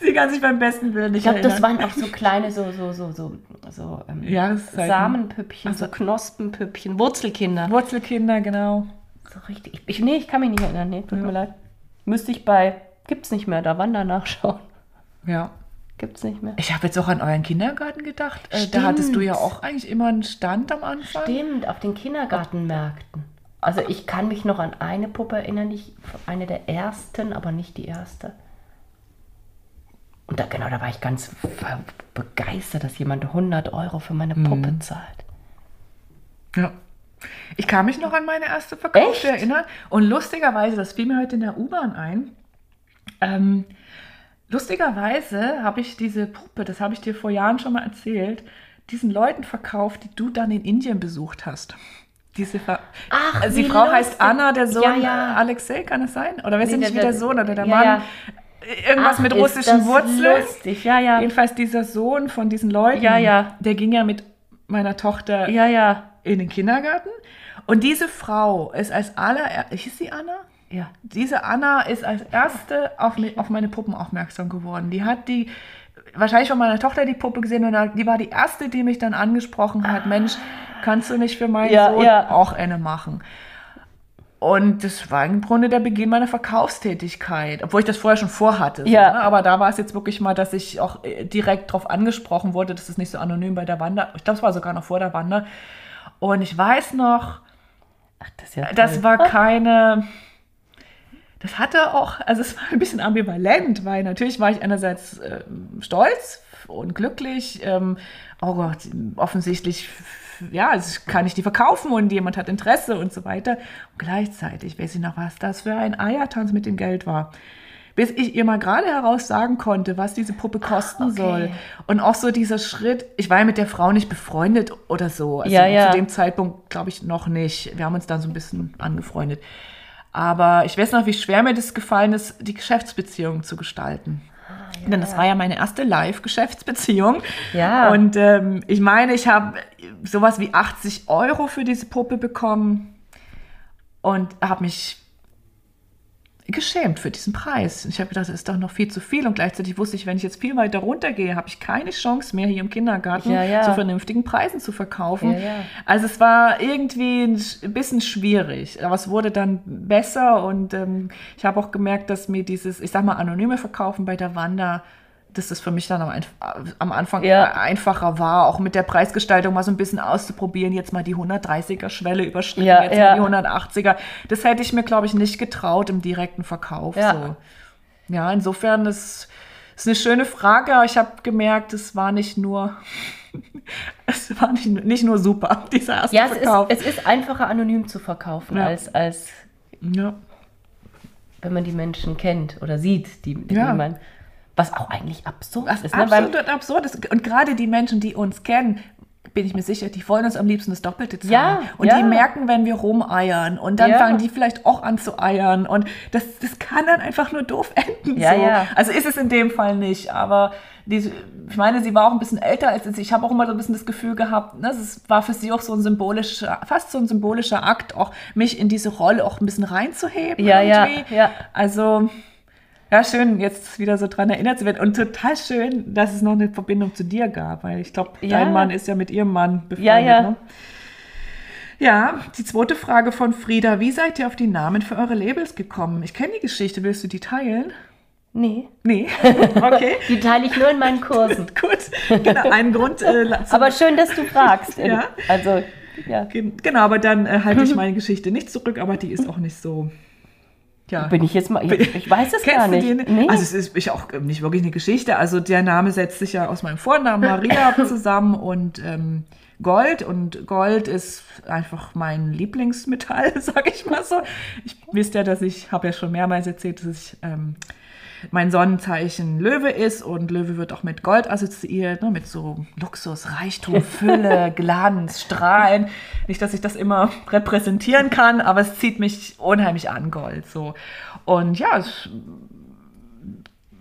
sie 0.00 0.12
kann 0.12 0.28
sich 0.28 0.40
beim 0.40 0.58
besten 0.58 0.92
Willen 0.92 1.12
nicht 1.12 1.18
Ich 1.18 1.22
glaube, 1.22 1.40
das 1.40 1.60
erinnern. 1.60 1.78
waren 1.78 1.88
auch 1.88 1.92
so 1.92 2.08
kleine, 2.08 2.50
so, 2.50 2.72
so, 2.72 2.90
so, 2.90 3.12
so, 3.12 3.36
so 3.70 4.02
ähm. 4.08 4.56
Samenpüppchen, 4.74 5.74
so 5.74 5.86
Knospenpüppchen, 5.86 6.98
Wurzelkinder. 6.98 7.70
Wurzelkinder, 7.70 8.40
genau. 8.40 8.88
So 9.32 9.38
richtig. 9.48 9.74
Ich, 9.74 9.82
ich, 9.86 10.00
nee, 10.00 10.16
ich 10.16 10.26
kann 10.26 10.40
mich 10.40 10.50
nicht 10.50 10.62
erinnern. 10.62 10.90
Nee, 10.90 11.02
tut 11.02 11.20
mir 11.20 11.30
leid. 11.30 11.54
Müsste 12.06 12.32
ich 12.32 12.44
bei, 12.44 12.74
gibt's 13.06 13.30
nicht 13.30 13.46
mehr, 13.46 13.62
da 13.62 13.78
Wander 13.78 14.02
nachschauen. 14.02 14.58
Ja. 15.28 15.50
Gibt's 15.96 16.24
nicht 16.24 16.42
mehr. 16.42 16.54
Ich 16.56 16.74
habe 16.74 16.88
jetzt 16.88 16.98
auch 16.98 17.06
an 17.06 17.20
euren 17.20 17.44
Kindergarten 17.44 18.02
gedacht. 18.02 18.40
Äh, 18.50 18.66
da 18.66 18.82
hattest 18.82 19.14
du 19.14 19.20
ja 19.20 19.34
Stimmt. 19.34 19.46
auch 19.46 19.62
eigentlich 19.62 19.88
immer 19.88 20.08
einen 20.08 20.24
Stand 20.24 20.72
am 20.72 20.82
Anfang. 20.82 21.22
Stimmt, 21.22 21.68
auf 21.68 21.78
den 21.78 21.94
Kindergartenmärkten. 21.94 23.35
Also 23.60 23.80
ich 23.88 24.06
kann 24.06 24.28
mich 24.28 24.44
noch 24.44 24.58
an 24.58 24.74
eine 24.74 25.08
Puppe 25.08 25.36
erinnern, 25.36 25.70
ich, 25.70 25.94
eine 26.26 26.46
der 26.46 26.68
ersten, 26.68 27.32
aber 27.32 27.52
nicht 27.52 27.76
die 27.76 27.86
erste. 27.86 28.34
Und 30.26 30.40
da, 30.40 30.46
genau, 30.46 30.68
da 30.68 30.80
war 30.80 30.88
ich 30.88 31.00
ganz 31.00 31.30
begeistert, 32.14 32.84
dass 32.84 32.98
jemand 32.98 33.24
100 33.24 33.72
Euro 33.72 33.98
für 33.98 34.14
meine 34.14 34.34
Puppe 34.34 34.72
mhm. 34.72 34.80
zahlt. 34.80 35.24
Ja. 36.56 36.72
Ich 37.56 37.66
kann 37.66 37.86
mich 37.86 37.98
noch 37.98 38.12
an 38.12 38.24
meine 38.26 38.46
erste 38.46 38.76
Verkaufte 38.76 39.28
erinnern. 39.28 39.64
Und 39.88 40.04
lustigerweise, 40.04 40.76
das 40.76 40.92
fiel 40.92 41.06
mir 41.06 41.18
heute 41.18 41.36
in 41.36 41.40
der 41.40 41.56
U-Bahn 41.56 41.94
ein. 41.94 42.36
Ähm, 43.20 43.64
lustigerweise 44.48 45.62
habe 45.62 45.80
ich 45.80 45.96
diese 45.96 46.26
Puppe, 46.26 46.64
das 46.64 46.80
habe 46.80 46.94
ich 46.94 47.00
dir 47.00 47.14
vor 47.14 47.30
Jahren 47.30 47.58
schon 47.58 47.72
mal 47.72 47.84
erzählt, 47.84 48.42
diesen 48.90 49.10
Leuten 49.10 49.44
verkauft, 49.44 50.04
die 50.04 50.14
du 50.14 50.30
dann 50.30 50.50
in 50.50 50.64
Indien 50.64 51.00
besucht 51.00 51.46
hast. 51.46 51.74
Diese 52.36 52.58
Ver 52.58 52.80
Ach, 53.10 53.42
also 53.42 53.56
die 53.56 53.64
Frau 53.64 53.80
lustig. 53.80 53.94
heißt 53.94 54.20
Anna, 54.20 54.52
der 54.52 54.66
Sohn 54.66 54.82
ja, 54.82 54.96
ja. 54.96 55.34
Alexei, 55.34 55.82
kann 55.82 56.02
es 56.02 56.12
sein? 56.12 56.34
Oder 56.44 56.58
weiß 56.58 56.70
nee, 56.70 56.78
nicht, 56.78 56.94
wie 56.94 57.00
der 57.00 57.14
Sohn 57.14 57.38
oder 57.38 57.54
der 57.54 57.66
ja, 57.66 57.84
Mann. 57.84 58.02
Irgendwas 58.88 59.16
Ach, 59.16 59.22
mit 59.22 59.34
russischen 59.34 59.84
Wurzeln. 59.86 60.40
Lustig. 60.40 60.84
Ja, 60.84 60.98
ja. 60.98 61.20
Jedenfalls 61.20 61.54
dieser 61.54 61.84
Sohn 61.84 62.28
von 62.28 62.48
diesen 62.48 62.70
Leuten, 62.70 63.02
ja, 63.02 63.16
ja. 63.16 63.56
der 63.60 63.74
ging 63.74 63.92
ja 63.92 64.04
mit 64.04 64.24
meiner 64.66 64.96
Tochter 64.96 65.48
ja, 65.48 65.66
ja. 65.66 66.10
in 66.24 66.38
den 66.38 66.48
Kindergarten. 66.48 67.10
Und 67.66 67.84
diese 67.84 68.08
Frau 68.08 68.72
ist 68.72 68.92
als 68.92 69.16
aller, 69.16 69.66
hieß 69.70 69.98
sie 69.98 70.12
Anna? 70.12 70.36
Ja. 70.70 70.90
Diese 71.02 71.44
Anna 71.44 71.82
ist 71.82 72.04
als 72.04 72.22
erste 72.32 72.98
auf, 72.98 73.14
auf 73.36 73.50
meine 73.50 73.68
Puppen 73.68 73.94
aufmerksam 73.94 74.48
geworden. 74.48 74.90
Die 74.90 75.04
hat 75.04 75.28
die, 75.28 75.48
wahrscheinlich 76.16 76.48
von 76.48 76.58
meiner 76.58 76.78
Tochter 76.78 77.04
die 77.04 77.14
Puppe 77.14 77.40
gesehen 77.40 77.64
und 77.64 77.94
die 77.94 78.06
war 78.06 78.18
die 78.18 78.28
erste, 78.28 78.68
die 78.68 78.82
mich 78.82 78.98
dann 78.98 79.14
angesprochen 79.14 79.90
hat. 79.90 80.06
Mensch, 80.06 80.32
kannst 80.82 81.10
du 81.10 81.18
nicht 81.18 81.38
für 81.38 81.48
meinen 81.48 81.72
ja, 81.72 81.92
Sohn 81.92 82.04
ja. 82.04 82.30
auch 82.30 82.52
eine 82.52 82.78
machen? 82.78 83.22
Und 84.38 84.84
das 84.84 85.10
war 85.10 85.24
im 85.24 85.40
Grunde 85.40 85.68
der 85.68 85.80
Beginn 85.80 86.10
meiner 86.10 86.28
Verkaufstätigkeit, 86.28 87.62
obwohl 87.62 87.80
ich 87.80 87.86
das 87.86 87.96
vorher 87.96 88.18
schon 88.18 88.28
vorhatte. 88.28 88.82
So, 88.82 88.88
ja. 88.88 89.12
Ne? 89.12 89.20
Aber 89.20 89.42
da 89.42 89.58
war 89.58 89.70
es 89.70 89.78
jetzt 89.78 89.94
wirklich 89.94 90.20
mal, 90.20 90.34
dass 90.34 90.52
ich 90.52 90.78
auch 90.78 91.04
äh, 91.04 91.24
direkt 91.24 91.70
darauf 91.70 91.88
angesprochen 91.88 92.52
wurde, 92.52 92.74
dass 92.74 92.88
es 92.88 92.98
nicht 92.98 93.10
so 93.10 93.18
anonym 93.18 93.54
bei 93.54 93.64
der 93.64 93.80
Wander. 93.80 94.12
Ich 94.14 94.24
glaube, 94.24 94.36
es 94.36 94.42
war 94.42 94.52
sogar 94.52 94.74
noch 94.74 94.84
vor 94.84 94.98
der 94.98 95.14
Wander. 95.14 95.46
Und 96.18 96.42
ich 96.42 96.56
weiß 96.56 96.92
noch, 96.92 97.40
Ach, 98.18 98.30
das, 98.36 98.54
ja 98.54 98.72
das 98.74 99.02
war 99.02 99.18
keine. 99.18 100.06
Das 101.40 101.58
hatte 101.58 101.94
auch, 101.94 102.20
also 102.20 102.40
es 102.40 102.56
war 102.56 102.64
ein 102.72 102.78
bisschen 102.78 103.00
ambivalent, 103.00 103.84
weil 103.84 104.02
natürlich 104.02 104.40
war 104.40 104.50
ich 104.50 104.62
einerseits 104.62 105.18
äh, 105.18 105.44
stolz 105.80 106.42
und 106.66 106.94
glücklich. 106.94 107.60
Ähm, 107.62 107.98
oh 108.40 108.54
Gott, 108.54 108.78
offensichtlich 109.16 109.88
ja, 110.52 110.70
also 110.70 111.00
kann 111.06 111.26
ich 111.26 111.34
die 111.34 111.42
verkaufen 111.42 111.92
und 111.92 112.12
jemand 112.12 112.36
hat 112.36 112.48
Interesse 112.48 112.98
und 112.98 113.12
so 113.12 113.24
weiter. 113.24 113.52
Und 113.92 113.98
gleichzeitig 113.98 114.78
weiß 114.78 114.94
ich 114.94 115.00
noch, 115.00 115.16
was 115.16 115.36
das 115.36 115.62
für 115.62 115.74
ein 115.74 115.98
Eiertanz 115.98 116.52
mit 116.52 116.66
dem 116.66 116.76
Geld 116.76 117.06
war. 117.06 117.32
Bis 117.94 118.10
ich 118.10 118.34
ihr 118.34 118.44
mal 118.44 118.58
gerade 118.58 118.86
heraus 118.86 119.26
sagen 119.26 119.56
konnte, 119.56 119.96
was 119.96 120.12
diese 120.12 120.34
Puppe 120.34 120.58
kosten 120.58 121.04
okay. 121.04 121.16
soll. 121.16 121.50
Und 121.86 122.00
auch 122.00 122.14
so 122.14 122.30
dieser 122.30 122.58
Schritt, 122.58 123.06
ich 123.16 123.30
war 123.30 123.38
ja 123.38 123.44
mit 123.46 123.56
der 123.56 123.66
Frau 123.66 123.90
nicht 123.90 124.10
befreundet 124.10 124.70
oder 124.88 125.08
so. 125.08 125.40
Also 125.40 125.54
ja, 125.54 125.66
ja. 125.66 125.90
zu 125.90 125.96
dem 125.96 126.08
Zeitpunkt 126.08 126.68
glaube 126.68 126.90
ich 126.90 127.02
noch 127.02 127.26
nicht. 127.26 127.76
Wir 127.78 127.86
haben 127.86 127.94
uns 127.94 128.06
dann 128.06 128.20
so 128.20 128.28
ein 128.28 128.34
bisschen 128.34 128.74
angefreundet. 128.76 129.40
Aber 130.16 130.64
ich 130.64 130.78
weiß 130.78 130.92
noch, 130.92 131.04
wie 131.04 131.12
schwer 131.12 131.42
mir 131.42 131.52
das 131.52 131.74
gefallen 131.74 132.14
ist, 132.14 132.36
die 132.40 132.54
Geschäftsbeziehung 132.54 133.42
zu 133.42 133.54
gestalten. 133.54 134.22
Ja. 134.48 134.88
Denn 134.88 135.02
das 135.02 135.14
war 135.14 135.26
ja 135.26 135.34
meine 135.34 135.56
erste 135.58 135.82
Live-Geschäftsbeziehung. 135.82 137.22
Ja. 137.52 137.90
Und 137.90 138.16
ähm, 138.16 138.64
ich 138.66 138.80
meine, 138.80 139.12
ich 139.12 139.28
habe 139.28 139.58
sowas 140.04 140.38
wie 140.38 140.54
80 140.54 141.08
Euro 141.08 141.48
für 141.48 141.64
diese 141.64 141.84
Puppe 141.84 142.16
bekommen 142.16 142.94
und 144.00 144.34
habe 144.40 144.64
mich 144.64 144.96
geschämt 146.48 147.00
für 147.00 147.10
diesen 147.10 147.32
Preis. 147.32 147.84
Ich 147.86 147.98
habe 147.98 148.08
gedacht, 148.08 148.28
das 148.28 148.34
ist 148.34 148.48
doch 148.48 148.56
noch 148.56 148.70
viel 148.70 148.88
zu 148.88 149.00
viel 149.00 149.26
und 149.26 149.34
gleichzeitig 149.34 149.78
wusste 149.78 149.96
ich, 149.96 150.06
wenn 150.06 150.16
ich 150.16 150.22
jetzt 150.22 150.40
viel 150.40 150.56
weiter 150.56 150.78
runtergehe, 150.78 151.34
habe 151.34 151.48
ich 151.48 151.58
keine 151.58 151.90
Chance 151.90 152.36
mehr 152.36 152.46
hier 152.46 152.60
im 152.60 152.70
Kindergarten 152.70 153.32
ja, 153.32 153.42
ja. 153.42 153.62
zu 153.62 153.74
vernünftigen 153.74 154.22
Preisen 154.22 154.60
zu 154.60 154.72
verkaufen. 154.72 155.32
Ja, 155.32 155.64
also 155.84 156.06
es 156.06 156.20
war 156.20 156.60
irgendwie 156.60 157.24
ein 157.24 157.72
bisschen 157.72 158.00
schwierig, 158.00 158.84
aber 158.84 158.94
es 158.94 159.08
wurde 159.08 159.30
dann 159.30 159.60
besser 159.64 160.44
und 160.44 160.72
ähm, 160.72 161.08
ich 161.36 161.44
habe 161.44 161.58
auch 161.58 161.72
gemerkt, 161.72 162.10
dass 162.10 162.28
mir 162.28 162.44
dieses, 162.44 162.80
ich 162.80 162.90
sag 162.90 163.04
mal, 163.04 163.14
anonyme 163.14 163.58
Verkaufen 163.58 164.04
bei 164.04 164.16
der 164.16 164.34
Wanda 164.34 164.84
dass 165.38 165.48
das 165.48 165.60
für 165.60 165.70
mich 165.70 165.86
dann 165.86 166.02
am, 166.02 166.12
am 166.78 166.92
Anfang 166.92 167.22
ja. 167.24 167.52
einfacher 167.52 168.18
war, 168.18 168.46
auch 168.46 168.58
mit 168.58 168.74
der 168.74 168.82
Preisgestaltung 168.82 169.54
mal 169.54 169.62
so 169.62 169.70
ein 169.70 169.76
bisschen 169.76 169.98
auszuprobieren, 169.98 170.72
jetzt 170.72 170.92
mal 170.92 171.02
die 171.02 171.14
130er-Schwelle 171.14 172.24
überschritten, 172.24 172.66
ja, 172.66 172.82
jetzt 172.82 172.96
ja. 172.96 173.16
mal 173.16 173.30
die 173.30 173.36
180er. 173.36 173.96
Das 174.28 174.44
hätte 174.44 174.62
ich 174.62 174.72
mir, 174.72 174.82
glaube 174.82 175.06
ich, 175.06 175.14
nicht 175.14 175.38
getraut 175.38 175.90
im 175.90 176.02
direkten 176.02 176.44
Verkauf. 176.44 176.96
Ja, 176.96 177.36
so. 178.08 178.14
ja 178.14 178.32
insofern 178.32 178.86
ist 178.86 179.28
es 179.76 179.86
eine 179.86 179.94
schöne 179.94 180.24
Frage, 180.24 180.74
aber 180.74 180.84
ich 180.84 180.96
habe 180.96 181.22
gemerkt, 181.22 181.72
es 181.72 181.94
war 181.94 182.12
nicht 182.12 182.38
nur 182.38 182.76
es 184.06 184.40
war 184.40 184.52
nicht, 184.52 184.66
nicht 184.66 185.04
nur 185.04 185.18
super, 185.18 185.64
dieser 185.72 186.02
erste 186.02 186.16
ja, 186.16 186.26
Verkauf. 186.28 186.70
Ja, 186.70 186.76
es 186.76 186.86
ist 186.86 187.06
einfacher, 187.06 187.48
anonym 187.48 187.88
zu 187.88 187.98
verkaufen, 187.98 188.58
als, 188.58 188.94
als 188.94 189.28
ja. 189.80 190.14
wenn 191.42 191.52
man 191.52 191.64
die 191.64 191.72
Menschen 191.72 192.16
kennt 192.16 192.58
oder 192.62 192.78
sieht, 192.78 193.24
die, 193.24 193.34
die 193.34 193.54
ja. 193.54 193.74
man 193.74 193.96
was 194.56 194.72
auch 194.72 194.90
eigentlich 194.90 195.26
absurd 195.26 195.66
was 195.66 195.82
ist. 195.82 195.94
Ne? 195.94 196.02
Absolut 196.02 196.48
absurd 196.48 196.86
ist. 196.86 197.10
Und 197.10 197.22
gerade 197.22 197.54
die 197.54 197.66
Menschen, 197.66 198.00
die 198.00 198.14
uns 198.14 198.42
kennen, 198.42 198.80
bin 199.34 199.44
ich 199.44 199.54
mir 199.54 199.62
sicher, 199.62 199.90
die 199.90 200.08
wollen 200.08 200.24
uns 200.24 200.34
am 200.36 200.46
liebsten 200.46 200.70
das 200.70 200.80
Doppelte 200.80 201.18
zahlen. 201.18 201.30
Ja, 201.30 201.60
und 201.76 201.88
ja. 201.88 201.98
die 201.98 202.04
merken, 202.04 202.48
wenn 202.48 202.64
wir 202.64 202.74
rumeiern. 202.74 203.58
Und 203.58 203.78
dann 203.78 203.90
ja. 203.90 203.98
fangen 203.98 204.16
die 204.16 204.30
vielleicht 204.30 204.64
auch 204.64 204.82
an 204.82 204.96
zu 204.96 205.18
eiern. 205.18 205.66
Und 205.66 205.84
das, 206.10 206.24
das 206.40 206.58
kann 206.58 206.86
dann 206.86 207.00
einfach 207.00 207.32
nur 207.32 207.42
doof 207.42 207.70
enden. 207.74 208.18
Ja, 208.18 208.34
so. 208.34 208.40
ja. 208.40 208.66
Also 208.74 208.92
ist 208.92 209.04
es 209.04 209.18
in 209.18 209.28
dem 209.28 209.50
Fall 209.50 209.76
nicht. 209.76 210.10
Aber 210.10 210.52
die, 210.86 211.12
ich 211.50 211.56
meine, 211.56 211.82
sie 211.82 211.94
war 211.94 212.08
auch 212.08 212.12
ein 212.12 212.18
bisschen 212.18 212.40
älter 212.40 212.70
als 212.70 212.86
ich. 212.86 212.98
Ich 212.98 213.12
habe 213.12 213.26
auch 213.26 213.30
immer 213.30 213.44
so 213.44 213.52
ein 213.52 213.58
bisschen 213.58 213.74
das 213.74 213.84
Gefühl 213.84 214.16
gehabt, 214.16 214.58
ne, 214.58 214.70
es 214.70 215.02
war 215.06 215.22
für 215.22 215.34
sie 215.34 215.52
auch 215.52 215.60
so 215.60 215.74
ein 215.74 215.82
symbolischer, 215.82 216.60
fast 216.66 216.90
so 216.90 216.96
ein 216.96 217.06
symbolischer 217.06 217.62
Akt, 217.62 217.94
auch 217.94 218.12
mich 218.34 218.58
in 218.58 218.70
diese 218.70 218.88
Rolle 218.88 219.24
auch 219.24 219.40
ein 219.40 219.44
bisschen 219.46 219.64
reinzuheben. 219.64 220.44
Ja, 220.46 220.62
irgendwie. 220.62 221.14
ja, 221.14 221.24
ja. 221.24 221.30
Also 221.52 222.08
ja, 222.90 223.02
schön, 223.02 223.40
jetzt 223.40 223.78
wieder 223.78 223.98
so 223.98 224.06
dran 224.06 224.30
erinnert 224.30 224.60
zu 224.60 224.64
werden. 224.64 224.80
Und 224.80 224.94
total 224.94 225.36
schön, 225.36 225.92
dass 225.92 226.14
es 226.14 226.22
noch 226.22 226.32
eine 226.32 226.50
Verbindung 226.50 226.94
zu 226.94 227.04
dir 227.04 227.28
gab, 227.28 227.64
weil 227.64 227.80
ich 227.80 227.92
glaube, 227.92 228.12
ja. 228.20 228.38
dein 228.38 228.52
Mann 228.52 228.70
ist 228.70 228.86
ja 228.86 228.94
mit 228.94 229.10
ihrem 229.10 229.32
Mann 229.32 229.62
befreundet. 229.68 229.84
Ja, 229.84 229.98
ja. 229.98 230.22
Ne? 230.22 230.36
Ja, 231.78 232.20
die 232.38 232.44
zweite 232.44 232.74
Frage 232.74 233.12
von 233.12 233.32
Frieda. 233.32 233.80
Wie 233.80 233.90
seid 233.90 234.18
ihr 234.18 234.26
auf 234.26 234.36
die 234.36 234.46
Namen 234.46 234.82
für 234.82 234.96
eure 234.96 235.14
Labels 235.14 235.54
gekommen? 235.56 236.02
Ich 236.02 236.14
kenne 236.14 236.32
die 236.36 236.40
Geschichte. 236.40 236.82
Willst 236.82 237.04
du 237.04 237.08
die 237.08 237.20
teilen? 237.20 237.72
Nee. 238.32 238.68
Nee. 238.82 239.08
Okay. 239.56 239.96
Die 240.08 240.20
teile 240.20 240.46
ich 240.46 240.56
nur 240.56 240.70
in 240.70 240.78
meinen 240.78 241.00
Kursen. 241.00 241.46
Gut. 241.60 242.22
Genau, 242.22 242.50
einen 242.50 242.72
Grund. 242.72 243.02
Äh, 243.02 243.30
aber 243.50 243.70
schön, 243.72 243.96
dass 243.96 244.14
du 244.14 244.24
fragst. 244.24 244.78
ja. 244.78 245.04
Also, 245.28 245.62
ja. 246.06 246.24
Genau, 246.24 246.80
aber 246.80 246.98
dann 246.98 247.26
äh, 247.26 247.40
halte 247.44 247.64
ich 247.64 247.74
meine 247.74 247.94
Geschichte 247.94 248.30
nicht 248.30 248.50
zurück, 248.50 248.78
aber 248.78 248.96
die 248.96 249.10
ist 249.10 249.28
auch 249.28 249.38
nicht 249.38 249.56
so 249.56 249.90
ja. 250.90 251.08
Bin 251.08 251.24
ich 251.24 251.34
jetzt 251.34 251.50
mal, 251.50 251.64
ich, 251.64 251.94
ich 251.94 252.08
weiß 252.10 252.32
es 252.32 252.42
gar 252.44 252.68
nicht. 252.68 253.08
Nee. 253.08 253.26
Also 253.28 253.42
es 253.42 253.52
ist 253.52 253.76
ich 253.76 253.90
auch 253.90 254.12
nicht 254.12 254.42
wirklich 254.42 254.62
eine 254.62 254.70
Geschichte. 254.70 255.16
Also 255.16 255.40
der 255.40 255.62
Name 255.62 255.90
setzt 255.90 256.20
sich 256.20 256.34
ja 256.34 256.48
aus 256.48 256.62
meinem 256.62 256.78
Vornamen 256.78 257.22
Maria 257.22 257.74
zusammen 257.86 258.34
und 258.34 258.80
ähm, 258.84 259.24
Gold. 259.62 260.02
Und 260.02 260.46
Gold 260.46 260.86
ist 260.86 261.24
einfach 261.46 261.94
mein 261.94 262.32
Lieblingsmetall, 262.32 263.40
sage 263.40 263.70
ich 263.74 263.86
mal 263.86 264.04
so. 264.04 264.20
Ich 264.64 264.76
wisst 264.92 265.14
ja, 265.14 265.24
dass 265.24 265.42
ich, 265.42 265.72
habe 265.72 265.88
ja 265.88 265.92
schon 265.92 266.12
mehrmals 266.12 266.46
erzählt, 266.46 266.80
dass 266.80 266.86
ich 266.86 267.16
ähm, 267.22 267.56
mein 268.30 268.50
Sonnenzeichen 268.50 269.40
Löwe 269.40 269.70
ist 269.70 270.02
und 270.02 270.30
Löwe 270.30 270.56
wird 270.56 270.72
auch 270.72 270.82
mit 270.82 271.02
Gold 271.02 271.30
assoziiert, 271.30 272.02
ne, 272.02 272.10
mit 272.10 272.26
so 272.26 272.66
Luxus, 272.80 273.28
Reichtum, 273.40 273.80
Fülle, 273.82 274.52
Glanz, 274.54 275.20
Strahlen. 275.20 275.88
Nicht, 276.26 276.42
dass 276.42 276.54
ich 276.54 276.60
das 276.60 276.76
immer 276.76 277.10
repräsentieren 277.28 278.10
kann, 278.10 278.40
aber 278.40 278.60
es 278.60 278.78
zieht 278.78 278.98
mich 278.98 279.36
unheimlich 279.38 279.90
an, 279.90 280.10
Gold. 280.10 280.46
So. 280.46 280.74
Und 281.24 281.58
ja, 281.58 281.78
es, 281.78 282.08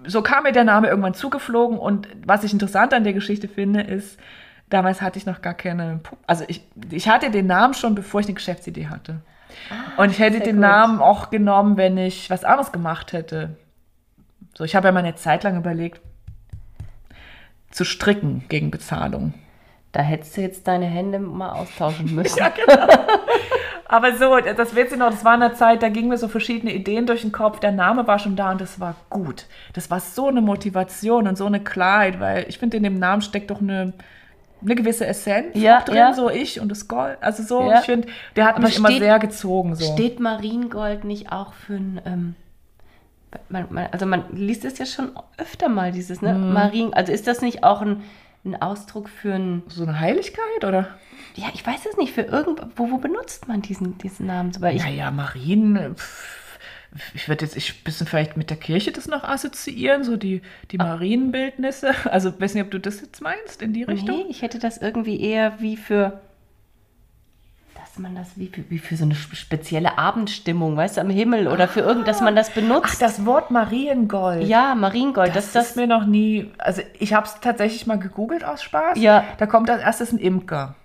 so 0.06 0.22
kam 0.22 0.44
mir 0.44 0.52
der 0.52 0.64
Name 0.64 0.88
irgendwann 0.88 1.14
zugeflogen 1.14 1.78
und 1.78 2.08
was 2.26 2.44
ich 2.44 2.54
interessant 2.54 2.94
an 2.94 3.04
der 3.04 3.14
Geschichte 3.14 3.48
finde, 3.48 3.82
ist, 3.82 4.20
damals 4.70 5.02
hatte 5.02 5.18
ich 5.20 5.26
noch 5.26 5.42
gar 5.42 5.54
keine, 5.54 6.00
also 6.28 6.44
ich, 6.48 6.68
ich 6.92 7.10
hatte 7.10 7.32
den 7.32 7.48
Namen 7.48 7.74
schon, 7.74 7.96
bevor 7.96 8.20
ich 8.20 8.28
eine 8.28 8.36
Geschäftsidee 8.36 8.88
hatte. 8.88 9.22
Ah, 9.70 10.02
und 10.02 10.12
ich 10.12 10.20
hätte 10.20 10.40
den 10.40 10.56
gut. 10.56 10.62
Namen 10.62 11.00
auch 11.00 11.30
genommen, 11.30 11.78
wenn 11.78 11.98
ich 11.98 12.30
was 12.30 12.44
anderes 12.44 12.72
gemacht 12.72 13.14
hätte. 13.14 13.56
So, 14.58 14.64
ich 14.64 14.76
habe 14.76 14.88
ja 14.88 14.92
mal 14.92 15.00
eine 15.00 15.16
Zeit 15.16 15.44
lang 15.44 15.58
überlegt, 15.58 16.02
zu 17.72 17.84
stricken 17.84 18.46
gegen 18.50 18.72
Bezahlung. 18.72 19.34
Da 19.92 20.02
hättest 20.02 20.36
du 20.38 20.42
jetzt 20.42 20.68
deine 20.68 20.86
Hände 20.86 21.20
mal 21.20 21.52
austauschen 21.52 22.14
müssen. 22.16 22.38
ja, 22.40 22.50
genau. 22.50 22.88
Aber 23.88 24.16
so, 24.16 24.38
das 24.40 24.76
wird 24.76 24.90
sie 24.90 24.98
noch, 24.98 25.12
das 25.12 25.24
war 25.24 25.34
eine 25.34 25.54
Zeit, 25.54 25.84
da 25.84 25.90
gingen 25.90 26.10
mir 26.10 26.18
so 26.18 26.28
verschiedene 26.28 26.74
Ideen 26.74 27.06
durch 27.06 27.22
den 27.22 27.32
Kopf. 27.32 27.60
Der 27.60 27.72
Name 27.72 28.08
war 28.08 28.18
schon 28.18 28.36
da 28.36 28.52
und 28.52 28.60
das 28.60 28.80
war 28.80 28.96
gut. 29.10 29.46
Das 29.74 29.92
war 29.92 30.00
so 30.00 30.28
eine 30.28 30.42
Motivation 30.42 31.28
und 31.28 31.38
so 31.38 31.46
eine 31.46 31.60
Klarheit, 31.60 32.20
weil 32.20 32.46
ich 32.50 32.58
finde, 32.58 32.78
in 32.78 32.84
dem 32.84 32.98
Namen 32.98 33.22
steckt 33.22 33.52
doch 33.52 33.62
eine, 33.62 33.94
eine 34.62 34.76
gewisse 34.76 35.06
Essenz 35.06 35.56
Ja, 35.56 35.80
auch 35.80 35.84
drin, 35.86 35.98
ja. 35.98 36.14
so 36.14 36.30
ich 36.32 36.60
und 36.60 36.70
das 36.70 36.88
Gold. 36.88 37.18
Also 37.22 37.44
so, 37.44 37.70
Ja. 37.70 37.80
ich 37.80 37.86
finde, 37.86 38.08
der 38.36 38.46
hat 38.46 38.56
Aber 38.56 38.66
mich 38.66 38.78
immer 38.78 38.90
steht- 38.90 39.02
sehr 39.04 39.20
gezogen. 39.20 39.76
So. 39.76 39.94
Steht 39.94 40.20
Mariengold 40.20 41.04
nicht 41.04 41.32
auch 41.32 41.54
für 41.54 41.74
ein. 41.76 42.02
Ähm, 42.06 42.36
man, 43.50 43.68
man, 43.70 43.88
also 43.92 44.06
man 44.06 44.24
liest 44.36 44.66
es 44.66 44.78
ja 44.78 44.86
schon 44.86 45.12
öfter 45.38 45.70
mal, 45.70 45.92
dieses, 45.92 46.22
ne? 46.22 46.34
Mhm. 46.34 46.54
Marien. 46.54 46.94
Also 46.94 47.12
ist 47.12 47.28
das 47.28 47.42
nicht 47.42 47.64
auch 47.64 47.82
ein, 47.82 48.04
ein 48.44 48.62
Ausdruck 48.62 49.10
für 49.10 49.34
ein. 49.34 49.64
so 49.68 49.84
eine 49.84 50.00
Heiligkeit, 50.00 50.64
oder? 50.64 50.88
Ja, 51.36 51.48
ich 51.54 51.66
weiß 51.66 51.86
es 51.90 51.98
nicht, 51.98 52.14
für 52.14 52.22
irgend. 52.22 52.62
Wo, 52.76 52.98
benutzt 52.98 53.48
man 53.48 53.62
diesen, 53.62 53.98
diesen 53.98 54.26
Namen? 54.28 54.54
So, 54.54 54.62
Weil 54.62 54.76
ich, 54.78 54.84
Naja, 54.84 55.12
Marien, 55.12 55.96
pff, 55.96 56.60
ich 57.14 57.28
würde 57.28 57.44
jetzt 57.44 57.58
ich 57.58 57.84
bisschen 57.84 58.08
vielleicht 58.08 58.38
mit 58.38 58.50
der 58.50 58.58
Kirche 58.58 58.92
das 58.94 59.08
noch 59.08 59.24
assoziieren, 59.26 60.04
so 60.06 60.16
die, 60.16 60.42
die 60.72 60.80
Ah. 60.80 60.86
Marienbildnisse. 60.86 61.92
Also, 62.06 62.40
weiß 62.40 62.54
nicht, 62.54 62.64
ob 62.64 62.72
du 62.72 62.80
das 62.80 63.02
jetzt 63.02 63.22
meinst, 63.22 63.62
in 63.62 63.74
die 63.74 63.84
Richtung? 63.84 64.16
Nee, 64.18 64.26
ich 64.30 64.42
hätte 64.42 64.60
das 64.60 64.78
irgendwie 64.78 65.20
eher 65.20 65.60
wie 65.60 65.76
für. 65.78 66.22
Dass 67.96 68.02
man 68.02 68.14
das 68.16 68.28
wie 68.36 68.48
für, 68.48 68.70
wie 68.70 68.78
für 68.78 68.98
so 68.98 69.06
eine 69.06 69.16
spe- 69.16 69.38
spezielle 69.38 69.98
Abendstimmung, 69.98 70.76
weißt 70.76 70.98
du, 70.98 71.02
am 71.02 71.10
Himmel 71.10 71.48
oder 71.48 71.70
für 71.70 71.80
irgend, 71.80 72.10
dass 72.10 72.20
man 72.20 72.36
das 72.36 72.50
benutzt. 72.50 72.96
Ach, 72.96 73.00
das 73.00 73.26
Wort 73.26 73.52
Mariengold. 73.52 74.44
ja, 74.46 74.76
Mariengold, 74.76 75.34
Das, 75.34 75.54
das, 75.54 75.70
ist 75.70 75.76
mir 75.78 75.88
noch 75.88 76.06
nie, 76.06 76.52
also 76.58 76.82
ich 77.00 77.14
habe 77.14 77.26
es 77.26 77.40
tatsächlich 77.40 77.88
mal 77.88 77.98
gegoogelt 77.98 78.44
aus 78.44 78.62
Spaß. 78.64 78.98
Ja. 79.00 79.24
Da 79.38 79.46
kommt 79.46 79.70
als 79.70 79.82
erstes 79.82 80.12
ein 80.12 80.18
Imker. 80.18 80.76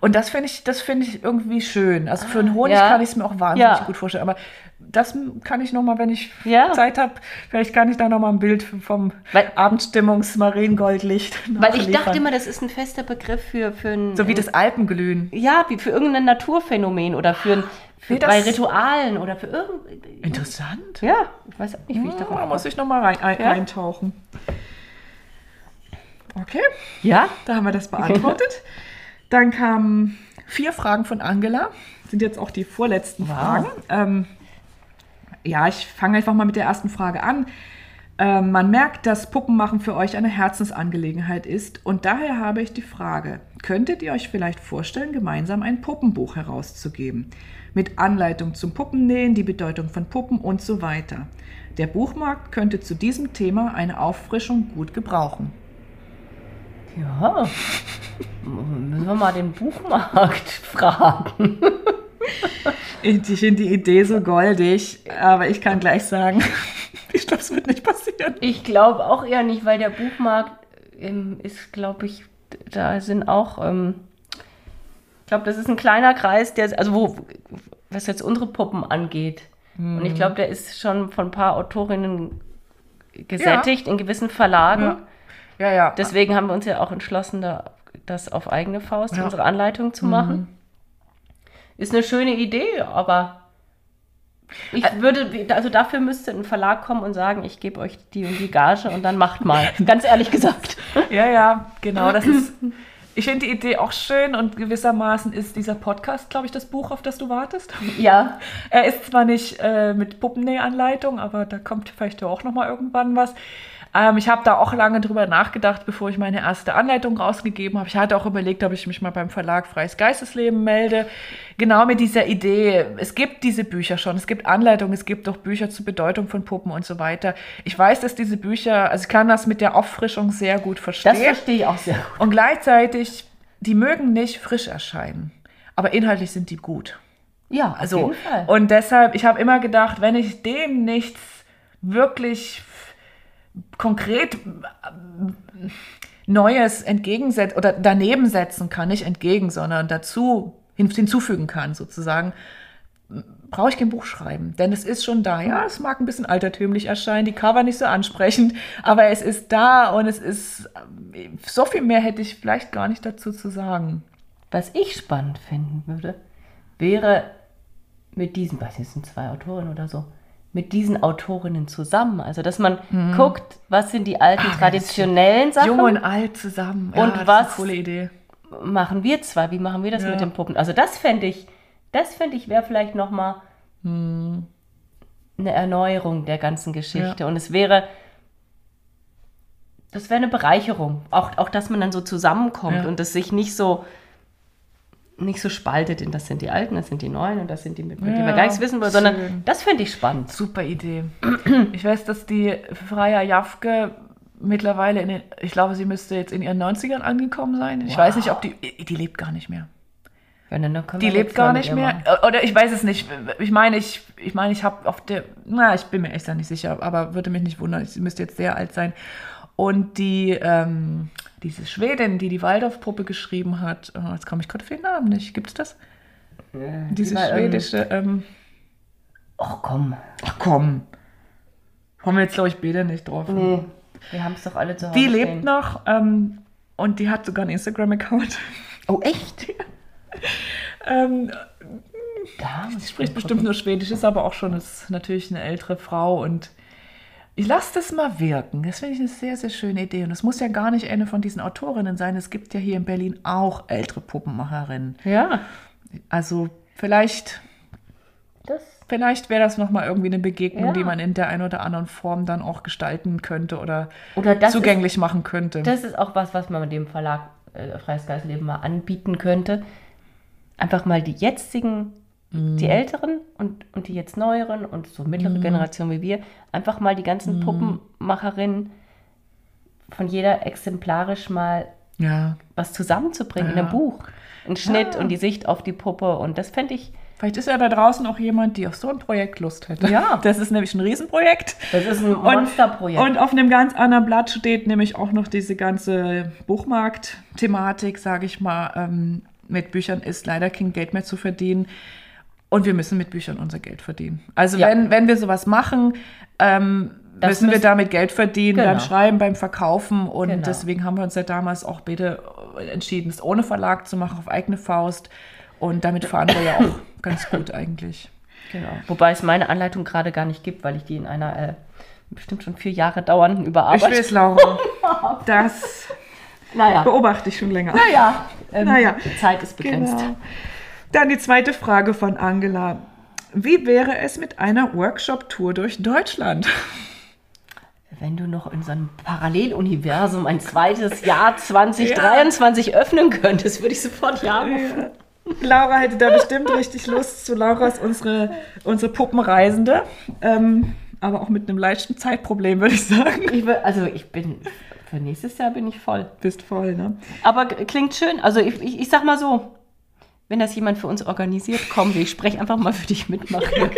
Und 0.00 0.14
das 0.14 0.28
finde 0.30 0.46
ich, 0.46 0.64
das 0.64 0.80
finde 0.82 1.06
ich 1.06 1.22
irgendwie 1.22 1.60
schön. 1.60 2.08
Also 2.08 2.26
für 2.26 2.40
einen 2.40 2.54
Honig 2.54 2.76
Ja. 2.76 2.88
kann 2.88 3.00
ich 3.00 3.10
es 3.10 3.16
mir 3.16 3.24
auch 3.24 3.38
wahnsinnig 3.40 3.78
Ja. 3.78 3.84
gut 3.84 3.96
vorstellen. 3.96 4.22
Aber 4.28 4.36
das 4.78 5.16
kann 5.44 5.60
ich 5.60 5.72
noch 5.72 5.82
mal, 5.82 5.98
wenn 5.98 6.10
ich 6.10 6.32
Ja. 6.44 6.72
Zeit 6.72 6.98
habe, 6.98 7.12
vielleicht 7.48 7.72
kann 7.72 7.90
ich 7.90 7.96
da 7.96 8.08
noch 8.08 8.18
mal 8.18 8.28
ein 8.28 8.38
Bild 8.38 8.62
vom 8.62 9.12
Weil- 9.32 9.50
Abendstimmungsmariengoldlicht 9.54 11.38
Weil 11.60 11.76
ich 11.76 11.90
dachte 11.90 12.16
immer, 12.18 12.30
das 12.30 12.46
ist 12.46 12.60
ein 12.62 12.68
fester 12.68 13.02
Begriff 13.02 13.42
für, 13.50 13.72
für 13.72 13.90
ein. 13.90 14.16
so 14.16 14.26
wie 14.28 14.34
das 14.34 14.52
Alpenglühen. 14.52 15.28
Ja, 15.32 15.64
wie 15.68 15.78
für 15.78 15.90
irgendein 15.90 16.24
Naturphänomen 16.24 17.14
oder 17.14 17.34
für, 17.34 17.52
ein, 17.54 17.64
für 17.98 18.14
Nee, 18.14 18.18
bei 18.18 18.42
Ritualen 18.42 19.16
oder 19.16 19.36
für 19.36 19.46
irgend. 19.46 19.86
Interessant. 20.22 21.00
Ja, 21.00 21.16
ich 21.50 21.58
weiß 21.58 21.76
auch 21.76 21.88
nicht, 21.88 22.02
wie 22.02 22.08
ich 22.08 22.14
Da 22.16 22.24
darauf 22.24 22.48
muss 22.48 22.64
ich 22.64 22.76
noch 22.76 22.84
mal 22.86 23.00
rein, 23.00 23.16
ein, 23.22 23.38
eintauchen. 23.40 24.12
Okay. 26.40 26.60
Ja? 27.02 27.28
Da 27.46 27.54
haben 27.54 27.64
wir 27.64 27.72
das 27.72 27.88
beantwortet. 27.88 28.48
Dann 29.34 29.50
kamen 29.50 30.16
vier 30.46 30.72
Fragen 30.72 31.04
von 31.04 31.20
Angela. 31.20 31.70
Sind 32.08 32.22
jetzt 32.22 32.38
auch 32.38 32.52
die 32.52 32.62
vorletzten 32.62 33.28
Wow. 33.28 33.36
Fragen. 33.36 33.66
Ähm, 33.88 34.26
ja, 35.42 35.66
ich 35.66 35.88
fange 35.88 36.18
einfach 36.18 36.34
mal 36.34 36.44
mit 36.44 36.54
der 36.54 36.66
ersten 36.66 36.88
Frage 36.88 37.20
an. 37.24 37.46
Ähm, 38.16 38.52
man 38.52 38.70
merkt, 38.70 39.06
dass 39.06 39.32
Puppenmachen 39.32 39.80
für 39.80 39.96
euch 39.96 40.16
eine 40.16 40.28
Herzensangelegenheit 40.28 41.46
ist. 41.46 41.84
Und 41.84 42.04
daher 42.04 42.38
habe 42.38 42.62
ich 42.62 42.74
die 42.74 42.80
Frage, 42.80 43.40
könntet 43.60 44.04
ihr 44.04 44.12
euch 44.12 44.28
vielleicht 44.28 44.60
vorstellen, 44.60 45.12
gemeinsam 45.12 45.64
ein 45.64 45.80
Puppenbuch 45.80 46.36
herauszugeben? 46.36 47.30
Mit 47.74 47.98
Anleitung 47.98 48.54
zum 48.54 48.72
Puppennähen, 48.72 49.34
die 49.34 49.42
Bedeutung 49.42 49.88
von 49.88 50.04
Puppen 50.04 50.38
und 50.38 50.62
so 50.62 50.80
weiter. 50.80 51.26
Der 51.76 51.88
Buchmarkt 51.88 52.52
könnte 52.52 52.78
zu 52.78 52.94
diesem 52.94 53.32
Thema 53.32 53.74
eine 53.74 53.98
Auffrischung 53.98 54.70
gut 54.76 54.94
gebrauchen. 54.94 55.50
Ja. 56.96 57.46
Müssen 58.42 59.06
wir 59.06 59.14
mal 59.14 59.32
den 59.32 59.52
Buchmarkt 59.52 60.48
fragen. 60.50 61.58
Ich 63.02 63.22
finde 63.38 63.62
die 63.62 63.72
Idee 63.72 64.04
so 64.04 64.20
goldig, 64.20 65.00
aber 65.20 65.48
ich 65.48 65.60
kann 65.60 65.80
gleich 65.80 66.04
sagen, 66.04 66.42
ich 67.12 67.26
glaube, 67.26 67.42
es 67.42 67.54
wird 67.54 67.66
nicht 67.66 67.84
passieren. 67.84 68.34
Ich 68.40 68.64
glaube 68.64 69.04
auch 69.06 69.24
eher 69.24 69.42
nicht, 69.42 69.64
weil 69.64 69.78
der 69.78 69.90
Buchmarkt 69.90 70.52
ähm, 70.98 71.38
ist, 71.42 71.72
glaube 71.72 72.06
ich, 72.06 72.24
da 72.70 73.00
sind 73.00 73.28
auch, 73.28 73.62
ähm, 73.64 73.94
ich 75.20 75.26
glaube, 75.26 75.44
das 75.44 75.56
ist 75.58 75.68
ein 75.68 75.76
kleiner 75.76 76.14
Kreis, 76.14 76.54
der, 76.54 76.78
also 76.78 76.92
wo, 76.94 77.16
was 77.90 78.06
jetzt 78.06 78.22
unsere 78.22 78.46
Puppen 78.46 78.84
angeht. 78.84 79.42
Und 79.76 79.98
Mhm. 80.00 80.04
ich 80.06 80.14
glaube, 80.14 80.36
der 80.36 80.48
ist 80.48 80.78
schon 80.80 81.10
von 81.10 81.26
ein 81.26 81.30
paar 81.32 81.56
Autorinnen 81.56 82.40
gesättigt 83.12 83.88
in 83.88 83.96
gewissen 83.98 84.30
Verlagen. 84.30 84.82
Ja. 84.82 84.98
Ja, 85.58 85.72
ja. 85.72 85.94
Deswegen 85.96 86.34
haben 86.34 86.46
wir 86.48 86.54
uns 86.54 86.64
ja 86.64 86.80
auch 86.80 86.90
entschlossen, 86.92 87.40
da, 87.40 87.64
das 88.06 88.30
auf 88.30 88.50
eigene 88.52 88.80
Faust, 88.80 89.14
Ja. 89.14 89.20
Mhm. 89.20 89.24
unsere 89.24 89.42
Anleitung 89.44 89.94
zu 89.94 90.06
machen. 90.06 90.48
Ist 91.76 91.92
eine 91.92 92.02
schöne 92.02 92.34
Idee, 92.34 92.80
aber 92.80 93.40
ich 94.72 94.84
würde, 95.00 95.46
also 95.54 95.68
dafür 95.68 96.00
müsste 96.00 96.30
ein 96.30 96.44
Verlag 96.44 96.84
kommen 96.84 97.02
und 97.02 97.14
sagen, 97.14 97.44
ich 97.44 97.60
gebe 97.60 97.80
euch 97.80 97.98
die 98.12 98.24
und 98.26 98.38
die 98.38 98.50
Gage 98.50 98.88
und 98.90 99.02
dann 99.02 99.16
macht 99.16 99.44
mal. 99.44 99.68
Ganz 99.86 100.04
ehrlich 100.04 100.30
gesagt. 100.30 100.76
ja, 101.10 101.26
ja, 101.26 101.66
genau. 101.80 102.12
Das 102.12 102.26
ist. 102.26 102.52
Ich 103.16 103.26
finde 103.26 103.46
die 103.46 103.52
Idee 103.52 103.76
auch 103.76 103.92
schön 103.92 104.34
und 104.34 104.56
gewissermaßen 104.56 105.32
ist 105.32 105.54
dieser 105.54 105.76
Podcast, 105.76 106.30
glaube 106.30 106.46
ich, 106.46 106.52
das 106.52 106.66
Buch, 106.66 106.90
auf 106.90 107.00
das 107.00 107.16
du 107.16 107.28
wartest. 107.28 107.72
Ja. 107.96 108.40
Er 108.70 108.86
ist 108.86 109.04
zwar 109.06 109.24
nicht 109.24 109.58
äh, 109.60 109.94
mit 109.94 110.18
Puppennähanleitung, 110.18 111.20
aber 111.20 111.46
da 111.46 111.58
kommt 111.58 111.90
vielleicht 111.96 112.24
auch 112.24 112.42
noch 112.42 112.50
mal 112.52 112.68
irgendwann 112.68 113.14
was. 113.14 113.32
Ähm, 113.94 114.16
ich 114.16 114.28
habe 114.28 114.42
da 114.44 114.56
auch 114.58 114.74
lange 114.74 115.00
drüber 115.00 115.26
nachgedacht, 115.26 115.86
bevor 115.86 116.10
ich 116.10 116.18
meine 116.18 116.40
erste 116.40 116.74
Anleitung 116.74 117.16
rausgegeben 117.16 117.78
habe. 117.78 117.88
Ich 117.88 117.96
hatte 117.96 118.16
auch 118.16 118.26
überlegt, 118.26 118.64
ob 118.64 118.72
ich 118.72 118.86
mich 118.88 119.00
mal 119.00 119.10
beim 119.10 119.30
Verlag 119.30 119.66
Freies 119.68 119.96
Geistesleben 119.96 120.64
melde. 120.64 121.06
Genau 121.58 121.86
mit 121.86 122.00
dieser 122.00 122.26
Idee. 122.26 122.86
Es 122.96 123.14
gibt 123.14 123.44
diese 123.44 123.62
Bücher 123.62 123.96
schon. 123.96 124.16
Es 124.16 124.26
gibt 124.26 124.46
Anleitungen, 124.46 124.92
es 124.92 125.04
gibt 125.04 125.28
auch 125.28 125.36
Bücher 125.36 125.70
zur 125.70 125.84
Bedeutung 125.84 126.26
von 126.26 126.44
Puppen 126.44 126.72
und 126.72 126.84
so 126.84 126.98
weiter. 126.98 127.36
Ich 127.62 127.78
weiß, 127.78 128.00
dass 128.00 128.16
diese 128.16 128.36
Bücher, 128.36 128.90
also 128.90 129.02
ich 129.02 129.08
kann 129.08 129.28
das 129.28 129.46
mit 129.46 129.60
der 129.60 129.76
Auffrischung 129.76 130.32
sehr 130.32 130.58
gut 130.58 130.80
verstehen. 130.80 131.12
Das 131.12 131.22
verstehe 131.22 131.56
ich 131.56 131.66
auch 131.66 131.78
sehr 131.78 131.94
gut. 131.94 132.20
Und 132.20 132.30
gleichzeitig, 132.30 133.24
die 133.60 133.74
mögen 133.74 134.12
nicht 134.12 134.40
frisch 134.40 134.66
erscheinen. 134.66 135.30
Aber 135.76 135.92
inhaltlich 135.92 136.32
sind 136.32 136.50
die 136.50 136.56
gut. 136.56 136.98
Ja, 137.50 137.76
Also, 137.78 138.12
und 138.48 138.70
deshalb, 138.72 139.14
ich 139.14 139.24
habe 139.24 139.40
immer 139.40 139.60
gedacht, 139.60 140.00
wenn 140.00 140.16
ich 140.16 140.42
dem 140.42 140.84
nichts 140.84 141.20
wirklich 141.82 142.62
konkret 143.78 144.34
äh, 144.34 144.38
Neues 146.26 146.82
entgegensetzen 146.82 147.56
oder 147.58 147.72
daneben 147.72 148.26
setzen 148.26 148.68
kann, 148.70 148.88
nicht 148.88 149.04
entgegen, 149.04 149.50
sondern 149.50 149.88
dazu 149.88 150.54
hin- 150.74 150.90
hinzufügen 150.90 151.46
kann, 151.46 151.74
sozusagen, 151.74 152.32
brauche 153.50 153.68
ich 153.68 153.76
kein 153.76 153.90
Buch 153.90 154.04
schreiben. 154.06 154.56
Denn 154.56 154.72
es 154.72 154.84
ist 154.84 155.04
schon 155.04 155.22
da. 155.22 155.40
Ja, 155.42 155.64
es 155.66 155.78
mag 155.78 156.00
ein 156.00 156.06
bisschen 156.06 156.26
altertümlich 156.26 156.86
erscheinen, 156.86 157.26
die 157.26 157.32
Cover 157.32 157.62
nicht 157.62 157.78
so 157.78 157.84
ansprechend, 157.84 158.54
aber 158.82 159.04
es 159.04 159.22
ist 159.22 159.52
da 159.52 159.90
und 159.90 160.06
es 160.06 160.18
ist, 160.18 160.70
äh, 161.12 161.28
so 161.46 161.64
viel 161.66 161.82
mehr 161.82 162.00
hätte 162.00 162.22
ich 162.22 162.36
vielleicht 162.36 162.72
gar 162.72 162.88
nicht 162.88 163.04
dazu 163.04 163.30
zu 163.32 163.50
sagen. 163.50 164.02
Was 164.50 164.70
ich 164.74 164.94
spannend 164.96 165.38
finden 165.38 165.82
würde, 165.86 166.14
wäre 166.78 167.24
mit 168.14 168.36
diesen, 168.36 168.58
es 168.62 168.92
sind 168.92 169.04
zwei 169.06 169.28
Autorinnen 169.28 169.70
oder 169.72 169.88
so, 169.88 170.04
mit 170.54 170.72
diesen 170.72 171.02
Autorinnen 171.02 171.68
zusammen. 171.68 172.20
Also, 172.20 172.40
dass 172.40 172.58
man 172.58 172.78
guckt, 173.16 173.58
was 173.68 173.90
sind 173.90 174.04
die 174.06 174.20
alten 174.22 174.42
Mhm. 174.44 174.48
Ah, 174.48 174.50
das 174.52 174.58
traditionellen 174.60 175.52
Sachen. 175.52 175.66
Jung 175.66 175.80
und 175.80 175.98
alt 175.98 176.36
zusammen. 176.38 176.92
Und 176.96 177.12
das 177.14 177.20
ist 177.20 177.26
was- 177.26 178.60
machen 178.64 179.02
wir 179.02 179.20
zwei? 179.20 179.50
Wie 179.50 179.58
machen 179.58 179.82
wir 179.82 179.90
das 179.90 180.04
Ja. 180.04 180.10
mit 180.10 180.20
den 180.20 180.30
Puppen? 180.30 180.56
Also 180.56 180.72
das 180.72 180.96
fände 180.96 181.26
ich, 181.26 181.46
das 181.92 182.14
fände 182.14 182.36
ich 182.36 182.48
wäre 182.48 182.62
vielleicht 182.62 182.94
noch 182.94 183.10
mal 183.10 183.42
Hm. 183.82 184.46
eine 185.36 185.50
Erneuerung 185.52 186.24
der 186.24 186.38
ganzen 186.38 186.72
Geschichte. 186.72 187.26
Und 187.26 187.34
es 187.36 187.52
wäre, 187.52 187.84
das 189.90 190.10
wäre 190.10 190.18
eine 190.18 190.28
Bereicherung. 190.28 191.02
Auch, 191.10 191.36
auch, 191.36 191.48
dass 191.48 191.68
man 191.70 191.80
dann 191.80 191.92
so 191.92 192.00
zusammenkommt 192.00 192.76
Ja. 192.84 192.88
und 192.88 192.98
es 193.00 193.12
sich 193.12 193.32
nicht 193.32 193.54
so 193.56 193.84
nicht 195.16 195.40
so 195.40 195.48
spaltet 195.48 196.00
in 196.00 196.10
das 196.10 196.26
sind 196.26 196.42
die 196.42 196.50
Alten, 196.50 196.74
das 196.74 196.88
sind 196.88 197.00
die 197.02 197.08
Neuen 197.08 197.38
und 197.40 197.48
das 197.48 197.62
sind 197.62 197.78
die, 197.78 197.82
mit, 197.84 198.00
mit 198.00 198.08
denen 198.14 198.24
wir 198.24 198.30
Ja, 198.30 198.36
gar 198.36 198.42
nichts 198.44 198.60
wissen 198.60 198.80
wollen, 198.80 198.90
sondern 198.90 199.14
schön. 199.14 199.42
das 199.44 199.62
fände 199.62 199.82
ich 199.84 199.92
spannend. 199.92 200.30
Super 200.32 200.62
Idee. 200.62 201.04
Ich 201.72 201.84
weiß, 201.84 202.04
dass 202.04 202.26
die 202.26 202.54
Freya 202.88 203.22
Jafke 203.22 203.92
mittlerweile 204.40 205.00
in 205.00 205.08
den, 205.08 205.22
ich 205.40 205.52
glaube, 205.52 205.74
sie 205.76 205.84
müsste 205.84 206.16
jetzt 206.16 206.32
in 206.32 206.42
ihren 206.42 206.60
90ern 206.60 207.00
angekommen 207.00 207.56
sein. 207.56 207.82
Ich 207.82 207.92
Wow. 207.92 207.98
weiß 207.98 208.16
nicht, 208.16 208.30
ob 208.30 208.42
die, 208.42 208.54
die 208.84 208.96
lebt 208.96 209.16
gar 209.18 209.30
nicht 209.32 209.48
mehr. 209.48 209.68
Ja, 210.50 210.58
können 210.82 211.00
Die 211.00 211.10
lebt 211.10 211.34
gar 211.34 211.52
nicht 211.52 211.72
mehr. 211.74 211.94
machen. 211.94 212.02
Oder 212.26 212.44
ich 212.44 212.54
weiß 212.54 212.70
es 212.72 212.82
nicht. 212.84 213.08
Ich 213.38 213.50
meine, 213.50 213.76
ich, 213.76 214.02
ich 214.16 214.34
meine, 214.34 214.52
ich 214.52 214.62
habe 214.62 214.86
auf 214.88 215.00
der, 215.00 215.24
na, 215.46 215.74
ich 215.74 215.84
bin 215.84 216.02
mir 216.02 216.12
echt 216.12 216.28
da 216.28 216.34
nicht 216.34 216.46
sicher, 216.46 216.80
aber 216.82 217.14
würde 217.14 217.30
mich 217.30 217.42
nicht 217.42 217.58
wundern. 217.60 217.84
Sie 217.86 218.00
müsste 218.00 218.22
jetzt 218.22 218.36
sehr 218.36 218.56
alt 218.56 218.72
sein. 218.72 218.92
Und 219.56 219.98
die, 219.98 220.30
ähm, 220.30 221.08
diese 221.44 221.64
Schwedin, 221.66 222.18
die 222.18 222.28
die 222.28 222.42
Waldorf-Puppe 222.42 223.04
geschrieben 223.04 223.60
hat, 223.60 223.92
oh, 223.96 224.12
jetzt 224.12 224.26
komme 224.26 224.42
ich 224.42 224.48
gerade 224.48 224.64
auf 224.64 224.68
den 224.68 224.80
Namen 224.80 225.08
nicht. 225.08 225.32
Gibt 225.34 225.48
es 225.48 225.54
das? 225.54 225.76
Diese 226.52 227.14
war, 227.14 227.30
ähm, 227.30 227.36
schwedische, 227.38 227.78
ähm, 227.90 228.22
Ach 229.38 229.58
komm. 229.62 229.96
ach 230.24 230.36
komm. 230.38 230.82
Kommen 232.02 232.16
wir 232.18 232.24
jetzt, 232.24 232.34
glaube 232.34 232.48
ich, 232.48 232.56
beide 232.58 232.84
nicht 232.84 233.08
drauf. 233.08 233.28
Nee, 233.28 233.60
wir 234.10 234.24
haben 234.24 234.34
es 234.34 234.44
doch 234.44 234.56
alle 234.56 234.76
zu 234.76 234.88
Hause 234.88 234.98
Die 234.98 235.08
stehen. 235.08 235.12
lebt 235.14 235.44
noch 235.44 235.82
ähm, 235.86 236.38
und 236.76 236.98
die 236.98 237.08
hat 237.08 237.24
sogar 237.26 237.42
einen 237.42 237.50
Instagram-Account. 237.52 238.38
Oh, 238.86 239.00
echt? 239.00 239.46
ähm, 240.86 241.30
Da 242.38 242.68
die 242.76 242.84
spricht 242.86 243.14
bestimmt 243.14 243.42
nur 243.42 243.54
Schwedisch, 243.54 243.90
ist 243.90 244.04
aber 244.04 244.24
auch 244.24 244.34
schon 244.34 244.52
ist 244.52 244.90
natürlich 244.90 245.30
eine 245.30 245.42
ältere 245.42 245.76
Frau 245.76 246.22
und 246.22 246.50
Ich 247.36 247.46
lasse 247.48 247.74
das 247.74 247.90
mal 247.90 248.20
wirken. 248.20 248.62
Das 248.62 248.78
finde 248.78 248.94
ich 248.94 249.00
eine 249.00 249.08
sehr, 249.08 249.36
sehr 249.36 249.50
schöne 249.50 249.82
Idee. 249.82 250.04
Und 250.04 250.12
es 250.12 250.22
muss 250.22 250.38
ja 250.38 250.48
gar 250.48 250.70
nicht 250.70 250.88
eine 250.88 251.06
von 251.06 251.20
diesen 251.20 251.40
Autorinnen 251.40 251.96
sein. 251.96 252.14
Es 252.16 252.30
gibt 252.30 252.54
ja 252.54 252.60
hier 252.60 252.76
in 252.76 252.84
Berlin 252.84 253.18
auch 253.24 253.64
ältere 253.68 254.00
Puppenmacherinnen. 254.00 254.96
Ja. 255.04 255.40
Also 256.08 256.48
vielleicht, 256.76 257.40
Das, 258.46 258.62
vielleicht 258.88 259.30
wäre 259.30 259.40
das 259.42 259.58
nochmal 259.58 259.86
irgendwie 259.88 260.06
eine 260.08 260.20
Begegnung, 260.20 260.66
Ja. 260.66 260.72
die 260.72 260.84
man 260.84 261.00
in 261.00 261.14
der 261.14 261.28
einen 261.28 261.42
oder 261.42 261.60
anderen 261.62 261.86
Form 261.86 262.24
dann 262.24 262.40
auch 262.40 262.62
gestalten 262.62 263.20
könnte 263.20 263.58
oder, 263.58 263.88
oder 264.14 264.38
zugänglich 264.50 264.96
machen 264.96 265.24
könnte. 265.24 265.58
Ist, 265.58 265.66
das 265.66 265.82
ist 265.82 265.98
auch 265.98 266.14
was, 266.14 266.34
was 266.34 266.50
man 266.50 266.60
mit 266.60 266.70
dem 266.72 266.86
Verlag 266.86 267.30
äh, 267.54 267.78
Freies 267.80 268.06
Geistleben 268.06 268.46
mal 268.46 268.56
anbieten 268.56 269.18
könnte. 269.18 269.64
Einfach 270.56 270.84
mal 270.84 271.02
die 271.02 271.12
jetzigen, 271.12 271.92
Mhm. 272.34 272.56
die 272.58 272.68
älteren 272.68 273.20
und, 273.38 273.64
und 273.74 273.88
die 273.88 273.94
jetzt 273.94 274.16
neueren 274.16 274.64
und 274.66 274.86
so 274.88 275.04
mittlere 275.04 275.38
Generation 275.38 275.90
wie 275.90 276.02
wir, 276.02 276.20
einfach 276.52 276.80
mal 276.80 276.94
die 276.94 277.02
Mhm. 277.02 277.06
ganzen 277.06 277.40
Puppenmacherinnen 277.40 278.70
von 279.90 280.08
jeder 280.08 280.46
exemplarisch 280.46 281.30
mal 281.30 281.66
ja. 281.98 282.36
was 282.56 282.72
zusammenzubringen 282.72 283.52
in 283.52 283.56
Ja. 283.56 283.62
einem 283.64 283.72
Buch. 283.72 284.00
Ein 284.48 284.56
Schnitt 284.56 284.94
Ja. 284.94 285.00
und 285.00 285.08
die 285.08 285.16
Sicht 285.16 285.46
auf 285.48 285.62
die 285.62 285.72
Puppe. 285.72 286.18
Und 286.18 286.36
das 286.38 286.50
fände 286.50 286.74
ich, 286.74 286.92
Vielleicht 287.16 287.36
ist 287.36 287.46
ja 287.46 287.56
da 287.56 287.68
draußen 287.68 288.04
auch 288.06 288.18
jemand, 288.18 288.56
die 288.56 288.66
auf 288.66 288.74
so 288.74 288.88
ein 288.90 288.98
Projekt 288.98 289.38
Lust 289.38 289.68
hätte. 289.68 289.88
Ja. 289.88 290.18
Das 290.24 290.38
ist 290.38 290.50
nämlich 290.50 290.74
ein 290.74 290.80
Riesenprojekt. 290.80 291.56
das 291.70 291.84
ist 291.86 292.04
ein 292.04 292.12
Monsterprojekt. 292.12 293.00
Und 293.00 293.16
auf 293.18 293.30
einem 293.30 293.48
ganz 293.48 293.72
anderen 293.74 294.04
Blatt 294.04 294.30
steht 294.30 294.66
nämlich 294.66 294.96
auch 294.96 295.12
noch 295.12 295.28
diese 295.28 295.54
ganze 295.54 296.32
Buchmarkt-Thematik, 296.48 297.98
sage 297.98 298.26
ich 298.26 298.40
mal. 298.40 298.72
Ähm, 298.76 299.22
mit 299.46 299.70
Büchern 299.70 300.00
ist 300.00 300.26
leider 300.26 300.50
kein 300.50 300.72
Geld 300.72 300.92
mehr 300.92 301.04
zu 301.04 301.16
verdienen. 301.16 301.66
Und 302.54 302.64
wir 302.66 302.74
müssen 302.74 302.98
mit 302.98 303.10
Büchern 303.10 303.36
unser 303.38 303.58
Geld 303.58 303.82
verdienen. 303.82 304.22
Also 304.36 304.56
Ja. 304.58 304.68
wenn, 304.68 304.88
wenn 304.90 305.08
wir 305.08 305.16
sowas 305.16 305.46
machen, 305.46 305.94
ähm, 306.38 306.92
Das 307.18 307.30
müssen 307.30 307.46
wir 307.46 307.50
müssen- 307.56 307.62
damit 307.62 307.90
Geld 307.90 308.12
verdienen, 308.12 308.58
Genau. 308.58 308.70
beim 308.70 308.80
Schreiben, 308.80 309.18
beim 309.18 309.34
Verkaufen. 309.34 310.08
Und 310.08 310.28
Genau. 310.28 310.42
deswegen 310.44 310.84
haben 310.84 310.96
wir 310.96 311.02
uns 311.04 311.14
ja 311.16 311.24
damals 311.24 311.64
auch 311.64 311.80
bitte 311.80 312.22
entschieden, 312.72 313.08
es 313.10 313.22
ohne 313.22 313.42
Verlag 313.42 313.88
zu 313.88 313.96
machen, 313.96 314.18
auf 314.18 314.28
eigene 314.28 314.56
Faust. 314.56 315.10
Und 315.58 315.84
damit 315.84 316.04
fahren 316.04 316.28
wir 316.28 316.42
ja 316.42 316.56
auch 316.58 316.78
ganz 317.02 317.28
gut 317.28 317.50
eigentlich. 317.52 318.08
Genau. 318.52 318.68
Wobei 318.86 319.10
es 319.10 319.22
meine 319.24 319.48
Anleitung 319.48 319.82
gerade 319.84 320.12
gar 320.12 320.24
nicht 320.24 320.44
gibt, 320.44 320.62
weil 320.62 320.76
ich 320.76 320.84
die 320.84 320.96
in 320.96 321.06
einer 321.06 321.36
äh, 321.36 321.52
bestimmt 322.10 322.44
schon 322.44 322.56
vier 322.56 322.70
Jahre 322.72 323.02
dauernden 323.02 323.42
Ich 323.42 323.48
Überarbeitung. 323.48 323.90
weiß, 323.90 324.10
Laura. 324.12 324.58
Das 325.26 325.88
Naja. 326.54 326.82
beobachte 326.84 327.30
ich 327.30 327.38
schon 327.38 327.50
länger. 327.50 327.74
Naja. 327.74 328.26
Ähm, 328.52 328.66
Naja. 328.68 328.94
Die 329.04 329.16
Zeit 329.18 329.42
ist 329.42 329.56
begrenzt. 329.56 329.98
Genau. 329.98 330.16
Dann 330.94 331.08
die 331.08 331.18
zweite 331.18 331.52
Frage 331.52 331.92
von 331.92 332.16
Angela. 332.16 332.78
Wie 333.32 333.66
wäre 333.66 333.98
es 333.98 334.16
mit 334.16 334.38
einer 334.38 334.74
Workshop-Tour 334.74 335.52
durch 335.52 335.82
Deutschland? 335.82 336.46
Wenn 337.98 338.16
du 338.16 338.28
noch 338.28 338.52
in 338.52 338.62
so 338.62 338.70
einem 338.70 338.90
Paralleluniversum 339.02 340.28
ein 340.28 340.38
zweites 340.38 341.04
Jahr 341.04 341.36
2023 341.36 342.76
öffnen 342.76 343.10
könntest, 343.10 343.60
würde 343.60 343.72
ich 343.72 343.82
sofort 343.82 344.22
ja 344.22 344.42
rufen. 344.42 344.86
Laura 345.40 345.78
hätte 345.78 345.96
da 345.96 346.10
bestimmt 346.10 346.48
richtig 346.54 346.86
Lust 346.86 347.26
zu. 347.26 347.34
Laura 347.34 347.66
ist 347.66 347.82
unsere, 347.82 348.30
unsere 348.62 348.92
Puppenreisende. 348.92 349.82
Ähm, 350.20 350.76
aber 351.00 351.22
auch 351.22 351.28
mit 351.28 351.48
einem 351.48 351.58
leichten 351.58 351.96
Zeitproblem, 351.96 352.60
würde 352.60 352.74
ich 352.76 352.86
sagen. 352.86 353.22
Ich 353.32 353.44
will, 353.44 353.56
also 353.64 353.84
ich 353.86 354.12
bin, 354.12 354.36
für 354.88 354.96
nächstes 354.98 355.38
Jahr 355.38 355.50
bin 355.50 355.66
ich 355.66 355.80
voll. 355.80 356.06
Bist 356.20 356.42
voll, 356.42 356.76
ne? 356.76 356.96
Aber 357.24 357.46
klingt 357.46 357.94
schön. 357.94 358.20
Also 358.20 358.38
ich, 358.38 358.62
ich, 358.62 358.78
ich 358.78 358.88
sag 358.88 359.02
mal 359.02 359.18
so, 359.18 359.50
wenn 360.28 360.38
das 360.38 360.54
jemand 360.54 360.78
für 360.78 360.86
uns 360.86 361.04
organisiert, 361.04 361.60
komm, 361.68 361.92
ich 361.94 362.10
spreche 362.10 362.40
einfach 362.40 362.56
mal 362.56 362.72
für 362.72 362.86
dich 362.86 363.08
mitmachen. 363.08 363.70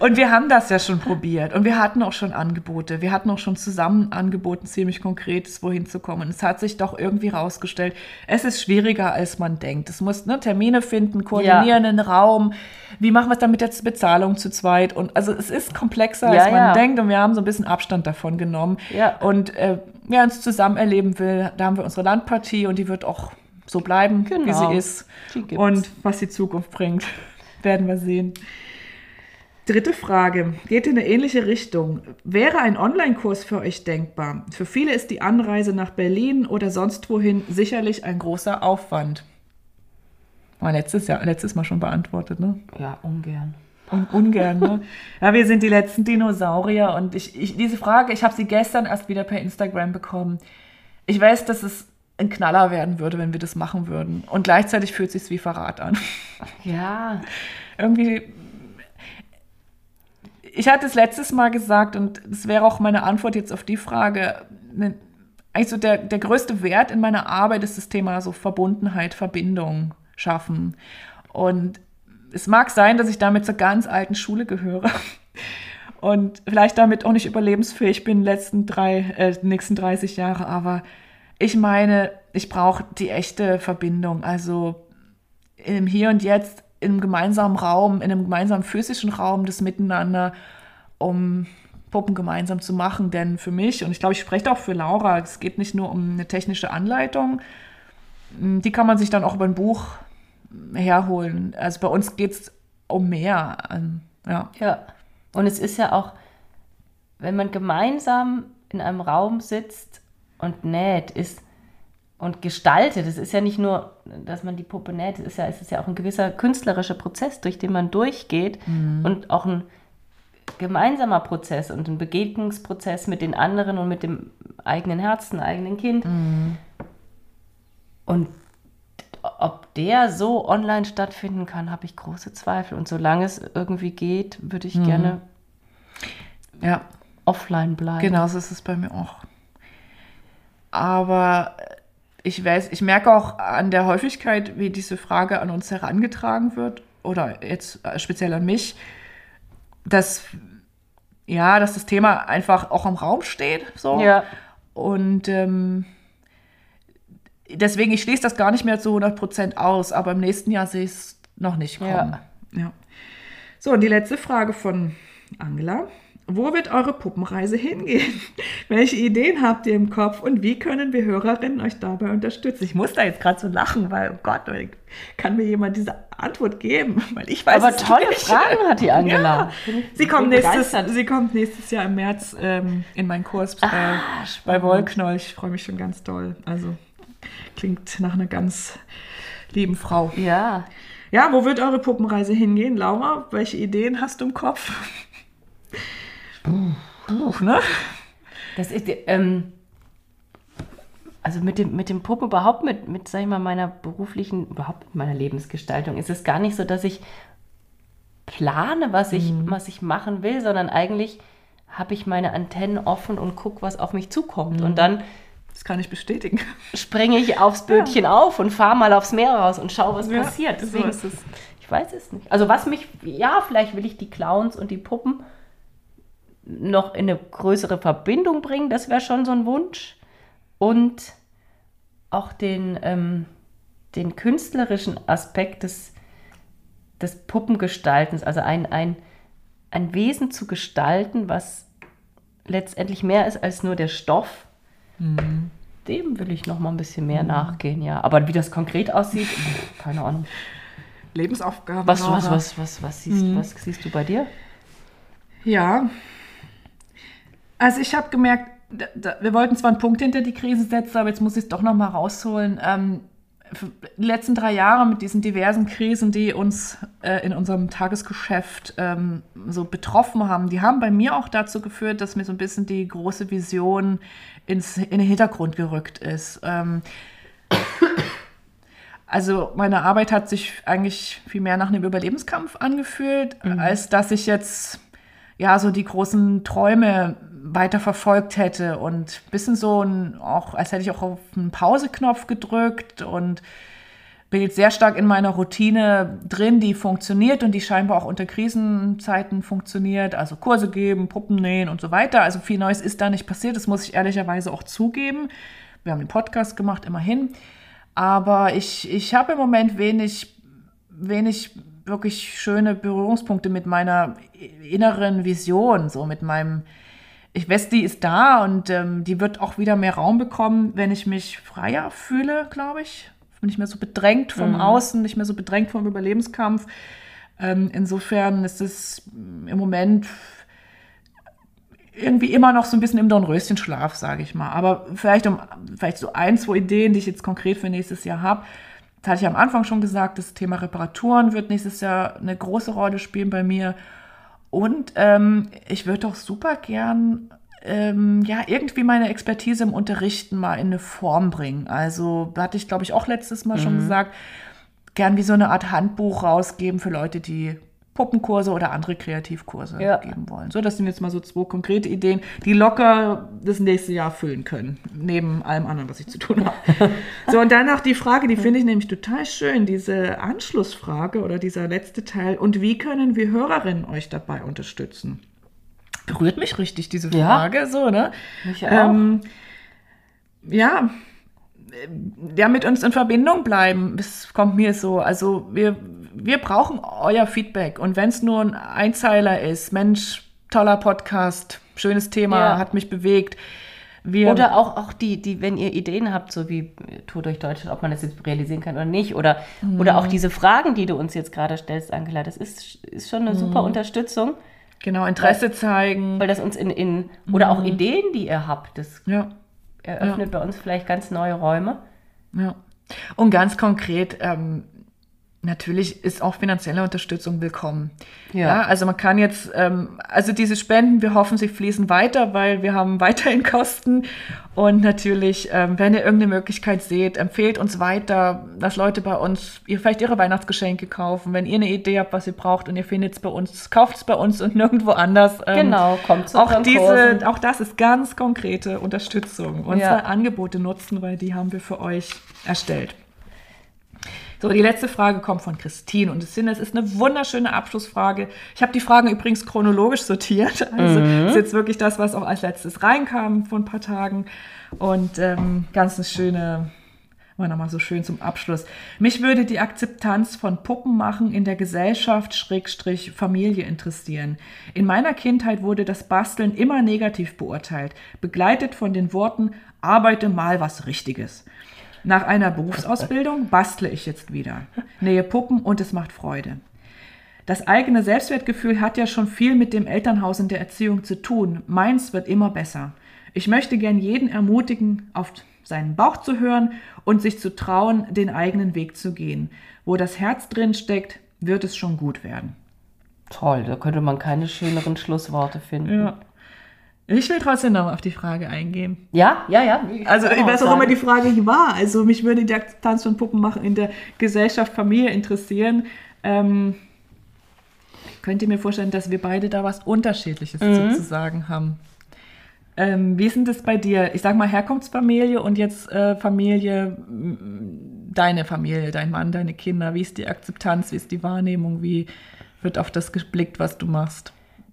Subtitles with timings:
[0.00, 3.02] Und wir haben das ja schon probiert und wir hatten auch schon Angebote.
[3.02, 6.30] Wir hatten auch schon zusammen angeboten, ziemlich konkretes, wohin zu kommen.
[6.30, 7.94] Es hat sich doch irgendwie rausgestellt,
[8.26, 9.90] es ist schwieriger, als man denkt.
[9.90, 12.54] Es muss ne, Termine finden, koordinieren, einen Raum.
[12.98, 14.94] Wie machen wir es dann mit der Bezahlung zu zweit?
[14.94, 16.72] Und also es ist komplexer, Ja, als man ja.
[16.72, 18.78] denkt und wir haben so ein bisschen Abstand davon genommen.
[18.90, 19.18] Ja.
[19.18, 23.04] Und äh, wer uns zusammen erleben will, da haben wir unsere Landpartie und die wird
[23.04, 23.32] auch
[23.72, 24.70] so bleiben, wie Genau.
[24.70, 25.06] sie ist.
[25.34, 25.56] Die gibt's.
[25.56, 27.04] Und was die Zukunft bringt,
[27.62, 28.34] werden wir sehen.
[29.66, 30.54] Dritte Frage.
[30.66, 32.02] Geht in eine ähnliche Richtung.
[32.24, 34.44] Wäre ein Online-Kurs für euch denkbar?
[34.50, 39.24] Für viele ist die Anreise nach Berlin oder sonst wohin sicherlich ein großer Aufwand.
[40.58, 42.58] War letztes, Jahr, letztes Mal schon beantwortet, ne?
[42.78, 43.54] Ja, ungern.
[43.92, 44.82] Un ungern, ne?
[45.20, 48.86] Ja, wir sind die letzten Dinosaurier und ich, ich diese Frage, ich habe sie gestern
[48.86, 50.38] erst wieder per Instagram bekommen.
[51.06, 51.86] Ich weiß, dass es
[52.22, 54.24] ein Knaller werden würde, wenn wir das machen würden.
[54.30, 55.98] Und gleichzeitig fühlt es sich wie Verrat an.
[56.64, 57.20] Ja,
[57.78, 58.32] Irgendwie.
[60.54, 63.76] Ich hatte es letztes Mal gesagt und es wäre auch meine Antwort jetzt auf die
[63.76, 64.46] Frage.
[64.74, 64.94] Ne,
[65.52, 69.94] Eigentlich so der, der größte Wert in meiner Arbeit ist das Thema so Verbundenheit, Verbindung
[70.16, 70.76] schaffen.
[71.32, 71.80] Und
[72.32, 74.90] es mag sein, dass ich damit zur ganz alten Schule gehöre
[76.00, 80.82] und vielleicht damit auch nicht überlebensfähig bin, die letzten drei, äh, nächsten 30 Jahre, aber
[81.42, 84.22] ich meine, ich brauche die echte Verbindung.
[84.22, 84.86] Also
[85.56, 90.34] im Hier und Jetzt, im gemeinsamen Raum, in einem gemeinsamen physischen Raum, das Miteinander,
[90.98, 91.46] um
[91.90, 93.10] Puppen gemeinsam zu machen.
[93.10, 95.90] Denn für mich, und ich glaube, ich spreche auch für Laura, es geht nicht nur
[95.90, 97.40] um eine technische Anleitung,
[98.30, 99.86] die kann man sich dann auch über ein Buch
[100.74, 101.56] herholen.
[101.58, 102.52] Also bei uns geht es
[102.86, 103.58] um mehr.
[103.68, 104.50] Ähm, Ja.
[104.60, 104.78] ja.
[105.34, 106.12] Und es ist ja auch,
[107.18, 110.01] wenn man gemeinsam in einem Raum sitzt
[110.42, 111.40] und näht, ist
[112.18, 115.46] und gestaltet, es ist ja nicht nur, dass man die Puppe näht, es ist ja,
[115.46, 118.60] es ist ja auch ein gewisser künstlerischer Prozess, durch den man durchgeht
[119.02, 119.64] und auch ein
[120.58, 124.30] gemeinsamer Prozess und ein Begegnungsprozess mit den anderen und mit dem
[124.62, 126.04] eigenen Herzen, eigenen Kind.
[128.04, 128.28] Und
[129.22, 132.78] ob der so online stattfinden kann, habe ich große Zweifel.
[132.78, 135.22] Und solange es irgendwie geht, würde ich gerne
[136.60, 136.82] ja.
[137.24, 138.00] offline bleiben.
[138.00, 139.16] Genau, so ist es bei mir auch.
[140.72, 141.56] Aber
[142.24, 146.82] ich weiß, ich merke auch an der Häufigkeit, wie diese Frage an uns herangetragen wird,
[147.04, 148.76] oder jetzt äh, speziell an mich,
[149.84, 150.24] dass
[151.26, 153.64] ja, dass das Thema einfach auch im Raum steht.
[153.76, 154.00] So.
[154.00, 154.24] Ja.
[154.74, 155.84] Und ähm,
[157.48, 160.84] deswegen, ich schließe das gar nicht mehr zu 100% aus, aber im nächsten Jahr sehe
[160.84, 162.18] ich es noch nicht kommen.
[162.52, 162.60] Ja.
[162.60, 162.72] Ja.
[163.58, 164.94] So, und die letzte Frage von
[165.38, 165.86] Angela.
[166.26, 168.20] Wo wird eure Puppenreise hingehen?
[168.68, 172.64] Welche Ideen habt ihr im Kopf und wie können wir Hörerinnen euch dabei unterstützen?
[172.64, 174.42] Ich muss da jetzt gerade so lachen, weil, oh Gott,
[175.16, 177.02] kann mir jemand diese Antwort geben?
[177.14, 178.20] Weil ich weiß Aber tolle nicht.
[178.20, 179.50] Fragen hat die Angela.
[179.66, 179.72] Ja.
[179.94, 184.00] Sie, kommt nächstes, sie kommt nächstes Jahr im März ähm, in meinen Kurs ah,
[184.44, 185.16] bei, bei Wollknoll.
[185.16, 186.36] Ich freue mich schon ganz doll.
[186.44, 186.74] Also
[187.56, 188.78] klingt nach einer ganz
[189.52, 190.12] lieben Frau.
[190.16, 190.64] Ja.
[191.10, 192.76] Ja, wo wird eure Puppenreise hingehen?
[192.76, 194.72] Laura, welche Ideen hast du im Kopf?
[197.06, 197.60] Buch, ne?
[198.56, 199.52] Das ist, ähm,
[201.22, 204.86] also mit dem, mit dem Puppen überhaupt, mit, mit, sag ich mal, meiner beruflichen, überhaupt
[204.86, 207.00] mit meiner Lebensgestaltung, ist es gar nicht so, dass ich
[208.26, 209.50] plane, was ich, mhm.
[209.50, 211.18] was ich machen will, sondern eigentlich
[211.68, 214.60] habe ich meine Antennen offen und gucke, was auf mich zukommt.
[214.60, 214.66] Mhm.
[214.66, 215.02] Und dann
[215.52, 216.40] das kann ich bestätigen.
[216.74, 218.12] Springe ich aufs Bötchen ja.
[218.12, 220.60] auf und fahre mal aufs Meer raus und schaue, was ja, passiert.
[220.60, 221.24] Deswegen, so ist es.
[221.60, 222.30] Ich weiß es nicht.
[222.32, 225.22] Also was mich, ja, vielleicht will ich die Clowns und die Puppen
[226.44, 229.96] noch in eine größere Verbindung bringen, das wäre schon so ein Wunsch.
[230.58, 231.14] Und
[232.10, 233.26] auch den, ähm,
[233.94, 235.92] den künstlerischen Aspekt des,
[237.00, 238.96] des Puppengestaltens, also ein, ein,
[239.70, 241.66] ein Wesen zu gestalten, was
[242.46, 244.46] letztendlich mehr ist als nur der Stoff.
[244.98, 245.50] Mhm.
[245.88, 247.28] Dem will ich noch mal ein bisschen mehr mhm.
[247.28, 248.02] nachgehen, ja.
[248.04, 249.28] Aber wie das konkret aussieht,
[249.78, 250.26] keine Ahnung.
[251.14, 251.86] Lebensaufgabe.
[251.86, 253.36] Was, was, was, was, was, siehst, mhm.
[253.36, 254.26] was siehst du bei dir?
[255.44, 255.90] Ja,
[257.62, 260.96] also ich habe gemerkt, da, da, wir wollten zwar einen Punkt hinter die Krise setzen,
[260.98, 262.60] aber jetzt muss ich es doch noch mal rausholen.
[262.62, 263.00] Ähm,
[263.98, 269.22] die letzten drei Jahre mit diesen diversen Krisen, die uns äh, in unserem Tagesgeschäft ähm,
[269.46, 272.66] so betroffen haben, die haben bei mir auch dazu geführt, dass mir so ein bisschen
[272.66, 274.00] die große Vision
[274.46, 276.40] ins, in den Hintergrund gerückt ist.
[276.42, 276.82] Ähm,
[279.06, 283.58] also meine Arbeit hat sich eigentlich viel mehr nach einem Überlebenskampf angefühlt, mhm.
[283.58, 284.80] als dass ich jetzt
[285.36, 290.72] ja so die großen Träume weiter verfolgt hätte und ein bisschen so ein, auch, als
[290.72, 293.42] hätte ich auch auf einen Pauseknopf gedrückt und
[294.30, 298.24] bin jetzt sehr stark in meiner Routine drin, die funktioniert und die scheinbar auch unter
[298.24, 300.14] Krisenzeiten funktioniert.
[300.14, 302.22] Also Kurse geben, Puppen nähen und so weiter.
[302.22, 303.56] Also viel Neues ist da nicht passiert.
[303.56, 305.28] Das muss ich ehrlicherweise auch zugeben.
[305.84, 307.34] Wir haben den Podcast gemacht, immerhin.
[307.94, 310.34] Aber ich, ich habe im Moment wenig,
[310.88, 314.14] wenig wirklich schöne Berührungspunkte mit meiner
[314.62, 316.62] inneren Vision, so mit meinem,
[317.32, 320.90] ich weiß, die ist da und ähm, die wird auch wieder mehr Raum bekommen, wenn
[320.90, 323.10] ich mich freier fühle, glaube ich.
[323.40, 324.60] Nicht mehr so bedrängt vom mhm.
[324.60, 326.66] Außen, nicht mehr so bedrängt vom Überlebenskampf.
[327.40, 330.06] Ähm, insofern ist es im Moment
[331.94, 334.50] irgendwie immer noch so ein bisschen im Dornröschenschlaf, sage ich mal.
[334.50, 335.40] Aber vielleicht um
[335.76, 338.44] vielleicht so ein, zwei Ideen, die ich jetzt konkret für nächstes Jahr habe.
[339.02, 342.70] Das hatte ich am Anfang schon gesagt, das Thema Reparaturen wird nächstes Jahr eine große
[342.70, 343.74] Rolle spielen bei mir.
[344.52, 347.30] Und ähm, ich würde auch super gern
[347.62, 351.68] ähm, ja irgendwie meine Expertise im Unterrichten mal in eine Form bringen.
[351.68, 353.62] Also da hatte ich, glaube ich, auch letztes Mal mhm.
[353.62, 354.14] schon gesagt,
[354.94, 357.58] gern wie so eine Art Handbuch rausgeben für Leute, die
[357.94, 359.98] Puppenkurse oder andere Kreativkurse ja.
[359.98, 360.50] geben wollen.
[360.50, 364.44] So, das sind jetzt mal so zwei konkrete Ideen, die locker das nächste Jahr füllen
[364.44, 366.90] können, neben allem anderen, was ich zu tun habe.
[367.30, 371.38] so, und dann noch die Frage, die finde ich nämlich total schön, diese Anschlussfrage oder
[371.38, 372.36] dieser letzte Teil.
[372.36, 375.20] Und wie können wir Hörerinnen euch dabei unterstützen?
[376.06, 377.66] Berührt mich richtig, diese Frage, ja.
[377.66, 378.12] so, ne?
[378.44, 378.72] Mich auch.
[378.72, 379.20] Ähm,
[380.44, 380.90] ja,
[382.36, 383.96] ja, mit uns in Verbindung bleiben.
[383.96, 385.00] Das kommt mir so.
[385.00, 385.76] Also wir,
[386.14, 387.78] wir brauchen euer Feedback.
[387.78, 392.58] Und wenn es nur ein Einzeiler ist, Mensch, toller Podcast, schönes Thema, ja.
[392.58, 393.36] hat mich bewegt.
[394.04, 396.72] Wir oder auch, auch die, die, wenn ihr Ideen habt, so wie
[397.06, 399.78] Tour durch Deutschland, ob man das jetzt realisieren kann oder nicht, oder, mhm.
[399.78, 403.22] oder auch diese Fragen, die du uns jetzt gerade stellst, Angela, das ist, ist schon
[403.22, 403.38] eine mhm.
[403.38, 404.34] super Unterstützung.
[404.80, 406.18] Genau, Interesse weil, zeigen.
[406.18, 407.60] Weil das uns in, in oder mhm.
[407.60, 409.28] auch Ideen, die ihr habt, das ja
[409.82, 410.38] eröffnet ja.
[410.38, 411.78] bei uns vielleicht ganz neue Räume.
[412.32, 412.54] Ja.
[413.16, 414.64] Und ganz konkret, ähm,
[415.42, 417.90] natürlich ist auch finanzielle Unterstützung willkommen.
[418.32, 418.46] Ja.
[418.46, 422.62] ja also man kann jetzt, ähm, also diese Spenden, wir hoffen, sie fließen weiter, weil
[422.62, 424.04] wir haben weiterhin Kosten.
[424.54, 429.62] Und natürlich, ähm, wenn ihr irgendeine Möglichkeit seht, empfehlt uns weiter, dass Leute bei uns
[429.66, 431.32] ihr vielleicht ihre Weihnachtsgeschenke kaufen.
[431.32, 433.96] Wenn ihr eine Idee habt, was ihr braucht und ihr findet es bei uns, kauft
[433.96, 435.38] es bei uns und nirgendwo anders.
[435.46, 437.24] Ähm, genau, kommt zu auch diese, Kursen.
[437.24, 439.64] Auch das ist ganz konkrete Unterstützung.
[439.64, 440.04] Unsere ja.
[440.04, 442.10] Angebote nutzen, weil die haben wir für euch
[442.44, 442.94] erstellt.
[444.42, 448.26] So, die letzte Frage kommt von Christine und es ist eine wunderschöne Abschlussfrage.
[448.56, 450.68] Ich habe die Fragen übrigens chronologisch sortiert.
[450.72, 451.28] Also mhm.
[451.28, 454.24] ist jetzt wirklich das, was auch als letztes reinkam vor ein paar Tagen.
[454.80, 456.72] Und ähm, ganz eine schöne
[457.36, 458.64] War nochmal so schön zum Abschluss.
[458.98, 464.38] Mich würde die Akzeptanz von Puppenmachen in der Gesellschaft Schrägstrich Familie interessieren.
[464.74, 470.58] In meiner Kindheit wurde das Basteln immer negativ beurteilt, begleitet von den Worten arbeite mal
[470.58, 471.44] was Richtiges.
[472.04, 474.62] Nach einer Berufsausbildung bastle ich jetzt wieder.
[475.00, 476.56] Nähe Puppen und es macht Freude.
[477.46, 481.62] Das eigene Selbstwertgefühl hat ja schon viel mit dem Elternhaus und der Erziehung zu tun.
[481.66, 482.92] Meins wird immer besser.
[483.34, 485.32] Ich möchte gern jeden ermutigen, auf
[485.64, 486.72] seinen Bauch zu hören
[487.04, 489.50] und sich zu trauen, den eigenen Weg zu gehen.
[489.84, 492.54] Wo das Herz drin steckt, wird es schon gut werden.
[493.30, 496.00] Toll, da könnte man keine schöneren Schlussworte finden.
[496.00, 496.18] Ja.
[497.12, 498.96] Ich will trotzdem noch mal auf die Frage eingehen.
[499.12, 499.80] Ja, ja, ja.
[500.06, 501.74] Also, ich weiß auch immer die Frage hier war.
[501.74, 505.86] Also, mich würde die Akzeptanz von Puppen machen in der Gesellschaft, Familie interessieren.
[506.22, 506.74] Ähm,
[508.22, 510.94] könnt ihr mir vorstellen, dass wir beide da was Unterschiedliches Mhm.
[510.94, 511.78] zu, sagen haben?
[512.76, 514.14] Ähm, wie ist denn das bei dir?
[514.14, 516.96] Ich sag mal Herkunftsfamilie und jetzt äh, Familie,
[518.14, 519.92] deine Familie, dein Mann, deine Kinder.
[519.94, 520.90] Wie ist die Akzeptanz?
[520.92, 521.82] Wie ist die Wahrnehmung?
[521.82, 522.06] Wie
[522.62, 524.32] wird auf das geblickt, was du machst?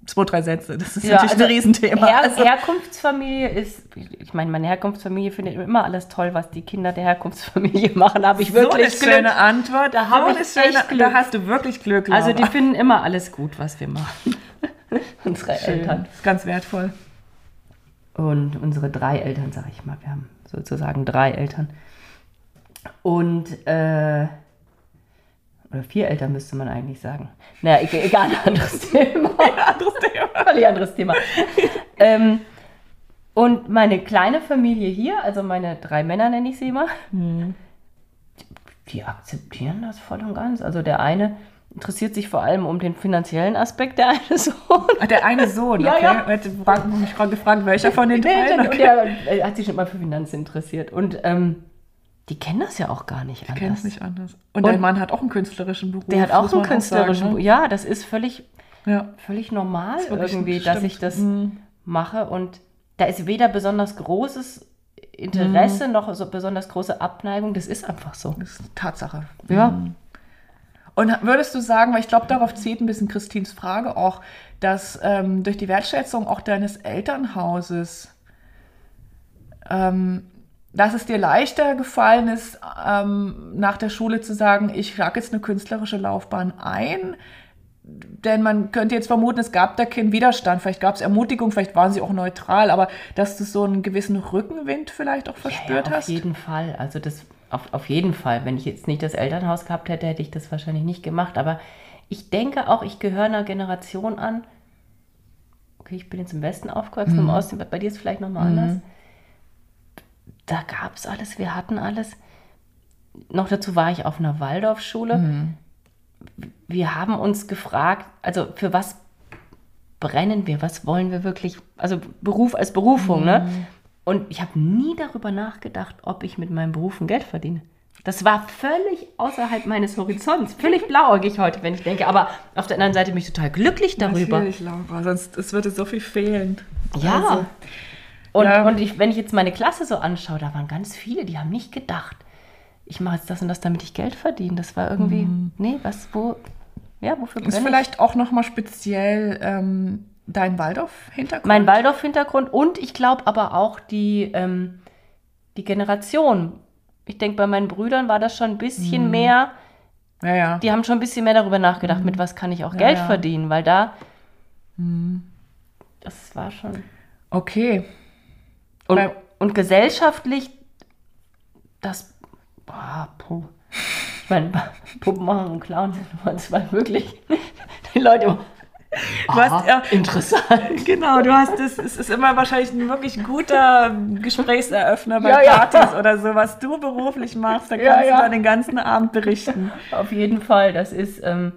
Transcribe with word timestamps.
Zwei, 0.10 0.24
drei 0.26 0.42
Sätze. 0.42 0.78
Das 0.78 0.98
ist 0.98 1.04
natürlich 1.08 1.34
ein 1.36 1.42
Riesenthema. 1.42 2.08
Her 2.08 2.22
Also- 2.24 2.44
Herkunftsfamilie 2.44 3.50
ist, 3.50 3.82
ich 3.96 4.34
meine, 4.34 4.50
meine 4.52 4.68
Herkunftsfamilie 4.68 5.32
findet 5.32 5.56
immer 5.56 5.84
alles 5.84 6.08
toll, 6.08 6.34
was 6.34 6.50
die 6.50 6.62
Kinder 6.64 6.92
der 6.92 7.04
Herkunftsfamilie 7.04 7.92
machen. 7.96 8.22
Da 8.24 8.30
habe 8.30 8.42
ich 8.42 8.54
wirklich 8.54 8.94
so 8.98 9.06
eine 9.06 9.14
schöne 9.16 9.30
Glück. 9.30 9.42
Antwort. 9.42 9.94
Da 9.94 10.08
so 10.10 10.16
eine 10.16 10.46
schöne, 10.46 10.84
Glück. 10.88 11.00
Da 11.00 11.14
hast 11.14 11.34
du 11.34 11.46
wirklich 11.48 11.84
Glück. 11.84 12.10
Also 12.10 12.32
die 12.34 12.42
Laura. 12.42 12.52
finden 12.52 12.76
immer 12.76 13.04
alles 13.04 13.32
gut, 13.32 13.60
was 13.60 13.80
wir 13.80 13.88
machen. 13.88 14.36
Unsere 15.24 15.56
Schön. 15.58 15.80
Eltern. 15.82 16.04
Das 16.06 16.16
ist 16.16 16.24
ganz 16.24 16.46
wertvoll. 16.46 16.92
Und 18.16 18.56
unsere 18.62 18.90
drei 18.90 19.20
Eltern, 19.20 19.52
sag 19.52 19.66
ich 19.72 19.86
mal. 19.86 19.98
Wir 20.02 20.10
haben 20.10 20.28
sozusagen 20.52 21.06
drei 21.06 21.32
Eltern. 21.32 21.70
Und, 23.04 23.66
äh, 23.68 24.28
oder 25.72 25.84
vier 25.84 26.08
Eltern 26.08 26.32
müsste 26.32 26.56
man 26.56 26.68
eigentlich 26.68 27.00
sagen. 27.00 27.30
Naja, 27.62 27.80
egal, 27.88 28.06
egal 28.06 28.30
anderes 28.46 28.80
Thema. 28.92 29.30
Anderes 29.68 29.94
Thema. 30.00 30.44
Völlig 30.46 30.68
anderes 30.68 30.96
Thema. 30.96 31.14
ähm, 32.00 32.42
und 33.34 33.70
meine 33.70 34.00
kleine 34.00 34.42
Familie 34.42 34.90
hier, 34.90 35.24
also 35.24 35.44
meine 35.44 35.76
drei 35.78 36.04
Männer 36.04 36.30
nenne 36.30 36.50
ich 36.50 36.58
sie 36.60 36.70
immer, 36.70 36.88
Hm. 37.12 37.54
die, 38.40 38.92
die 38.92 39.04
akzeptieren 39.04 39.82
das 39.84 40.00
voll 40.00 40.20
und 40.22 40.34
ganz. 40.34 40.62
Also 40.62 40.82
der 40.82 41.00
eine 41.00 41.38
interessiert 41.74 42.16
sich 42.16 42.28
vor 42.30 42.42
allem 42.42 42.66
um 42.66 42.80
den 42.80 42.96
finanziellen 42.96 43.56
Aspekt, 43.56 44.00
der 44.00 44.10
eine 44.10 44.38
Sohn. 44.40 44.56
Ah, 45.00 45.06
der 45.06 45.24
eine 45.24 45.48
Sohn, 45.48 45.82
Ja, 45.86 45.94
okay. 45.94 46.04
ja. 46.04 46.22
Ich 46.24 46.28
hätte 46.28 46.52
frag- 46.66 46.88
mich 46.88 47.16
gerade 47.16 47.30
gefragt, 47.30 47.66
welcher 47.66 47.92
von 47.92 48.10
den 48.10 48.22
und 48.26 48.68
Okay. 48.68 48.78
der 49.30 49.46
hat 49.46 49.56
sich 49.56 49.68
schon 49.68 49.76
mal 49.76 49.86
für 49.86 50.00
Finanzen 50.00 50.38
interessiert. 50.38 50.92
Und 50.92 51.20
ähm, 51.24 51.64
die 52.30 52.38
kennen 52.40 52.60
das 52.60 52.78
ja 52.78 52.90
auch 52.90 53.06
gar 53.08 53.24
nicht 53.24 53.42
Ich 53.44 53.48
kenne 53.56 53.74
es 53.74 53.80
anders. 53.80 53.84
nicht 53.84 54.02
anders. 54.02 54.34
Und, 54.54 54.64
Und- 54.66 54.72
dein 54.72 54.80
Mann 54.80 55.00
hat 55.00 55.12
auch 55.12 55.22
einen 55.22 55.30
künstlerischen 55.30 55.92
Beruf. 55.92 56.06
Der 56.08 56.22
hat 56.22 56.32
auch 56.32 56.52
einen 56.54 56.64
künstlerischen 56.64 57.16
sagen, 57.24 57.30
Beruf. 57.36 57.44
Ja, 57.46 57.68
das 57.68 57.86
ist 57.86 58.06
völlig, 58.06 58.44
ne? 58.86 58.94
Ja. 58.94 59.06
völlig 59.18 59.52
normal 59.52 59.98
wirklich- 60.10 60.34
irgendwie, 60.34 60.60
dass 60.60 60.84
ich 60.84 61.00
das 61.00 61.18
Mhm. 61.18 61.58
mache. 61.86 62.26
Und 62.26 62.62
da 62.98 63.06
ist 63.06 63.26
weder 63.26 63.48
besonders 63.48 63.96
großes 63.96 64.66
Interesse 65.14 65.88
noch 65.88 66.14
so 66.14 66.30
besonders 66.30 66.70
große 66.70 67.02
Abneigung. 67.02 67.54
Das 67.54 67.68
ist 67.68 67.88
einfach 67.90 68.14
so. 68.14 68.36
Das 68.40 68.52
ist 68.52 68.76
Tatsache. 68.76 69.24
Ja. 69.50 69.72
Mhm. 69.72 69.96
Und 70.96 71.18
würdest 71.24 71.56
du 71.56 71.62
sagen, 71.62 71.94
weil 71.94 72.02
ich 72.02 72.08
glaube, 72.10 72.28
darauf 72.28 72.54
zieht 72.56 72.82
ein 72.82 72.86
bisschen 72.86 73.08
Christins 73.08 73.54
Frage 73.54 73.96
auch, 73.96 74.22
dass 74.60 75.00
ähm, 75.02 75.44
durch 75.44 75.56
die 75.58 75.68
Wertschätzung 75.70 76.28
auch 76.28 76.42
deines 76.42 76.76
Elternhauses, 76.78 78.14
ähm, 79.70 80.26
dass 80.74 80.94
es 80.94 81.06
dir 81.06 81.18
leichter 81.18 81.76
gefallen 81.76 82.28
ist, 82.28 82.60
ähm, 82.86 83.54
nach 83.56 83.78
der 83.78 83.90
Schule 83.90 84.22
zu 84.22 84.34
sagen, 84.34 84.72
ich 84.74 84.94
schlage 84.94 85.20
jetzt 85.20 85.34
eine 85.34 85.42
künstlerische 85.42 85.98
Laufbahn 85.98 86.54
ein? 86.60 87.16
Denn 87.84 88.44
man 88.44 88.72
könnte 88.72 88.94
jetzt 88.94 89.08
vermuten, 89.08 89.40
es 89.40 89.52
gab 89.52 89.78
da 89.78 89.86
keinen 89.86 90.12
Widerstand, 90.12 90.62
vielleicht 90.62 90.82
gab 90.82 90.96
es 90.96 91.02
Ermutigung, 91.02 91.52
vielleicht 91.52 91.76
waren 91.76 91.92
sie 91.92 92.02
auch 92.02 92.12
neutral, 92.12 92.70
aber 92.70 92.88
dass 93.16 93.38
du 93.38 93.44
so 93.44 93.64
einen 93.64 93.82
gewissen 93.82 94.16
Rückenwind 94.18 94.92
vielleicht 94.92 95.28
auch 95.28 95.38
verspürt 95.38 95.88
ja, 95.88 95.94
auf 95.94 95.98
hast? 95.98 96.10
jeden 96.10 96.36
Fall. 96.36 96.76
Also 96.78 97.00
das 97.00 97.26
auf, 97.50 97.74
auf 97.74 97.90
jeden 97.90 98.14
Fall. 98.14 98.46
Wenn 98.46 98.58
ich 98.58 98.66
jetzt 98.66 98.88
nicht 98.88 99.02
das 99.02 99.14
Elternhaus 99.16 99.66
gehabt 99.66 99.90
hätte, 99.90 100.06
hätte 100.06 100.22
ich 100.22 100.30
das 100.30 100.52
wahrscheinlich 100.52 100.84
nicht 100.84 101.02
gemacht. 101.02 101.38
Aber 101.38 101.60
ich 102.10 102.30
denke 102.30 102.68
auch, 102.68 102.84
ich 102.84 103.00
gehöre 103.00 103.24
einer 103.24 103.44
Generation 103.44 104.20
an. 104.20 104.44
Okay, 105.80 105.96
ich 105.96 106.10
bin 106.10 106.20
jetzt 106.20 106.34
im 106.34 106.44
Westen 106.44 106.70
aufgewachsen, 106.70 107.18
im 107.18 107.30
Osten, 107.30 107.58
bei 107.58 107.80
dir 107.80 107.88
ist 107.88 107.94
es 107.94 108.00
vielleicht 108.00 108.22
nochmal 108.22 108.48
anders. 108.48 108.78
Da 110.50 110.64
gab 110.64 110.96
es 110.96 111.06
alles, 111.06 111.38
wir 111.38 111.56
hatten 111.56 111.78
alles. 111.78 112.12
Noch 113.30 113.48
dazu 113.48 113.76
war 113.76 113.92
ich 113.92 114.06
auf 114.06 114.20
einer 114.20 114.40
Waldorfschule. 114.40 115.48
Wir 116.68 116.96
haben 116.96 117.14
uns 117.14 117.48
gefragt, 117.48 118.06
also 118.24 118.48
für 118.56 118.74
was 118.74 118.98
brennen 120.00 120.48
wir, 120.48 120.62
was 120.62 120.88
wollen 120.88 121.12
wir 121.12 121.24
wirklich, 121.24 121.58
also 121.78 122.02
Beruf 122.22 122.56
als 122.56 122.74
Berufung, 122.74 123.26
ne? 123.26 123.48
Und 124.06 124.26
ich 124.30 124.42
habe 124.42 124.58
nie 124.58 124.96
darüber 124.96 125.30
nachgedacht, 125.30 125.96
ob 126.02 126.24
ich 126.24 126.40
mit 126.40 126.50
meinem 126.50 126.72
Beruf 126.72 127.00
ein 127.00 127.06
Geld 127.06 127.24
verdiene. 127.24 127.62
Das 128.04 128.26
war 128.26 128.48
völlig 128.48 129.08
außerhalb 129.18 129.68
meines 129.68 129.98
Horizonts, 129.98 130.54
völlig 130.54 130.88
blauäugig 130.88 131.38
heute, 131.38 131.62
wenn 131.62 131.76
ich 131.76 131.84
denke. 131.84 132.08
Aber 132.08 132.30
auf 132.56 132.66
der 132.66 132.78
anderen 132.78 132.94
Seite 132.94 133.12
bin 133.12 133.20
ich 133.20 133.32
total 133.32 133.52
glücklich 133.52 133.98
darüber. 133.98 134.40
Natürlich, 134.40 134.62
Laura, 134.62 135.04
sonst 135.04 135.38
es 135.38 135.54
würde 135.54 135.70
so 135.70 135.86
viel 135.86 136.00
fehlen. 136.00 136.58
Ja. 136.98 137.16
Also, 137.16 137.46
und 138.34 138.46
Ja. 138.46 138.68
und 138.68 138.80
ich, 138.80 138.98
wenn 139.00 139.10
ich 139.10 139.18
jetzt 139.18 139.34
meine 139.34 139.52
Klasse 139.52 139.86
so 139.86 139.98
anschaue, 139.98 140.40
da 140.40 140.54
waren 140.54 140.68
ganz 140.68 140.96
viele, 140.96 141.26
die 141.26 141.38
haben 141.38 141.50
nicht 141.50 141.72
gedacht, 141.72 142.18
ich 142.86 143.00
mache 143.00 143.16
jetzt 143.18 143.30
das 143.30 143.42
und 143.42 143.48
das, 143.48 143.60
damit 143.60 143.84
ich 143.84 143.94
Geld 143.94 144.16
verdiene. 144.16 144.56
Das 144.56 144.76
war 144.76 144.90
irgendwie, 144.90 145.28
nee, 145.58 145.78
was, 145.84 146.10
wo, 146.14 146.36
ja, 147.02 147.20
wofür 147.20 147.42
ist 147.42 147.50
brenne 147.50 147.58
ich? 147.60 147.64
vielleicht 147.66 148.00
auch 148.00 148.16
nochmal 148.16 148.44
speziell 148.44 149.40
ähm, 149.44 150.06
dein 150.28 150.58
Waldorf-Hintergrund? 150.58 151.46
Mein 151.48 151.68
Waldorf-Hintergrund 151.68 152.52
und 152.52 152.78
ich 152.78 152.94
glaube 152.94 153.28
aber 153.28 153.54
auch 153.54 153.80
die, 153.80 154.32
ähm, 154.34 154.80
die 155.58 155.64
Generation. 155.64 156.54
Ich 157.06 157.18
denke, 157.18 157.38
bei 157.38 157.48
meinen 157.48 157.68
Brüdern 157.68 158.08
war 158.08 158.20
das 158.20 158.38
schon 158.38 158.52
ein 158.52 158.58
bisschen 158.58 159.10
mehr, 159.12 159.52
Ja, 160.22 160.36
ja. 160.36 160.58
die 160.60 160.72
haben 160.72 160.84
schon 160.84 160.98
ein 160.98 161.00
bisschen 161.00 161.24
mehr 161.26 161.34
darüber 161.34 161.58
nachgedacht, 161.60 162.04
mit 162.04 162.18
was 162.18 162.36
kann 162.36 162.52
ich 162.52 162.64
auch 162.66 162.74
Ja, 162.74 162.80
Geld 162.80 162.98
verdienen, 163.00 163.50
weil 163.50 163.64
da, 163.64 163.94
das 166.02 166.36
war 166.36 166.52
schon. 166.52 166.84
Okay. 167.30 167.86
Und, 168.90 169.12
und 169.38 169.54
gesellschaftlich, 169.56 170.50
das, 171.82 172.14
boah, 172.66 173.08
puh. 173.20 173.44
Ich 174.24 174.30
meine, 174.30 174.52
Puppen 175.00 175.26
machen 175.26 175.52
und 175.52 175.60
Clown 175.60 175.94
sind 175.94 176.06
immer 176.24 176.38
zwei 176.38 176.72
wirklich, 176.72 177.16
die 177.94 178.00
Leute 178.00 178.26
immer, 178.26 178.40
Du 179.28 179.36
hast, 179.36 179.68
ja, 179.68 179.84
interessant. 179.92 180.44
genau, 180.86 181.22
du 181.22 181.32
hast 181.32 181.60
es, 181.60 181.78
es 181.78 181.98
ist 181.98 182.10
immer 182.10 182.36
wahrscheinlich 182.36 182.72
ein 182.74 182.90
wirklich 182.90 183.24
guter 183.24 183.96
Gesprächseröffner 184.16 185.22
bei 185.22 185.30
Ja, 185.30 185.42
ja. 185.44 185.66
Partys 185.66 185.94
oder 185.96 186.18
so, 186.18 186.34
was 186.34 186.58
du 186.58 186.80
beruflich 186.80 187.36
machst, 187.36 187.70
da 187.70 187.78
kannst 187.78 187.86
Ja, 187.88 188.04
ja. 188.04 188.16
du 188.16 188.22
dann 188.24 188.32
den 188.32 188.42
ganzen 188.42 188.80
Abend 188.80 189.12
berichten. 189.12 189.72
Auf 189.92 190.12
jeden 190.12 190.42
Fall, 190.42 190.74
das 190.74 190.92
ist, 190.92 191.22
ähm, 191.24 191.52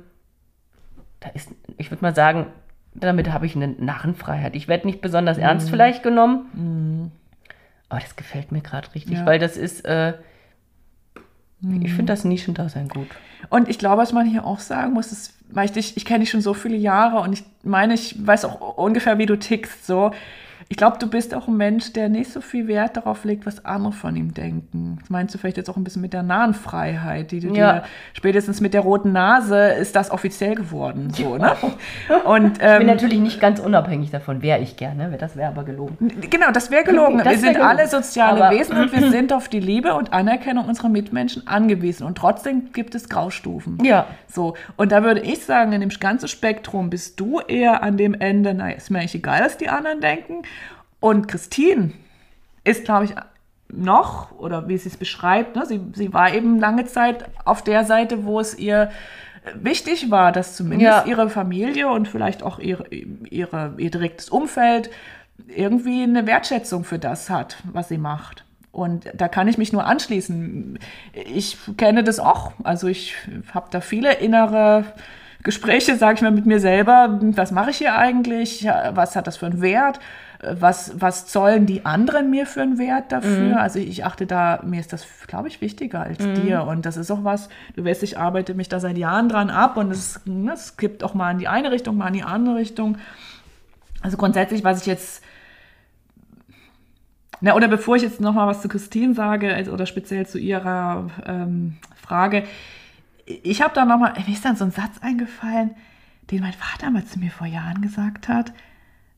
da 1.20 1.30
ist, 1.30 1.48
ich 1.78 1.90
würde 1.90 2.04
mal 2.04 2.14
sagen, 2.14 2.48
damit 2.94 3.32
habe 3.32 3.46
ich 3.46 3.56
eine 3.56 3.68
Narrenfreiheit. 3.68 4.54
Ich 4.54 4.68
werde 4.68 4.86
nicht 4.86 5.00
besonders 5.00 5.38
Mhm. 5.38 5.42
ernst 5.44 5.70
vielleicht 5.70 6.02
genommen, 6.02 7.12
aber 7.92 8.00
das 8.00 8.16
gefällt 8.16 8.50
mir 8.52 8.60
gerade 8.62 8.92
richtig, 8.94 9.18
Ja. 9.18 9.26
weil 9.26 9.38
das 9.38 9.56
ist, 9.56 9.84
äh, 9.84 10.14
ich 11.80 11.92
finde 11.92 12.12
das 12.12 12.24
Nischendasein 12.24 12.88
gut. 12.88 13.06
Und 13.48 13.68
ich 13.68 13.78
glaube, 13.78 14.02
was 14.02 14.12
man 14.12 14.26
hier 14.26 14.44
auch 14.44 14.58
sagen 14.58 14.92
muss, 14.94 15.12
ist, 15.12 15.34
weil 15.50 15.66
ich 15.66 15.72
dich, 15.72 15.96
ich 15.96 16.04
kenne 16.04 16.20
dich 16.20 16.30
schon 16.30 16.40
so 16.40 16.54
viele 16.54 16.76
Jahre 16.76 17.20
und 17.20 17.32
ich 17.34 17.44
meine, 17.62 17.94
ich 17.94 18.16
weiß 18.26 18.44
auch 18.46 18.76
ungefähr, 18.76 19.18
wie 19.18 19.26
du 19.26 19.38
tickst. 19.38 19.86
So, 19.86 20.10
ich 20.72 20.78
glaube, 20.78 20.96
du 20.98 21.06
bist 21.06 21.34
auch 21.34 21.48
ein 21.48 21.56
Mensch, 21.58 21.92
der 21.92 22.08
nicht 22.08 22.32
so 22.32 22.40
viel 22.40 22.66
Wert 22.66 22.96
darauf 22.96 23.24
legt, 23.24 23.44
was 23.44 23.62
andere 23.66 23.92
von 23.92 24.16
ihm 24.16 24.32
denken. 24.32 24.96
Das 25.00 25.10
meinst 25.10 25.34
du 25.34 25.38
vielleicht 25.38 25.58
jetzt 25.58 25.68
auch 25.68 25.76
ein 25.76 25.84
bisschen 25.84 26.00
mit 26.00 26.14
der 26.14 26.22
nahen 26.22 26.54
Freiheit, 26.54 27.30
die 27.30 27.40
du 27.40 27.48
ja. 27.48 27.80
dir 27.80 27.82
spätestens 28.14 28.62
mit 28.62 28.72
der 28.72 28.80
roten 28.80 29.12
Nase 29.12 29.72
ist 29.72 29.94
das 29.94 30.10
offiziell 30.10 30.54
geworden. 30.54 31.12
So, 31.12 31.36
ne? 31.36 31.54
Und, 32.24 32.56
ähm, 32.62 32.72
ich 32.72 32.78
bin 32.78 32.86
natürlich 32.86 33.18
nicht 33.18 33.38
ganz 33.38 33.60
unabhängig 33.60 34.10
davon, 34.10 34.40
wäre 34.40 34.60
ich 34.60 34.78
gerne, 34.78 35.14
das 35.18 35.36
wäre 35.36 35.50
aber 35.50 35.64
gelogen. 35.64 36.10
Genau, 36.30 36.50
das 36.50 36.70
wäre 36.70 36.84
gelogen. 36.84 37.18
Das 37.18 37.26
wir 37.26 37.38
sind 37.38 37.52
gelogen. 37.52 37.68
alle 37.68 37.86
soziale 37.86 38.46
aber 38.46 38.56
Wesen 38.56 38.78
und 38.78 38.92
wir 38.92 39.10
sind 39.10 39.34
auf 39.34 39.50
die 39.50 39.60
Liebe 39.60 39.92
und 39.92 40.14
Anerkennung 40.14 40.64
unserer 40.64 40.88
Mitmenschen 40.88 41.46
angewiesen. 41.46 42.06
Und 42.06 42.16
trotzdem 42.16 42.72
gibt 42.72 42.94
es 42.94 43.10
Graustufen. 43.10 43.84
Ja. 43.84 44.06
So. 44.26 44.54
Und 44.78 44.90
da 44.90 45.02
würde 45.02 45.20
ich 45.20 45.44
sagen, 45.44 45.74
in 45.74 45.82
dem 45.82 45.90
ganzen 45.90 46.28
Spektrum 46.28 46.88
bist 46.88 47.20
du 47.20 47.40
eher 47.40 47.82
an 47.82 47.98
dem 47.98 48.14
Ende, 48.14 48.54
na, 48.54 48.70
ist 48.70 48.90
mir 48.90 49.00
eigentlich 49.00 49.16
egal, 49.16 49.42
was 49.44 49.58
die 49.58 49.68
anderen 49.68 50.00
denken. 50.00 50.44
Und 51.02 51.26
Christine 51.26 51.90
ist, 52.62 52.84
glaube 52.84 53.06
ich, 53.06 53.14
noch, 53.68 54.30
oder 54.38 54.68
wie 54.68 54.78
sie 54.78 54.88
es 54.88 54.96
beschreibt, 54.96 55.56
ne, 55.56 55.66
sie, 55.66 55.80
sie 55.94 56.12
war 56.12 56.32
eben 56.32 56.60
lange 56.60 56.84
Zeit 56.84 57.24
auf 57.44 57.62
der 57.62 57.84
Seite, 57.84 58.24
wo 58.24 58.38
es 58.38 58.56
ihr 58.56 58.90
wichtig 59.54 60.12
war, 60.12 60.30
dass 60.30 60.54
zumindest 60.54 61.04
ja. 61.04 61.04
ihre 61.04 61.28
Familie 61.28 61.88
und 61.88 62.06
vielleicht 62.06 62.44
auch 62.44 62.60
ihre, 62.60 62.86
ihre, 62.88 63.74
ihr 63.78 63.90
direktes 63.90 64.28
Umfeld 64.28 64.90
irgendwie 65.48 66.04
eine 66.04 66.24
Wertschätzung 66.24 66.84
für 66.84 67.00
das 67.00 67.28
hat, 67.28 67.56
was 67.64 67.88
sie 67.88 67.98
macht. 67.98 68.44
Und 68.70 69.10
da 69.12 69.26
kann 69.26 69.48
ich 69.48 69.58
mich 69.58 69.72
nur 69.72 69.84
anschließen. 69.84 70.78
Ich 71.12 71.58
kenne 71.76 72.04
das 72.04 72.20
auch. 72.20 72.52
Also 72.62 72.86
ich 72.86 73.16
habe 73.52 73.66
da 73.72 73.80
viele 73.80 74.14
innere 74.14 74.84
Gespräche, 75.42 75.96
sage 75.96 76.14
ich 76.14 76.22
mal, 76.22 76.30
mit 76.30 76.46
mir 76.46 76.60
selber. 76.60 77.18
Was 77.20 77.50
mache 77.50 77.70
ich 77.70 77.78
hier 77.78 77.96
eigentlich? 77.96 78.64
Was 78.92 79.16
hat 79.16 79.26
das 79.26 79.36
für 79.36 79.46
einen 79.46 79.60
Wert? 79.60 79.98
Was, 80.42 81.00
was 81.00 81.26
zollen 81.26 81.66
die 81.66 81.86
anderen 81.86 82.30
mir 82.30 82.46
für 82.46 82.62
einen 82.62 82.78
Wert 82.78 83.12
dafür? 83.12 83.50
Mhm. 83.50 83.54
Also 83.54 83.78
ich 83.78 84.04
achte 84.04 84.26
da, 84.26 84.60
mir 84.64 84.80
ist 84.80 84.92
das, 84.92 85.06
glaube 85.26 85.48
ich, 85.48 85.60
wichtiger 85.60 86.00
als 86.00 86.18
mhm. 86.18 86.34
dir. 86.34 86.64
Und 86.64 86.84
das 86.84 86.96
ist 86.96 87.10
auch 87.10 87.24
was, 87.24 87.48
du 87.76 87.84
weißt, 87.84 88.02
ich 88.02 88.18
arbeite 88.18 88.54
mich 88.54 88.68
da 88.68 88.80
seit 88.80 88.98
Jahren 88.98 89.28
dran 89.28 89.50
ab 89.50 89.76
und 89.76 89.90
es, 89.90 90.20
ne, 90.24 90.52
es 90.52 90.76
gibt 90.76 91.04
auch 91.04 91.14
mal 91.14 91.30
in 91.30 91.38
die 91.38 91.48
eine 91.48 91.70
Richtung, 91.70 91.96
mal 91.96 92.08
in 92.08 92.14
die 92.14 92.22
andere 92.24 92.56
Richtung. 92.56 92.98
Also 94.02 94.16
grundsätzlich, 94.16 94.64
was 94.64 94.80
ich 94.80 94.86
jetzt 94.86 95.22
na, 97.44 97.54
oder 97.54 97.66
bevor 97.66 97.96
ich 97.96 98.02
jetzt 98.02 98.20
noch 98.20 98.34
mal 98.34 98.46
was 98.46 98.62
zu 98.62 98.68
Christine 98.68 99.14
sage 99.14 99.52
also, 99.52 99.72
oder 99.72 99.84
speziell 99.86 100.26
zu 100.26 100.38
ihrer 100.38 101.08
ähm, 101.26 101.76
Frage, 101.96 102.44
ich 103.26 103.62
habe 103.62 103.74
da 103.74 103.84
noch 103.84 103.98
mal, 103.98 104.12
mir 104.26 104.32
ist 104.32 104.44
dann 104.44 104.54
so 104.54 104.64
ein 104.64 104.70
Satz 104.70 104.98
eingefallen, 105.00 105.72
den 106.30 106.40
mein 106.40 106.52
Vater 106.52 106.90
mal 106.90 107.04
zu 107.04 107.18
mir 107.18 107.30
vor 107.30 107.48
Jahren 107.48 107.82
gesagt 107.82 108.28
hat. 108.28 108.52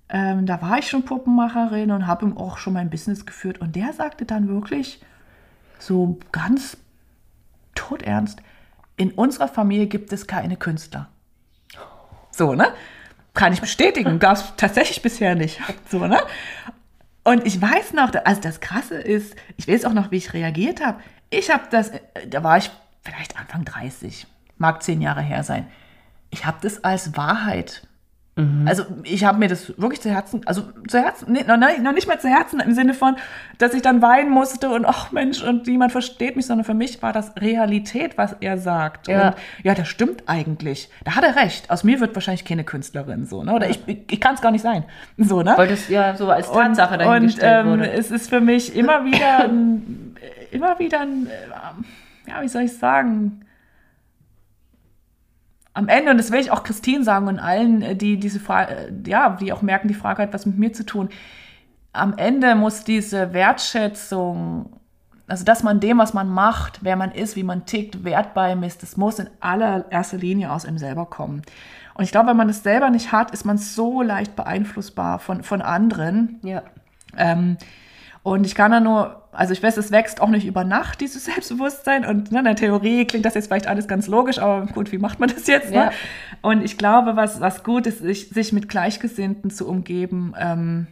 Ähm, 0.09 0.47
da 0.47 0.61
war 0.61 0.79
ich 0.79 0.89
schon 0.89 1.05
Puppenmacherin 1.05 1.91
und 1.91 2.07
habe 2.07 2.27
ihm 2.27 2.37
auch 2.37 2.59
schon 2.59 2.75
mein 2.75 2.91
Business 2.91 3.27
geführt. 3.27 3.61
Und 3.61 3.77
der 3.77 3.93
sagte 3.93 4.25
dann 4.25 4.49
wirklich 4.49 5.01
so 5.79 6.19
ganz 6.33 6.77
todernst, 7.75 8.41
in 8.97 9.11
unserer 9.13 9.49
Familie 9.49 9.87
gibt 9.87 10.13
es 10.13 10.27
keine 10.27 10.57
Künstler. 10.57 11.09
So, 12.31 12.55
ne? 12.55 12.69
Kann 13.33 13.53
ich 13.53 13.61
bestätigen, 13.61 14.19
gab 14.19 14.37
es 14.37 14.45
tatsächlich 14.57 15.03
bisher 15.03 15.35
nicht. 15.35 15.61
So, 15.91 16.07
ne? 16.07 16.21
Und 17.25 17.47
ich 17.47 17.61
weiß 17.61 17.95
noch, 17.95 18.13
also 18.25 18.41
das 18.41 18.61
Krasse 18.61 18.97
ist, 18.97 19.35
ich 19.57 19.67
weiß 19.67 19.87
auch 19.87 19.95
noch, 19.95 20.11
wie 20.11 20.19
ich 20.19 20.35
reagiert 20.35 20.85
habe. 20.85 21.01
Ich 21.31 21.51
habe 21.51 21.65
das, 21.71 21.91
da 22.29 22.45
war 22.45 22.59
ich 22.59 22.71
vielleicht 23.03 23.39
Anfang 23.39 23.65
30, 23.65 24.27
mag 24.59 24.83
zehn 24.83 25.01
Jahre 25.01 25.23
her 25.23 25.43
sein. 25.43 25.67
Ich 26.31 26.45
habe 26.45 26.59
das 26.61 26.85
als 26.85 27.17
Wahrheit 27.17 27.87
Mhm. 28.37 28.67
Also 28.67 28.85
ich 29.05 29.25
habe 29.25 29.39
mir 29.39 29.49
das 29.49 29.79
wirklich 29.79 30.01
zu 30.01 30.11
Herzen, 30.11 30.41
also 30.45 30.63
zu 30.89 30.99
Herzen, 30.99 31.33
nee, 31.33 31.45
noch, 31.47 31.57
noch, 31.57 31.93
nicht 31.93 32.09
mal 32.09 32.19
zu 32.19 32.29
Herzen 32.29 32.59
im 32.59 32.75
Sinne 32.75 32.93
von, 32.93 33.17
dass 33.59 33.75
ich 33.75 33.83
dann 33.83 34.03
weinen 34.03 34.31
musste 34.31 34.71
und 34.71 34.85
ach 34.85 35.13
Mensch 35.13 35.43
und 35.43 35.69
niemand 35.69 35.93
versteht 35.93 36.35
mich, 36.35 36.47
sondern 36.47 36.65
für 36.65 36.75
mich 36.75 37.01
war 37.01 37.13
das 37.13 37.37
Realität, 37.37 38.19
was 38.19 38.35
er 38.41 38.59
sagt. 38.59 39.07
Ja. 39.07 39.29
Und 39.29 39.35
ja, 39.63 39.75
das 39.75 39.87
stimmt 39.87 40.25
eigentlich. 40.27 40.89
Da 41.05 41.15
hat 41.15 41.23
er 41.23 41.37
recht. 41.37 41.71
Aus 41.71 41.85
mir 41.85 42.01
wird 42.01 42.15
wahrscheinlich 42.17 42.45
keine 42.45 42.65
Künstlerin 42.65 43.25
so, 43.25 43.45
ne? 43.45 43.53
Oder 43.53 43.71
ich, 43.71 43.81
ich, 43.87 43.99
ich 44.11 44.21
kann 44.21 44.35
es 44.35 44.41
gar 44.41 44.51
nicht 44.51 44.63
sein. 44.63 44.85
So, 45.17 45.43
ne? 45.43 45.55
Weil 45.57 45.69
das 45.69 45.89
ja 45.89 46.17
so 46.17 46.29
als 46.29 46.51
Tatsache 46.51 46.95
und, 46.95 47.01
dahingestellt 47.01 47.67
und, 47.67 47.73
ähm, 47.73 47.79
wurde. 47.79 47.93
Es 47.93 48.11
ist 48.11 48.31
für 48.31 48.41
mich 48.41 48.75
immer 48.75 49.05
wieder 49.05 49.45
ein, 49.45 50.17
immer 50.51 50.79
wieder 50.81 51.03
ein, 51.03 51.29
äh, 51.29 52.31
ja, 52.31 52.43
wie 52.43 52.49
soll 52.49 52.63
ich 52.63 52.77
sagen, 52.77 53.44
am 55.75 55.89
Ende, 55.89 56.13
und 56.13 56.19
das 56.19 56.31
will 56.31 56.41
ich 56.41 56.53
auch 56.53 56.63
Christine 56.63 57.05
sagen 57.05 57.27
und 57.27 57.39
allen, 57.39 57.83
äh, 57.83 57.97
die 57.97 58.19
diese 58.19 58.41
Frage, 58.41 58.75
äh, 58.75 58.93
ja, 59.07 59.37
die 59.41 59.53
auch 59.53 59.63
merken, 59.63 59.89
die 59.89 59.95
Frage 59.95 60.23
hat 60.23 60.33
was 60.33 60.47
mit 60.47 60.57
mir 60.57 60.73
zu 60.73 60.87
tun. 60.87 61.11
Am 61.93 62.17
Ende 62.17 62.55
muss 62.55 62.85
diese 62.85 63.33
Wertschätzung, 63.33 64.81
also 65.27 65.45
dass 65.45 65.63
man 65.63 65.81
dem, 65.81 65.99
was 65.99 66.15
man 66.15 66.29
macht, 66.29 66.81
wer 66.83 66.97
man 66.97 67.13
ist, 67.13 67.37
wie 67.37 67.43
man 67.43 67.67
tickt, 67.67 68.05
Wert 68.05 68.35
beimisst, 68.35 68.83
das 68.83 68.97
muss 68.97 69.19
in 69.19 69.29
allererster 69.41 70.17
Linie 70.17 70.51
aus 70.51 70.65
einem 70.65 70.79
selber 70.79 71.07
kommen. 71.07 71.43
Und 71.95 72.05
ich 72.05 72.11
glaube, 72.11 72.31
wenn 72.31 72.37
man 72.37 72.49
das 72.49 72.63
selber 72.63 72.91
nicht 72.91 73.13
hat, 73.13 73.31
ist 73.33 73.45
man 73.45 73.59
so 73.59 74.03
leicht 74.03 74.35
beeinflussbar 74.35 75.19
von, 75.19 75.43
von 75.43 75.63
anderen. 75.63 76.41
Ja. 76.43 76.63
Ähm, 77.17 77.57
und 78.25 78.47
ich 78.47 78.55
kann 78.55 78.71
da 78.73 78.81
nur, 78.81 79.23
also 79.33 79.53
ich 79.53 79.63
weiß, 79.63 79.77
es 79.77 79.91
wächst 79.91 80.23
auch 80.23 80.31
nicht 80.31 80.47
über 80.47 80.65
Nacht, 80.65 81.03
dieses 81.03 81.25
Selbstbewusstsein. 81.27 82.07
Und 82.07 82.33
ne, 82.33 82.39
in 82.39 82.45
der 82.47 82.57
Theorie 82.57 83.05
klingt 83.05 83.27
das 83.27 83.35
jetzt 83.35 83.47
vielleicht 83.47 83.67
alles 83.67 83.87
ganz 83.87 84.09
logisch, 84.09 84.39
aber 84.39 84.67
gut, 84.67 84.91
wie 84.93 84.99
macht 84.99 85.21
man 85.21 85.29
das 85.29 85.47
jetzt? 85.47 85.71
Ne? 85.71 85.77
Ja. 85.77 85.91
Und 86.41 86.63
ich 86.65 86.79
glaube, 86.79 87.17
was, 87.17 87.43
was 87.43 87.63
gut 87.63 87.87
ist, 87.87 87.99
sich, 87.99 88.31
sich 88.31 88.55
mit 88.55 88.71
Gleichgesinnten 88.71 89.51
zu 89.51 89.69
umgeben, 89.69 90.35
ähm, 90.41 90.87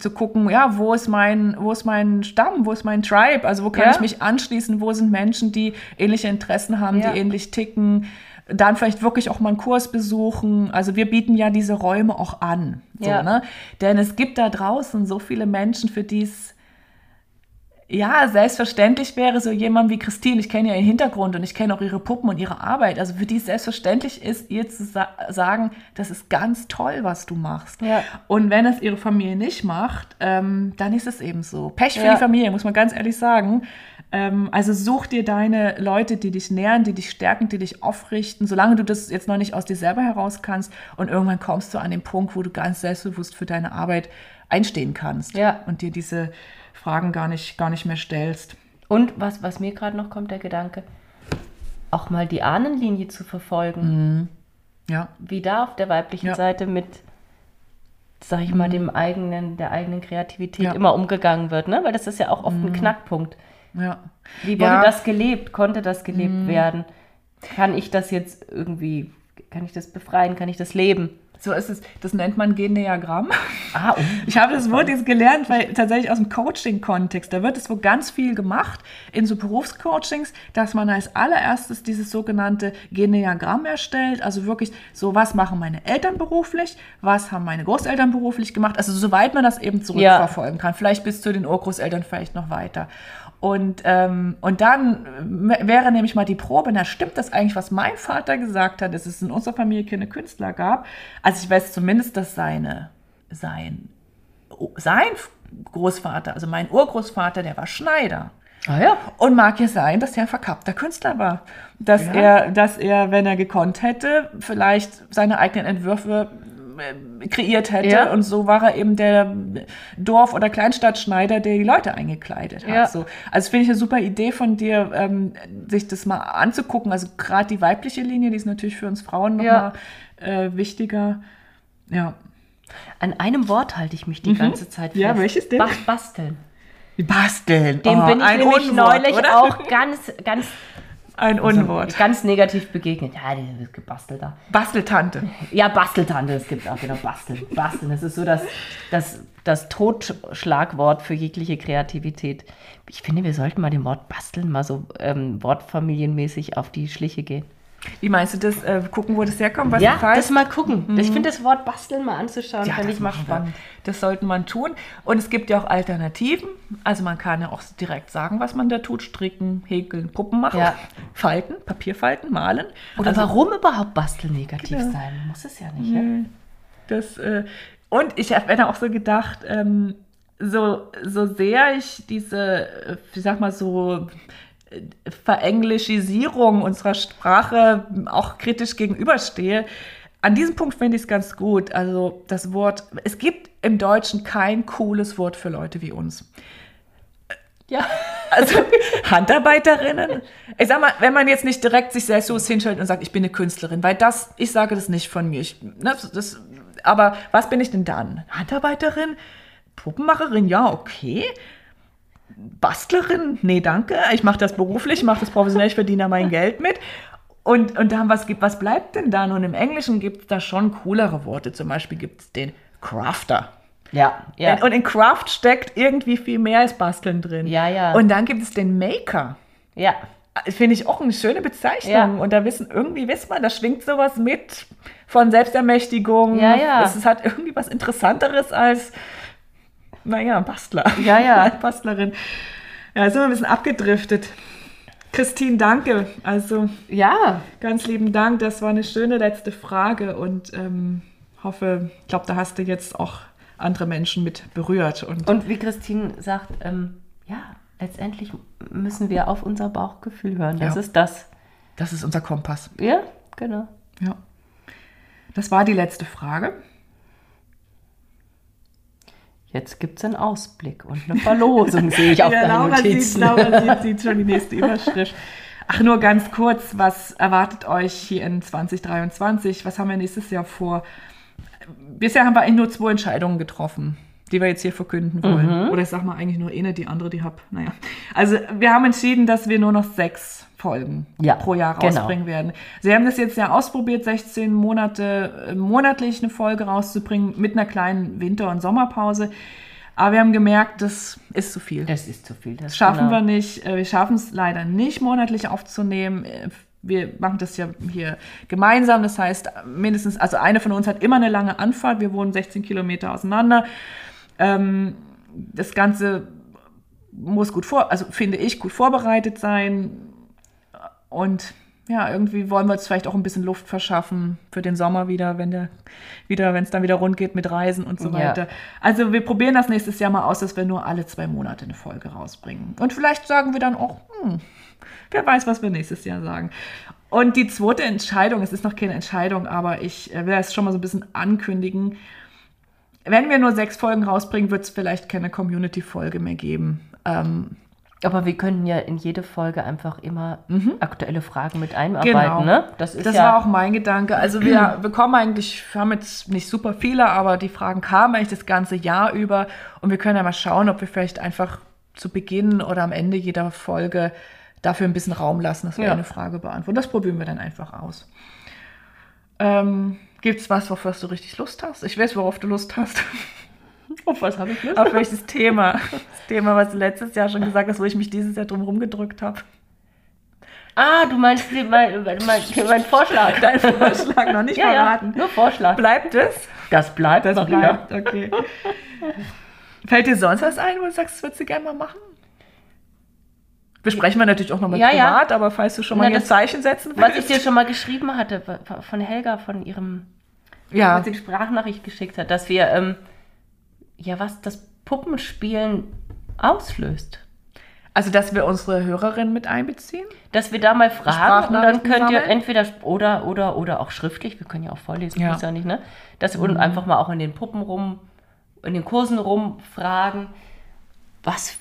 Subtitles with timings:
[0.00, 3.46] zu gucken, ja, wo ist mein, wo ist mein Stamm, wo ist mein Tribe?
[3.46, 3.90] Also wo kann ja.
[3.92, 4.80] ich mich anschließen?
[4.80, 7.12] Wo sind Menschen, die ähnliche Interessen haben, ja.
[7.12, 8.06] die ähnlich ticken?
[8.46, 10.70] Dann vielleicht wirklich auch mal einen Kurs besuchen.
[10.70, 12.82] Also wir bieten ja diese Räume auch an.
[12.98, 13.22] So, ja.
[13.22, 13.42] ne?
[13.80, 16.54] Denn es gibt da draußen so viele Menschen, für die es
[17.86, 21.74] ja, selbstverständlich wäre so jemand wie Christine, ich kenne ja ihren Hintergrund und ich kenne
[21.74, 25.08] auch ihre Puppen und ihre Arbeit, also für die es selbstverständlich ist, ihr zu sa
[25.28, 27.82] sagen, das ist ganz toll, was du machst.
[27.82, 28.02] Ja.
[28.26, 31.68] Und wenn es ihre Familie nicht macht, ähm, dann ist es eben so.
[31.70, 32.14] Pech für ja.
[32.14, 33.62] die Familie, muss man ganz ehrlich sagen.
[34.14, 38.46] Ähm, also such dir deine Leute, die dich nähren, die dich stärken, die dich aufrichten,
[38.46, 40.72] solange du das jetzt noch nicht aus dir selber heraus kannst.
[40.96, 44.08] Und irgendwann kommst du an den Punkt, wo du ganz selbstbewusst für deine Arbeit
[44.48, 45.62] einstehen kannst ja.
[45.66, 46.30] und dir diese
[46.72, 48.56] Fragen gar nicht, gar nicht mehr stellst.
[48.86, 50.84] Und was, was mir gerade noch kommt, der Gedanke,
[51.90, 53.80] auch mal die Ahnenlinie zu verfolgen.
[53.80, 54.28] Mhm.
[54.88, 55.08] Ja.
[55.18, 56.34] Wie da auf der weiblichen ja.
[56.36, 56.86] Seite mit,
[58.22, 58.72] sag ich mal, mhm.
[58.72, 60.72] dem eigenen, der eigenen Kreativität ja.
[60.72, 61.80] immer umgegangen wird, ne?
[61.82, 62.66] Weil das ist ja auch oft mhm.
[62.66, 63.36] ein Knackpunkt.
[63.74, 63.98] Ja.
[64.42, 64.82] Wie wurde ja.
[64.82, 65.52] das gelebt?
[65.52, 66.48] Konnte das gelebt mhm.
[66.48, 66.84] werden?
[67.56, 69.10] Kann ich das jetzt irgendwie,
[69.50, 70.36] kann ich das befreien?
[70.36, 71.10] Kann ich das leben?
[71.44, 71.82] So ist es.
[72.00, 73.28] Das nennt man Gendiagramm.
[73.74, 74.00] Ah, oh.
[74.26, 77.78] Ich habe das Wort jetzt gelernt, weil tatsächlich aus dem Coaching-Kontext, da wird es wohl
[77.78, 78.80] ganz viel gemacht
[79.12, 84.22] in so Berufscoachings, dass man als allererstes dieses sogenannte Gendiagramm erstellt.
[84.22, 86.78] Also wirklich so, was machen meine Eltern beruflich?
[87.02, 88.78] Was haben meine Großeltern beruflich gemacht?
[88.78, 90.62] Also soweit man das eben zurückverfolgen ja.
[90.62, 90.72] kann.
[90.72, 92.88] Vielleicht bis zu den Urgroßeltern vielleicht noch weiter.
[93.44, 97.98] Und, ähm, und dann wäre nämlich mal die Probe, na stimmt das eigentlich, was mein
[97.98, 100.86] Vater gesagt hat, dass es in unserer Familie keine Künstler gab.
[101.20, 102.88] Also ich weiß zumindest, dass seine,
[103.30, 103.90] sein,
[104.76, 105.02] sein
[105.72, 108.30] Großvater, also mein Urgroßvater, der war Schneider.
[108.66, 108.96] Ah ja.
[109.18, 111.42] Und mag ja sein, dass er ein verkappter Künstler war.
[111.78, 112.12] Dass ja.
[112.14, 116.30] er, dass er, wenn er gekonnt hätte, vielleicht seine eigenen Entwürfe
[117.30, 117.88] kreiert hätte.
[117.88, 118.12] Ja.
[118.12, 119.34] Und so war er eben der
[119.96, 122.74] Dorf- oder Kleinstadtschneider, der die Leute eingekleidet hat.
[122.74, 122.86] Ja.
[122.86, 123.06] So.
[123.30, 125.32] Also finde ich eine super Idee von dir, ähm,
[125.68, 126.92] sich das mal anzugucken.
[126.92, 129.72] Also gerade die weibliche Linie, die ist natürlich für uns Frauen Ja.
[130.20, 131.22] nochmal äh, wichtiger.
[131.90, 132.14] Ja.
[132.98, 135.00] An einem Wort halte ich mich die ganze Zeit fest.
[135.02, 135.58] Ja, welches denn?
[135.58, 136.36] Bas basteln.
[136.96, 137.82] Basteln.
[137.82, 139.42] Dem Oh, bin ich nämlich Unwort, neulich oder?
[139.42, 140.46] auch ganz, ganz,
[141.16, 141.96] Ein Unwort.
[141.96, 143.14] ganz negativ begegnet.
[143.14, 144.36] Ja, das gebastelt da.
[144.50, 145.22] Basteltante.
[145.52, 147.42] Ja, Basteltante, es gibt auch genau Basteln.
[147.54, 148.42] Basteln, das ist so das,
[148.90, 152.44] das, das Totschlagwort für jegliche Kreativität.
[152.88, 157.22] Ich finde, wir sollten mal dem Wort Basteln mal so ähm, wortfamilienmäßig auf die Schliche
[157.22, 157.44] gehen.
[158.00, 158.62] Wie meinst du das?
[158.62, 159.72] Äh, gucken, wo das herkommt?
[159.72, 160.98] Was ja, das mal gucken.
[160.98, 163.54] Ich finde das Wort Basteln mal anzuschauen, Ja, fände das ich mal spannend.
[163.84, 164.70] Das sollte man tun.
[165.04, 166.48] Und es gibt ja auch Alternativen.
[166.84, 169.02] Also man kann ja auch direkt sagen, was man da tut.
[169.02, 170.74] Stricken, häkeln, Puppen machen, Ja.
[171.12, 172.66] falten, Papierfalten, malen.
[172.98, 174.92] Oder also, warum überhaupt Basteln negativ Genau.
[174.92, 175.22] sein?
[175.28, 175.92] Muss es ja nicht.
[175.92, 176.24] Ne?
[176.88, 177.44] Das, äh,
[177.88, 179.94] und ich habe mir auch so gedacht, ähm,
[180.40, 184.08] so, so sehr ich diese, äh, ich sag mal so,
[185.24, 189.66] Verenglischisierung unserer Sprache auch kritisch gegenüberstehe,
[190.24, 191.72] an diesem Punkt finde ich es ganz gut.
[191.72, 196.24] Also das Wort, es gibt im Deutschen kein cooles Wort für Leute wie uns.
[197.68, 197.86] Ja.
[198.30, 198.64] Also
[199.04, 200.22] Handarbeiterinnen.
[200.56, 203.22] Ich sag mal, wenn man jetzt nicht direkt sich selbstbewusst hinstellt und sagt, ich bin
[203.22, 205.42] eine Künstlerin, weil das, ich sage das nicht von mir.
[205.42, 206.40] Ich, ne, das,
[206.84, 208.24] aber was bin ich denn dann?
[208.30, 209.16] Handarbeiterin?
[209.76, 210.48] Puppenmacherin?
[210.48, 211.26] Ja, okay.
[212.36, 213.38] Bastlerin?
[213.42, 213.96] Nee, danke.
[214.12, 216.78] Ich mache das beruflich, ich mache das professionell, ich verdiene da mein Geld mit.
[217.42, 219.30] Und, und dann, was, gibt, was bleibt denn dann?
[219.32, 221.52] Und im Englischen gibt es da schon coolere Worte.
[221.52, 223.50] Zum Beispiel gibt es den Crafter.
[223.92, 224.62] Ja, ja.
[224.64, 227.46] Und in Craft steckt irgendwie viel mehr als Basteln drin.
[227.46, 227.92] Ja, ja.
[227.92, 229.36] Und dann gibt es den Maker.
[229.74, 229.94] ja.
[230.48, 231.92] Finde ich auch eine schöne Bezeichnung.
[231.92, 232.06] Ja.
[232.06, 234.66] Und da wissen, irgendwie wisst man, da schwingt sowas mit
[235.06, 236.40] von Selbstermächtigung.
[236.40, 236.82] Ja, ja.
[236.82, 238.90] Es ist- hat irgendwie was Interessanteres als,
[240.04, 240.84] naja, Bastler.
[241.02, 241.48] Ja, ja.
[241.62, 242.12] Bastlerin.
[242.94, 244.28] Ja, sind wir ein bisschen abgedriftet.
[245.12, 246.06] Christine, danke.
[246.22, 248.40] Also Ja, ganz lieben Dank.
[248.40, 251.02] Das war eine schöne letzte Frage und ähm,
[251.42, 253.18] hoffe, ich glaube, da hast du jetzt auch
[253.56, 255.02] andere Menschen mit berührt.
[255.04, 257.36] Und, Und wie Christine sagt, ähm, ja,
[257.80, 258.32] letztendlich
[258.70, 260.58] müssen wir auf unser Bauchgefühl hören.
[260.58, 260.80] Das Ja.
[260.80, 261.26] ist das.
[261.76, 262.70] das ist unser Kompass.
[262.80, 263.00] Ja,
[263.36, 263.68] genau.
[264.00, 264.16] Ja.
[265.34, 266.54] Das war die letzte Frage.
[269.54, 272.86] Jetzt gibt es einen Ausblick und eine Verlosung, sehe ich auf Ja, deinen Laura sieht,
[272.86, 273.20] Notizen.
[273.20, 275.14] Laura sieht, sieht schon die nächste Überschrift.
[275.68, 279.64] Ach, nur ganz kurz, was erwartet euch hier in 2023?
[279.64, 280.82] Was haben wir nächstes Jahr vor?
[281.98, 283.96] Bisher haben wir eigentlich nur zwei Entscheidungen getroffen,
[284.34, 285.64] die wir jetzt hier verkünden wollen.
[285.66, 285.70] Mhm.
[285.70, 287.40] Oder ich sag mal eigentlich nur eine, die andere, die hab.
[287.50, 287.72] Naja.
[288.12, 291.94] Also wir haben entschieden, dass wir nur noch sechs Folgen Ja, pro Jahr genau.
[292.00, 292.52] rausbringen werden.
[292.80, 297.64] Sie haben das jetzt ja ausprobiert, 16 Monate äh, monatlich eine Folge rauszubringen mit einer
[297.66, 299.30] kleinen Winter- und Sommerpause.
[299.94, 301.84] Aber wir haben gemerkt, das ist zu viel.
[301.84, 302.54] Das ist zu viel.
[302.56, 303.10] Das Das schaffen genau.
[303.12, 303.64] wir nicht.
[303.64, 306.24] Äh, Wir schaffen es leider nicht monatlich aufzunehmen.
[306.24, 306.48] Äh,
[306.82, 308.16] Wir machen das ja hier
[308.48, 309.02] gemeinsam.
[309.02, 312.00] Das heißt, mindestens, also eine von uns hat immer eine lange Anfahrt.
[312.00, 313.64] Wir wohnen 16 Kilometer auseinander.
[314.38, 314.94] Ähm,
[315.34, 316.28] das Ganze
[317.12, 319.90] muss gut vor, also finde ich, gut vorbereitet sein.
[321.08, 321.54] Und
[321.88, 325.36] ja, irgendwie wollen wir uns vielleicht auch ein bisschen Luft verschaffen für den Sommer wieder,
[325.38, 325.68] wenn der
[326.28, 328.14] wieder, wenn es dann wieder rund geht mit Reisen und so Ja.
[328.14, 328.48] weiter.
[328.80, 331.74] Also wir probieren das nächstes Jahr mal aus, dass wir nur alle zwei Monate eine
[331.74, 332.74] Folge rausbringen.
[332.80, 334.40] Und vielleicht sagen wir dann auch, hm,
[335.10, 336.50] wer weiß, was wir nächstes Jahr sagen.
[337.10, 340.64] Und die zweite Entscheidung, es ist noch keine Entscheidung, aber ich äh, will es schon
[340.64, 341.96] mal so ein bisschen ankündigen.
[343.04, 346.80] Wenn wir nur sechs Folgen rausbringen, wird es vielleicht keine Community-Folge mehr geben.
[347.04, 347.56] Ähm,
[348.02, 350.38] Aber wir können ja in jede Folge einfach immer
[350.80, 352.44] aktuelle Fragen mit einarbeiten, Genau.
[352.44, 352.64] ne?
[352.78, 354.16] Das ist das ja war auch mein Gedanke.
[354.16, 358.28] Also wir bekommen eigentlich, wir haben jetzt nicht super viele, aber die Fragen kamen eigentlich
[358.28, 359.46] das ganze Jahr über.
[359.80, 361.58] Und wir können ja mal schauen, ob wir vielleicht einfach
[361.94, 364.12] zu Beginn oder am Ende jeder Folge
[364.62, 365.92] dafür ein bisschen Raum lassen, dass wir Ja.
[365.92, 366.74] eine Frage beantworten.
[366.76, 368.08] Das probieren wir dann einfach aus.
[369.38, 371.84] Ähm, Gibt es was, was du richtig Lust hast?
[371.84, 372.96] Ich weiß, worauf du Lust hast.
[374.06, 374.78] Auf was habe ich Lust?
[374.78, 375.72] auf welches Thema?
[375.90, 378.62] Das Thema, was du letztes Jahr schon gesagt hast, wo ich mich dieses Jahr drum
[378.62, 379.40] rumgedrückt habe.
[380.74, 381.68] Ah, du meinst mein,
[382.02, 383.38] mein, mein, Vorschlag.
[383.40, 385.12] Dein Vorschlag noch nicht ja, ja, verraten.
[385.14, 385.76] nur Vorschlag.
[385.76, 386.34] Bleibt es?
[386.70, 387.26] Das bleibt.
[387.26, 388.30] Das bleibt, okay.
[389.86, 392.00] Fällt dir sonst was ein, wo du sagst, das würdest du gerne mal machen?
[393.82, 395.10] Besprechen wir natürlich auch nochmal Ja, ja.
[395.10, 397.28] privat, aber falls du schon mal Na, hier ein das- Zeichen setzen Was ich willst.
[397.30, 398.42] dir schon mal geschrieben hatte,
[398.88, 400.06] von Helga, von ihrem,
[400.78, 402.96] ja, was sie die Sprachnachricht geschickt hat, dass wir, ähm,
[403.96, 405.84] ja, was das Puppenspielen
[406.36, 407.20] auslöst.
[407.96, 410.04] Also, dass wir unsere Hörerinnen mit einbeziehen?
[410.32, 414.40] Dass wir da mal fragen und dann könnt ihr entweder oder oder oder auch schriftlich,
[414.40, 415.32] wir können ja auch vorlesen, Ja.
[415.32, 415.78] muss ja nicht, ne?
[416.18, 418.00] Dass wir und einfach mal auch in den Puppen rum,
[418.64, 419.18] in den Kursen
[419.74, 420.26] fragen,
[421.22, 421.56] was,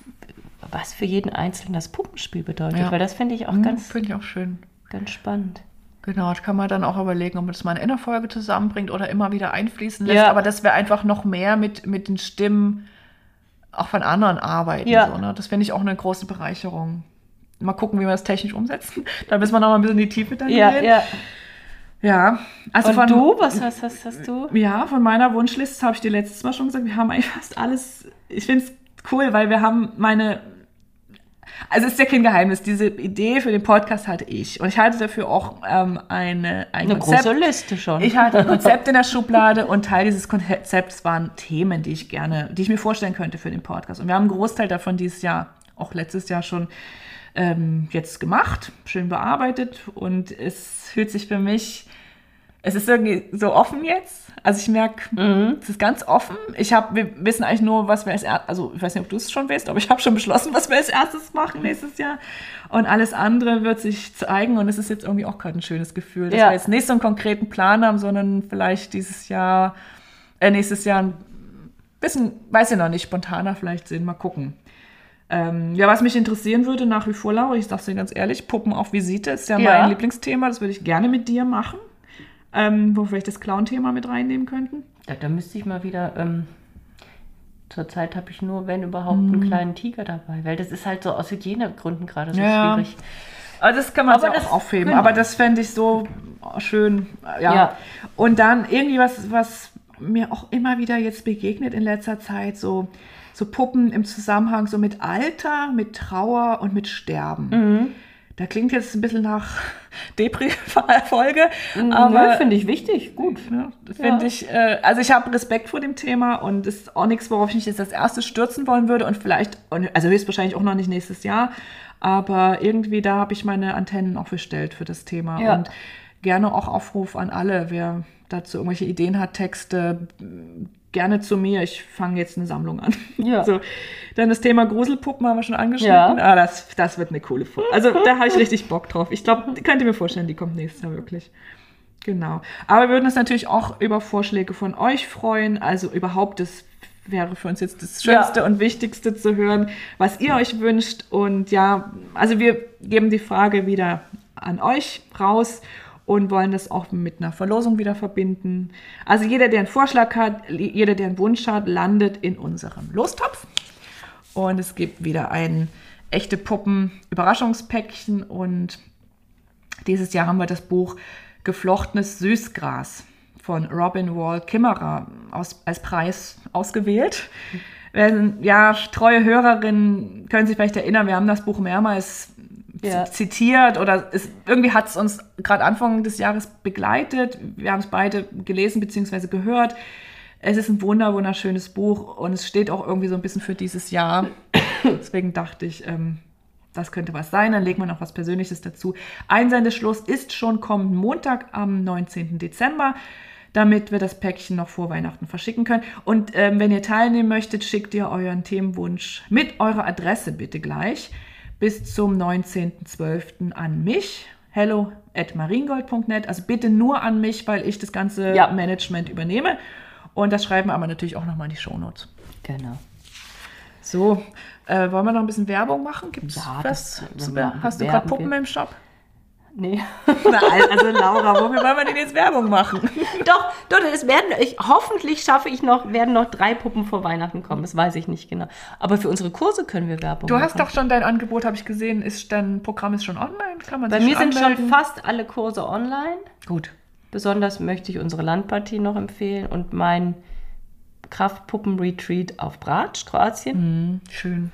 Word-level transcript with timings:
was 0.71 0.91
für 0.93 1.05
jeden 1.05 1.31
Einzelnen 1.31 1.73
das 1.73 1.89
Puppenspiel 1.89 2.41
bedeutet. 2.43 2.79
Ja. 2.79 2.91
Weil 2.91 2.99
das 2.99 3.13
finde 3.13 3.35
ich 3.35 3.47
auch 3.47 3.53
Hm, 3.53 3.61
ganz, 3.61 3.91
Finde 3.91 4.09
ich 4.09 4.15
auch 4.15 4.23
schön. 4.23 4.57
ganz 4.89 5.11
spannend. 5.11 5.61
Genau, 6.03 6.29
das 6.29 6.43
kann 6.43 6.55
man 6.57 6.67
dann 6.67 6.83
auch 6.83 6.99
überlegen, 6.99 7.37
ob 7.37 7.45
man 7.45 7.53
das 7.53 7.63
mal 7.63 7.71
in 7.71 7.77
einer 7.83 7.97
Folge 7.97 8.27
zusammenbringt 8.27 8.91
oder 8.91 9.09
immer 9.09 9.31
wieder 9.31 9.53
einfließen 9.53 10.05
lässt. 10.05 10.17
Ja. 10.17 10.29
Aber 10.29 10.41
dass 10.41 10.61
wir 10.61 10.73
einfach 10.73 11.03
noch 11.05 11.23
mehr 11.23 11.55
mit, 11.55 11.87
mit 11.87 12.07
den 12.09 12.17
Stimmen 12.17 12.87
auch 13.71 13.87
von 13.87 14.03
anderen 14.03 14.37
arbeiten. 14.37 14.89
Ja. 14.89 15.07
So, 15.07 15.17
ne? 15.17 15.33
Das 15.35 15.47
finde 15.47 15.63
ich 15.63 15.71
auch 15.71 15.81
eine 15.81 15.95
große 15.95 16.25
Bereicherung. 16.25 17.03
Mal 17.59 17.73
gucken, 17.73 17.99
wie 17.99 18.03
wir 18.03 18.11
das 18.11 18.23
technisch 18.23 18.53
umsetzen. 18.53 19.05
Da 19.29 19.37
müssen 19.37 19.53
wir 19.53 19.59
noch 19.61 19.69
mal 19.69 19.75
ein 19.75 19.81
bisschen 19.81 19.97
in 19.97 20.03
die 20.03 20.13
Tiefe 20.13 20.35
dann 20.35 20.49
Ja, 20.49 20.71
gehen. 20.71 20.83
ja. 20.83 21.03
ja. 22.01 22.39
Also 22.73 22.89
Und 22.89 22.95
von, 22.95 23.07
du, 23.07 23.35
was 23.39 23.61
hast, 23.61 23.81
hast, 23.81 24.05
hast 24.05 24.27
du? 24.27 24.49
Ja, 24.53 24.85
von 24.87 25.01
meiner 25.01 25.33
Wunschliste 25.33 25.85
habe 25.85 25.95
ich 25.95 26.01
dir 26.01 26.11
letztes 26.11 26.43
Mal 26.43 26.51
schon 26.51 26.67
gesagt, 26.67 26.85
wir 26.85 26.97
haben 26.97 27.09
eigentlich 27.11 27.29
fast 27.29 27.57
alles. 27.57 28.07
Ich 28.27 28.45
finde 28.45 28.65
es 28.65 28.73
cool, 29.11 29.31
weil 29.31 29.49
wir 29.49 29.61
haben 29.61 29.93
meine. 29.95 30.41
Also 31.69 31.87
es 31.87 31.93
ist 31.93 31.99
ja 31.99 32.05
kein 32.05 32.23
Geheimnis, 32.23 32.61
diese 32.61 32.87
Idee 32.87 33.41
für 33.41 33.51
den 33.51 33.63
Podcast 33.63 34.07
hatte 34.07 34.25
ich. 34.25 34.59
Und 34.59 34.67
ich 34.67 34.77
hatte 34.77 34.97
dafür 34.97 35.27
auch 35.29 35.57
ähm, 35.67 35.99
eine, 36.07 36.67
ein 36.71 36.89
Eine 36.89 36.99
Konzept. 36.99 37.23
große 37.23 37.37
Liste 37.37 37.77
schon. 37.77 38.01
Ich 38.01 38.17
hatte 38.17 38.39
ein 38.39 38.47
Konzept 38.53 38.87
in 38.87 38.93
der 38.93 39.03
Schublade 39.03 39.65
und 39.65 39.85
Teil 39.85 40.05
dieses 40.05 40.27
Konzepts 40.27 41.03
waren 41.05 41.31
Themen, 41.35 41.81
die 41.83 41.91
ich 41.91 42.09
gerne, 42.09 42.49
die 42.51 42.61
ich 42.63 42.69
mir 42.69 42.77
vorstellen 42.77 43.13
könnte 43.13 43.37
für 43.37 43.51
den 43.51 43.61
Podcast. 43.61 44.01
Und 44.01 44.07
wir 44.07 44.15
haben 44.15 44.23
einen 44.23 44.31
Großteil 44.31 44.67
davon 44.67 44.97
dieses 44.97 45.21
Jahr, 45.21 45.53
auch 45.75 45.93
letztes 45.93 46.29
Jahr 46.29 46.43
schon 46.43 46.67
ähm, 47.35 47.87
jetzt 47.91 48.19
gemacht, 48.19 48.71
schön 48.85 49.09
bearbeitet 49.09 49.81
und 49.95 50.31
es 50.31 50.89
fühlt 50.91 51.09
sich 51.09 51.27
für 51.27 51.39
mich, 51.39 51.87
es 52.65 52.75
ist 52.75 52.87
irgendwie 52.89 53.25
so 53.33 53.53
offen 53.53 53.83
jetzt. 53.83 54.21
Also 54.41 54.59
ich 54.59 54.67
merke, 54.67 55.03
es 55.61 55.69
ist 55.69 55.79
ganz 55.79 56.03
offen. 56.05 56.35
Ich 56.57 56.73
habe, 56.73 56.95
wir 56.95 57.25
wissen 57.25 57.43
eigentlich 57.43 57.61
nur, 57.61 57.87
was 57.87 58.05
wir 58.05 58.11
als 58.13 58.23
erstes, 58.23 58.49
also 58.49 58.73
ich 58.75 58.81
weiß 58.81 58.95
nicht, 58.95 59.03
ob 59.03 59.09
du 59.09 59.15
es 59.17 59.31
schon 59.31 59.47
weißt, 59.47 59.69
aber 59.69 59.77
ich 59.77 59.89
habe 59.89 60.01
schon 60.01 60.13
beschlossen, 60.15 60.53
was 60.53 60.69
wir 60.69 60.77
als 60.77 60.89
erstes 60.89 61.33
machen 61.33 61.61
nächstes 61.61 61.97
Jahr. 61.97 62.17
Und 62.69 62.85
alles 62.85 63.13
andere 63.13 63.63
wird 63.63 63.79
sich 63.79 64.15
zeigen 64.15 64.57
und 64.57 64.67
es 64.67 64.77
ist 64.77 64.89
jetzt 64.89 65.03
irgendwie 65.03 65.25
auch 65.25 65.37
gerade 65.37 65.59
ein 65.59 65.61
schönes 65.61 65.93
Gefühl, 65.93 66.29
dass 66.29 66.39
Ja. 66.39 66.47
wir 66.47 66.53
jetzt 66.53 66.67
nicht 66.67 66.87
so 66.87 66.93
einen 66.93 66.99
konkreten 67.01 67.47
Plan 67.49 67.85
haben, 67.85 67.99
sondern 67.99 68.43
vielleicht 68.49 68.93
dieses 68.93 69.29
Jahr, 69.29 69.75
äh, 70.39 70.49
nächstes 70.51 70.83
Jahr 70.83 71.03
ein 71.03 71.13
bisschen, 72.01 72.31
weiß 72.49 72.71
ich 72.71 72.77
noch 72.77 72.89
nicht, 72.89 73.03
spontaner 73.03 73.55
vielleicht 73.55 73.87
sind. 73.87 74.03
Mal 74.03 74.13
gucken. 74.13 74.53
Ähm, 75.29 75.73
ja, 75.75 75.87
was 75.87 76.01
mich 76.01 76.15
interessieren 76.17 76.65
würde 76.65 76.85
nach 76.85 77.07
wie 77.07 77.13
vor, 77.13 77.31
Laura, 77.33 77.55
ich 77.55 77.67
sag's 77.67 77.85
dir 77.85 77.95
ganz 77.95 78.11
ehrlich, 78.13 78.47
Puppen 78.47 78.73
auf 78.73 78.91
Visite 78.93 79.31
ist 79.31 79.47
ja, 79.49 79.57
Ja. 79.57 79.79
mein 79.81 79.89
Lieblingsthema. 79.89 80.47
Das 80.49 80.59
würde 80.59 80.71
ich 80.71 80.83
gerne 80.83 81.07
mit 81.07 81.27
dir 81.29 81.45
machen. 81.45 81.79
Ähm, 82.53 82.95
wo 82.95 83.01
wir 83.03 83.07
vielleicht 83.07 83.27
das 83.27 83.39
Clown-Thema 83.39 83.91
mit 83.91 84.07
reinnehmen 84.07 84.45
könnten. 84.45 84.83
Da, 85.07 85.15
da 85.15 85.27
müsste 85.29 85.57
ich 85.57 85.65
mal 85.65 85.83
wieder. 85.83 86.13
Ähm, 86.17 86.45
Zurzeit 87.69 88.15
habe 88.15 88.29
ich 88.29 88.41
nur, 88.43 88.67
wenn 88.67 88.83
überhaupt, 88.83 89.17
einen 89.17 89.41
kleinen 89.41 89.73
Tiger 89.73 90.03
dabei, 90.03 90.41
weil 90.43 90.55
das 90.55 90.71
ist 90.71 90.85
halt 90.85 91.01
so 91.01 91.11
aus 91.11 91.31
Hygienegründen 91.31 92.05
gerade 92.05 92.33
so 92.33 92.39
Ja. 92.39 92.75
schwierig. 92.75 92.95
Also 93.59 93.77
das 93.79 93.93
kann 93.95 94.05
man 94.05 94.15
Aber 94.15 94.29
das- 94.29 94.45
auch 94.47 94.51
aufheben. 94.53 94.89
genau. 94.89 94.99
Aber 94.99 95.11
das 95.13 95.33
fände 95.35 95.61
ich 95.61 95.71
so 95.71 96.07
schön. 96.59 97.07
Ja. 97.41 97.55
Ja. 97.55 97.77
Und 98.15 98.37
dann 98.37 98.65
irgendwie 98.69 98.99
was, 98.99 99.31
was 99.31 99.71
mir 99.99 100.31
auch 100.31 100.51
immer 100.51 100.77
wieder 100.77 100.97
jetzt 100.97 101.25
begegnet 101.25 101.73
in 101.73 101.81
letzter 101.81 102.19
Zeit, 102.19 102.57
so, 102.57 102.87
so 103.33 103.45
Puppen 103.49 103.91
im 103.91 104.05
Zusammenhang 104.05 104.67
so 104.67 104.77
mit 104.77 105.01
Alter, 105.01 105.71
mit 105.71 105.95
Trauer 105.95 106.59
und 106.61 106.73
mit 106.75 106.87
Sterben. 106.87 107.49
Mhm. 107.49 107.87
Da 108.35 108.47
klingt 108.47 108.71
jetzt 108.71 108.95
ein 108.95 109.01
bisschen 109.01 109.21
nach 109.21 109.47
Depri-Folge, 110.19 111.49
Aber 111.91 111.95
aber 112.19 112.33
finde 112.33 112.55
ich 112.55 112.65
wichtig, 112.67 113.15
gut. 113.15 113.39
ja, 113.51 113.69
finde 113.93 114.25
ich, 114.25 114.49
äh, 114.49 114.79
also 114.81 115.01
ich 115.01 115.11
habe 115.11 115.31
Respekt 115.31 115.69
vor 115.69 115.79
dem 115.79 115.95
Thema 115.95 116.35
und 116.35 116.65
es 116.65 116.75
ist 116.77 116.95
auch 116.95 117.05
nichts, 117.05 117.29
worauf 117.29 117.49
ich 117.49 117.55
mich 117.55 117.65
jetzt 117.67 117.79
als 117.79 117.91
erstes 117.91 118.25
stürzen 118.25 118.65
wollen 118.65 118.87
würde 118.87 119.05
und 119.05 119.17
vielleicht, 119.17 119.59
also 119.69 120.07
höchstwahrscheinlich 120.09 120.55
auch 120.55 120.61
noch 120.63 120.73
nicht 120.75 120.89
nächstes 120.89 121.23
Jahr, 121.23 121.51
aber 121.99 122.61
irgendwie 122.63 123.01
da 123.03 123.15
habe 123.17 123.33
ich 123.33 123.45
meine 123.45 123.75
Antennen 123.75 124.17
auch 124.17 124.29
gestellt 124.29 124.73
für 124.73 124.85
das 124.85 125.05
Thema 125.05 125.39
Ja. 125.39 125.55
und 125.55 125.69
gerne 126.23 126.53
auch 126.53 126.67
Aufruf 126.67 127.15
an 127.15 127.29
alle, 127.29 127.69
wer 127.69 128.03
dazu 128.29 128.57
irgendwelche 128.57 128.85
Ideen 128.85 129.19
hat, 129.19 129.33
Texte, 129.33 130.07
gerne 130.93 131.19
zu 131.19 131.35
mir. 131.35 131.61
Ich 131.61 131.83
fange 131.83 132.17
jetzt 132.19 132.37
eine 132.37 132.47
Sammlung 132.47 132.79
an. 132.79 132.95
Ja. 133.17 133.43
So, 133.45 133.59
dann 134.15 134.29
das 134.29 134.39
Thema 134.41 134.65
Gruselpuppen 134.65 135.27
haben 135.27 135.37
wir 135.37 135.43
schon 135.43 135.55
angeschnitten. 135.55 135.93
Ja. 135.93 136.15
Ah, 136.17 136.35
das, 136.35 136.67
das 136.75 136.97
wird 136.97 137.09
eine 137.09 137.19
coole 137.19 137.45
Folge. 137.45 137.73
Also 137.73 137.91
da 137.91 138.15
habe 138.17 138.27
ich 138.27 138.37
richtig 138.37 138.69
Bock 138.69 138.87
drauf. 138.87 139.07
Ich 139.11 139.23
glaube, 139.23 139.53
könnt 139.61 139.81
ihr 139.81 139.87
mir 139.87 139.93
vorstellen, 139.93 140.27
die 140.27 140.35
kommt 140.35 140.55
nächstes 140.55 140.83
Jahr 140.83 140.93
wirklich. 140.93 141.31
Genau. 142.05 142.41
Aber 142.67 142.83
wir 142.83 142.89
würden 142.89 143.05
uns 143.05 143.15
natürlich 143.15 143.47
auch 143.47 143.79
über 143.81 144.01
Vorschläge 144.01 144.53
von 144.53 144.75
euch 144.75 145.07
freuen. 145.07 145.57
Also 145.57 145.89
überhaupt, 145.89 146.39
das 146.39 146.63
wäre 147.07 147.35
für 147.35 147.47
uns 147.47 147.59
jetzt 147.59 147.81
das 147.81 148.03
Schönste 148.03 148.41
Ja. 148.41 148.45
und 148.45 148.59
Wichtigste 148.59 149.15
zu 149.15 149.35
hören, 149.35 149.69
was 149.97 150.19
ihr 150.19 150.35
euch 150.35 150.59
wünscht. 150.59 151.05
Und 151.09 151.51
ja, 151.51 151.91
also 152.13 152.39
wir 152.39 152.57
geben 152.81 153.09
die 153.09 153.19
Frage 153.19 153.65
wieder 153.65 154.01
an 154.35 154.61
euch 154.61 155.01
raus 155.19 155.61
und 156.05 156.31
wollen 156.31 156.51
das 156.51 156.69
auch 156.69 156.91
mit 156.91 157.19
einer 157.19 157.31
Verlosung 157.31 157.77
wieder 157.77 157.95
verbinden. 157.95 158.71
Also 159.05 159.25
jeder, 159.25 159.47
der 159.47 159.59
einen 159.59 159.67
Vorschlag 159.67 160.15
hat, 160.15 160.49
jeder, 160.49 160.95
der 160.95 161.07
einen 161.07 161.17
Wunsch 161.17 161.47
hat, 161.47 161.67
landet 161.67 162.17
in 162.17 162.37
unserem 162.37 162.89
Lostopf. 162.91 163.47
Und 164.33 164.59
es 164.59 164.75
gibt 164.75 165.03
wieder 165.03 165.31
ein 165.31 165.69
echte 166.11 166.37
Puppen 166.37 166.91
Überraschungspäckchen 167.09 168.23
und 168.23 168.79
dieses 169.87 170.13
Jahr 170.13 170.27
haben 170.27 170.37
wir 170.37 170.45
das 170.45 170.61
Buch 170.61 170.95
Geflochtenes 171.43 172.19
Süßgras 172.19 173.03
von 173.41 173.65
Robin 173.65 174.15
Wall 174.15 174.41
Kimmerer 174.41 175.07
aus, 175.31 175.61
als 175.65 175.81
Preis 175.81 176.39
ausgewählt. 176.53 177.29
Wenn, 177.91 178.41
ja, 178.41 178.73
treue 178.91 179.23
Hörerinnen 179.23 180.27
können 180.29 180.47
sich 180.47 180.55
vielleicht 180.55 180.77
erinnern, 180.77 181.07
wir 181.07 181.15
haben 181.15 181.27
das 181.27 181.45
Buch 181.45 181.59
mehrmals 181.59 182.33
Ja. 182.83 183.05
zitiert 183.05 183.77
oder 183.77 184.09
es, 184.11 184.29
irgendwie 184.45 184.71
hat 184.71 184.87
es 184.87 184.97
uns 184.97 185.19
gerade 185.37 185.63
Anfang 185.63 186.03
des 186.03 186.17
Jahres 186.17 186.47
begleitet. 186.47 187.39
Wir 187.55 187.71
haben 187.71 187.79
es 187.79 187.87
beide 187.87 188.25
gelesen 188.45 188.79
bzw. 188.79 189.27
gehört. 189.27 189.75
Es 190.39 190.57
ist 190.57 190.67
ein 190.67 190.81
wunder, 190.81 191.13
wunderschönes 191.13 191.69
Buch 191.69 192.17
und 192.17 192.33
es 192.33 192.45
steht 192.45 192.69
auch 192.69 192.85
irgendwie 192.85 193.07
so 193.07 193.15
ein 193.15 193.21
bisschen 193.21 193.41
für 193.41 193.55
dieses 193.55 193.91
Jahr. 193.91 194.27
Deswegen 194.83 195.31
dachte 195.31 195.65
ich, 195.65 195.87
ähm, 195.87 196.19
das 196.73 196.91
könnte 196.91 197.13
was 197.13 197.31
sein. 197.31 197.53
Dann 197.53 197.63
legen 197.63 197.81
wir 197.81 197.85
noch 197.85 198.01
was 198.01 198.13
Persönliches 198.13 198.59
dazu. 198.59 198.93
Einsendeschluss 199.29 200.01
ist 200.01 200.33
schon 200.33 200.59
kommenden 200.59 200.97
Montag 200.97 201.45
am 201.53 201.83
19. 201.85 202.39
Dezember, 202.39 202.95
damit 203.53 203.91
wir 203.91 203.99
das 203.99 204.19
Päckchen 204.19 204.57
noch 204.57 204.67
vor 204.67 204.89
Weihnachten 204.89 205.27
verschicken 205.27 205.63
können. 205.63 205.83
Und 206.03 206.31
ähm, 206.33 206.59
wenn 206.59 206.71
ihr 206.71 206.81
teilnehmen 206.81 207.29
möchtet, 207.29 207.63
schickt 207.63 207.93
ihr 207.93 208.09
euren 208.09 208.43
Themenwunsch 208.43 209.23
mit 209.29 209.59
eurer 209.59 209.87
Adresse 209.87 210.33
bitte 210.33 210.59
gleich 210.59 211.11
bis 211.59 211.93
zum 211.93 212.17
19.12. 212.17 213.51
an 213.53 213.83
mich. 213.83 214.25
Hello 214.51 214.91
at 215.13 215.35
mariengold.net. 215.35 216.27
Also 216.27 216.43
bitte 216.43 216.69
nur 216.69 217.01
an 217.01 217.21
mich, 217.21 217.47
weil 217.47 217.67
ich 217.67 217.79
das 217.79 217.91
ganze 217.91 218.33
Ja. 218.35 218.47
Management 218.51 219.09
übernehme. 219.09 219.57
Und 220.13 220.31
das 220.31 220.43
schreiben 220.43 220.69
wir 220.69 220.73
aber 220.75 220.87
natürlich 220.87 221.15
auch 221.15 221.25
nochmal 221.25 221.47
in 221.47 221.51
die 221.55 221.61
Shownotes. 221.61 222.07
Genau. 222.43 222.77
So, 223.81 224.23
äh, 224.67 224.91
wollen 224.91 225.05
wir 225.05 225.11
noch 225.11 225.19
ein 225.21 225.25
bisschen 225.27 225.47
Werbung 225.47 225.83
machen? 225.83 226.11
Gibt's 226.11 226.35
Ja, 226.35 226.59
was? 226.63 227.03
das- 227.17 227.33
Hast 227.61 227.81
du 227.81 227.85
gerade 227.85 228.07
Puppen 228.07 228.29
wir. 228.29 228.37
im 228.37 228.45
Shop? 228.45 228.73
Nee. 229.55 229.81
Na, 230.07 230.39
also 230.71 230.87
Laura, 230.89 231.33
wofür 231.35 231.63
wollen 231.63 231.77
wir 231.77 231.85
denn 231.85 231.95
jetzt 231.95 232.15
Werbung 232.15 232.49
machen? 232.49 232.81
doch, 233.25 233.51
doch, 233.69 233.79
es 233.93 234.07
werden, 234.07 234.31
ich, 234.39 234.57
hoffentlich 234.59 235.21
schaffe 235.23 235.49
ich 235.49 235.61
noch, 235.61 235.93
werden 235.93 236.13
noch 236.13 236.25
drei 236.25 236.55
Puppen 236.55 236.85
vor 236.85 237.03
Weihnachten 237.03 237.43
kommen. 237.43 237.61
Das 237.61 237.75
weiß 237.75 237.95
ich 237.95 238.07
nicht 238.07 238.29
genau. 238.29 238.47
Aber 238.79 238.97
für 238.97 239.09
unsere 239.09 239.29
Kurse 239.29 239.63
können 239.65 239.87
wir 239.89 240.01
Werbung 240.01 240.27
Du 240.27 240.33
machen. 240.33 240.43
hast 240.45 240.59
doch 240.59 240.71
schon 240.71 240.89
dein 240.89 241.03
Angebot, 241.03 241.45
habe 241.45 241.55
ich 241.55 241.65
gesehen, 241.65 242.01
ist 242.01 242.31
dein 242.31 242.63
Programm 242.63 242.95
ist 242.95 243.05
schon 243.05 243.17
online? 243.17 243.59
Kann 243.65 243.81
man 243.81 243.91
Bei 243.91 243.99
sich 243.99 244.09
mir 244.09 244.17
sind 244.17 244.33
schon 244.33 244.69
fast 244.69 245.05
alle 245.05 245.23
Kurse 245.23 245.67
online. 245.67 246.17
Gut. 246.47 246.71
Besonders 247.11 247.59
möchte 247.59 247.91
ich 247.91 247.99
unsere 247.99 248.23
Landpartie 248.23 248.79
noch 248.79 248.95
empfehlen 248.95 249.45
und 249.45 249.71
mein 249.71 250.15
Kraftpuppen-Retreat 251.11 252.39
auf 252.39 252.59
Bratsch, 252.59 253.05
Kroatien. 253.05 254.01
Schön. 254.09 254.51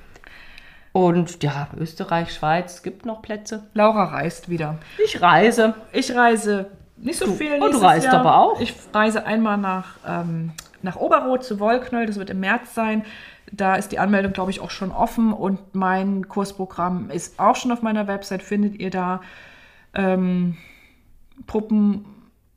Und 1.08 1.42
ja, 1.44 1.68
Österreich, 1.78 2.34
Schweiz, 2.34 2.84
gibt 2.84 3.06
noch 3.06 3.22
Plätze. 3.22 3.68
Laura 3.74 4.06
reist 4.06 4.50
wieder. 4.50 4.78
Ich 5.04 5.22
reise. 5.22 5.74
Ich 5.94 6.14
reise 6.16 6.68
nicht 6.98 7.18
so 7.20 7.26
Du- 7.28 7.34
viel. 7.34 7.52
oh, 7.62 7.70
du 7.70 7.78
reist 7.78 8.06
Jahr. 8.08 8.16
aber 8.20 8.38
auch. 8.38 8.60
Ich 8.60 8.74
reise 8.94 9.26
einmal 9.26 9.58
nach, 9.58 9.96
ähm, 10.06 10.52
nach 10.82 10.96
Oberroth 10.98 11.44
zu 11.44 11.60
Wollknöll, 11.60 12.06
das 12.06 12.18
wird 12.18 12.30
im 12.30 12.40
März 12.42 12.74
sein. 12.74 13.06
Da 13.52 13.76
ist 13.76 13.92
die 13.92 14.00
Anmeldung, 14.00 14.34
glaube 14.34 14.52
ich, 14.52 14.60
auch 14.60 14.70
schon 14.72 14.92
offen 14.92 15.34
und 15.34 15.74
mein 15.74 16.28
Kursprogramm 16.28 17.10
ist 17.10 17.40
auch 17.40 17.56
schon 17.56 17.72
auf 17.72 17.82
meiner 17.82 18.08
Website, 18.08 18.44
findet 18.44 18.76
ihr 18.80 18.90
da. 18.92 19.22
Ähm, 19.96 20.58
Puppen, 21.48 22.06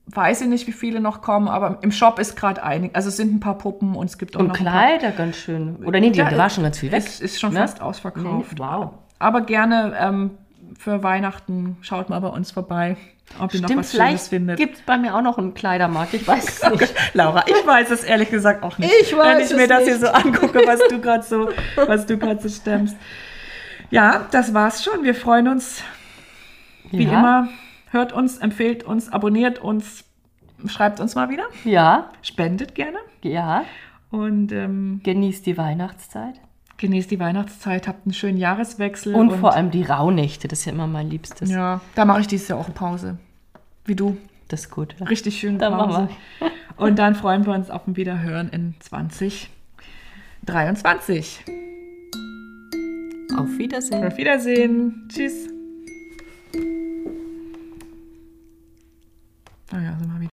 weiß 0.07 0.41
ich 0.43 0.49
nicht, 0.49 0.67
wie 0.67 0.73
viele 0.73 1.01
noch 1.01 1.23
kommen, 1.23 1.49
aber 1.49 1.79
im 1.83 1.93
Shop 1.93 2.19
ist 2.19 2.37
gerade 2.37 2.63
einig. 2.63 2.91
Also 2.95 3.09
es 3.09 3.17
sind 3.17 3.35
ein 3.35 3.41
paar 3.41 3.57
Puppen 3.59 3.95
und 3.95 4.07
es 4.11 4.19
gibt 4.19 4.37
auch 4.37 4.41
Und 4.41 4.49
noch 4.49 4.57
Kleider 4.57 5.11
ganz 5.13 5.37
schön. 5.37 5.77
Oder 5.85 6.01
nee, 6.01 6.11
die, 6.11 6.19
Ja, 6.19 6.37
war 6.37 6.51
schon 6.51 6.65
ganz 6.65 6.79
viel 6.79 6.91
weg. 6.93 6.99
Es 7.07 7.21
ist 7.21 7.41
schon 7.41 7.53
ne? 7.55 7.61
fast 7.61 7.81
ausverkauft. 7.81 8.53
Nee, 8.53 8.59
wow. 8.59 8.91
Aber 9.19 9.43
gerne 9.43 9.97
ähm, 9.99 10.31
für 10.79 11.03
Weihnachten 11.03 11.77
schaut 11.83 12.11
mal 12.11 12.19
bei 12.21 12.29
uns 12.29 12.51
vorbei, 12.51 12.97
ob 13.39 13.55
ihr 13.55 13.61
noch 13.61 13.69
Stimmt, 13.69 13.81
was 13.81 13.91
Schönes 13.91 13.91
vielleicht 13.93 14.27
findet. 14.29 14.57
gibt 14.59 14.77
es 14.77 14.83
bei 14.83 14.99
mir 14.99 15.15
auch 15.15 15.23
noch 15.23 15.39
einen 15.39 15.55
Kleidermarkt. 15.55 16.15
Ich 16.15 16.27
weiß 16.27 16.63
es 16.63 16.71
nicht. 16.71 16.95
Laura, 17.15 17.45
ich 17.47 17.67
weiß 17.67 17.91
es 17.91 18.03
ehrlich 18.03 18.31
gesagt 18.31 18.65
auch 18.65 18.79
nicht. 18.79 18.93
Ich 19.03 19.17
weiß 19.17 19.39
Wenn 19.39 19.45
ich 19.47 19.55
mir 19.57 19.69
das 19.69 19.85
hier 19.85 19.93
nicht. 19.99 20.01
so 20.05 20.09
angucke, 20.09 20.63
was 20.67 20.81
du 20.91 21.01
gerade 21.01 21.23
so, 21.23 21.49
was 21.87 22.07
du 22.07 22.19
gerade 22.19 22.43
so 22.43 22.49
stemmst. 22.49 22.97
Ja, 23.91 24.27
das 24.33 24.53
war's 24.53 24.83
schon. 24.83 25.05
Wir 25.05 25.15
freuen 25.15 25.47
uns 25.49 25.83
wie 26.91 27.05
Ja. 27.05 27.19
immer. 27.19 27.49
Hört 27.93 28.13
uns, 28.15 28.39
empfehlt 28.39 28.85
uns, 28.85 29.13
abonniert 29.13 29.59
uns, 29.59 30.05
schreibt 30.67 30.99
uns 30.99 31.15
mal 31.15 31.29
wieder, 31.29 31.45
Ja, 31.65 32.11
spendet 32.23 32.75
gerne 32.75 32.97
ja. 33.23 33.65
und 34.11 34.51
ähm, 34.53 35.01
Genießt 35.05 35.45
die 35.45 35.59
Weihnachtszeit. 35.59 36.41
genießt 36.79 37.11
die 37.11 37.21
Weihnachtszeit, 37.21 37.87
habt 37.87 38.07
einen 38.07 38.15
schönen 38.15 38.39
Jahreswechsel. 38.39 39.15
Und, 39.15 39.33
vor 39.37 39.53
allem 39.55 39.71
die 39.71 39.83
Rauhnächte, 39.83 40.49
das 40.49 40.61
ist 40.61 40.65
ja 40.65 40.73
immer 40.73 40.87
mein 40.87 41.11
Liebstes. 41.11 41.51
Ja, 41.51 41.83
da 41.95 42.07
mache 42.07 42.23
ich 42.23 42.27
dieses 42.29 42.49
Jahr 42.49 42.59
auch 42.59 42.73
Pause. 42.73 43.19
Wie 43.85 43.95
du. 43.95 44.17
Das 44.49 44.61
ist 44.63 44.71
gut. 44.71 44.95
Richtig 45.09 45.39
schön 45.39 45.59
Dann 45.59 45.75
Pause. 45.75 46.01
machen 46.03 46.09
Und 46.77 46.99
dann 46.99 47.15
freuen 47.15 47.45
wir 47.47 47.53
uns 47.55 47.71
auf 47.71 47.87
ein 47.87 47.97
Wiederhören 47.97 48.49
in 48.51 48.75
2023. 48.81 51.45
Auf 53.37 53.59
Wiedersehen. 53.59 54.07
Auf 54.07 54.17
Wiedersehen. 54.17 55.09
Tschüss. 55.09 55.49
Ah 59.73 59.81
ja, 59.81 59.97
sind 59.99 60.13
wir 60.13 60.21
wieder. 60.21 60.32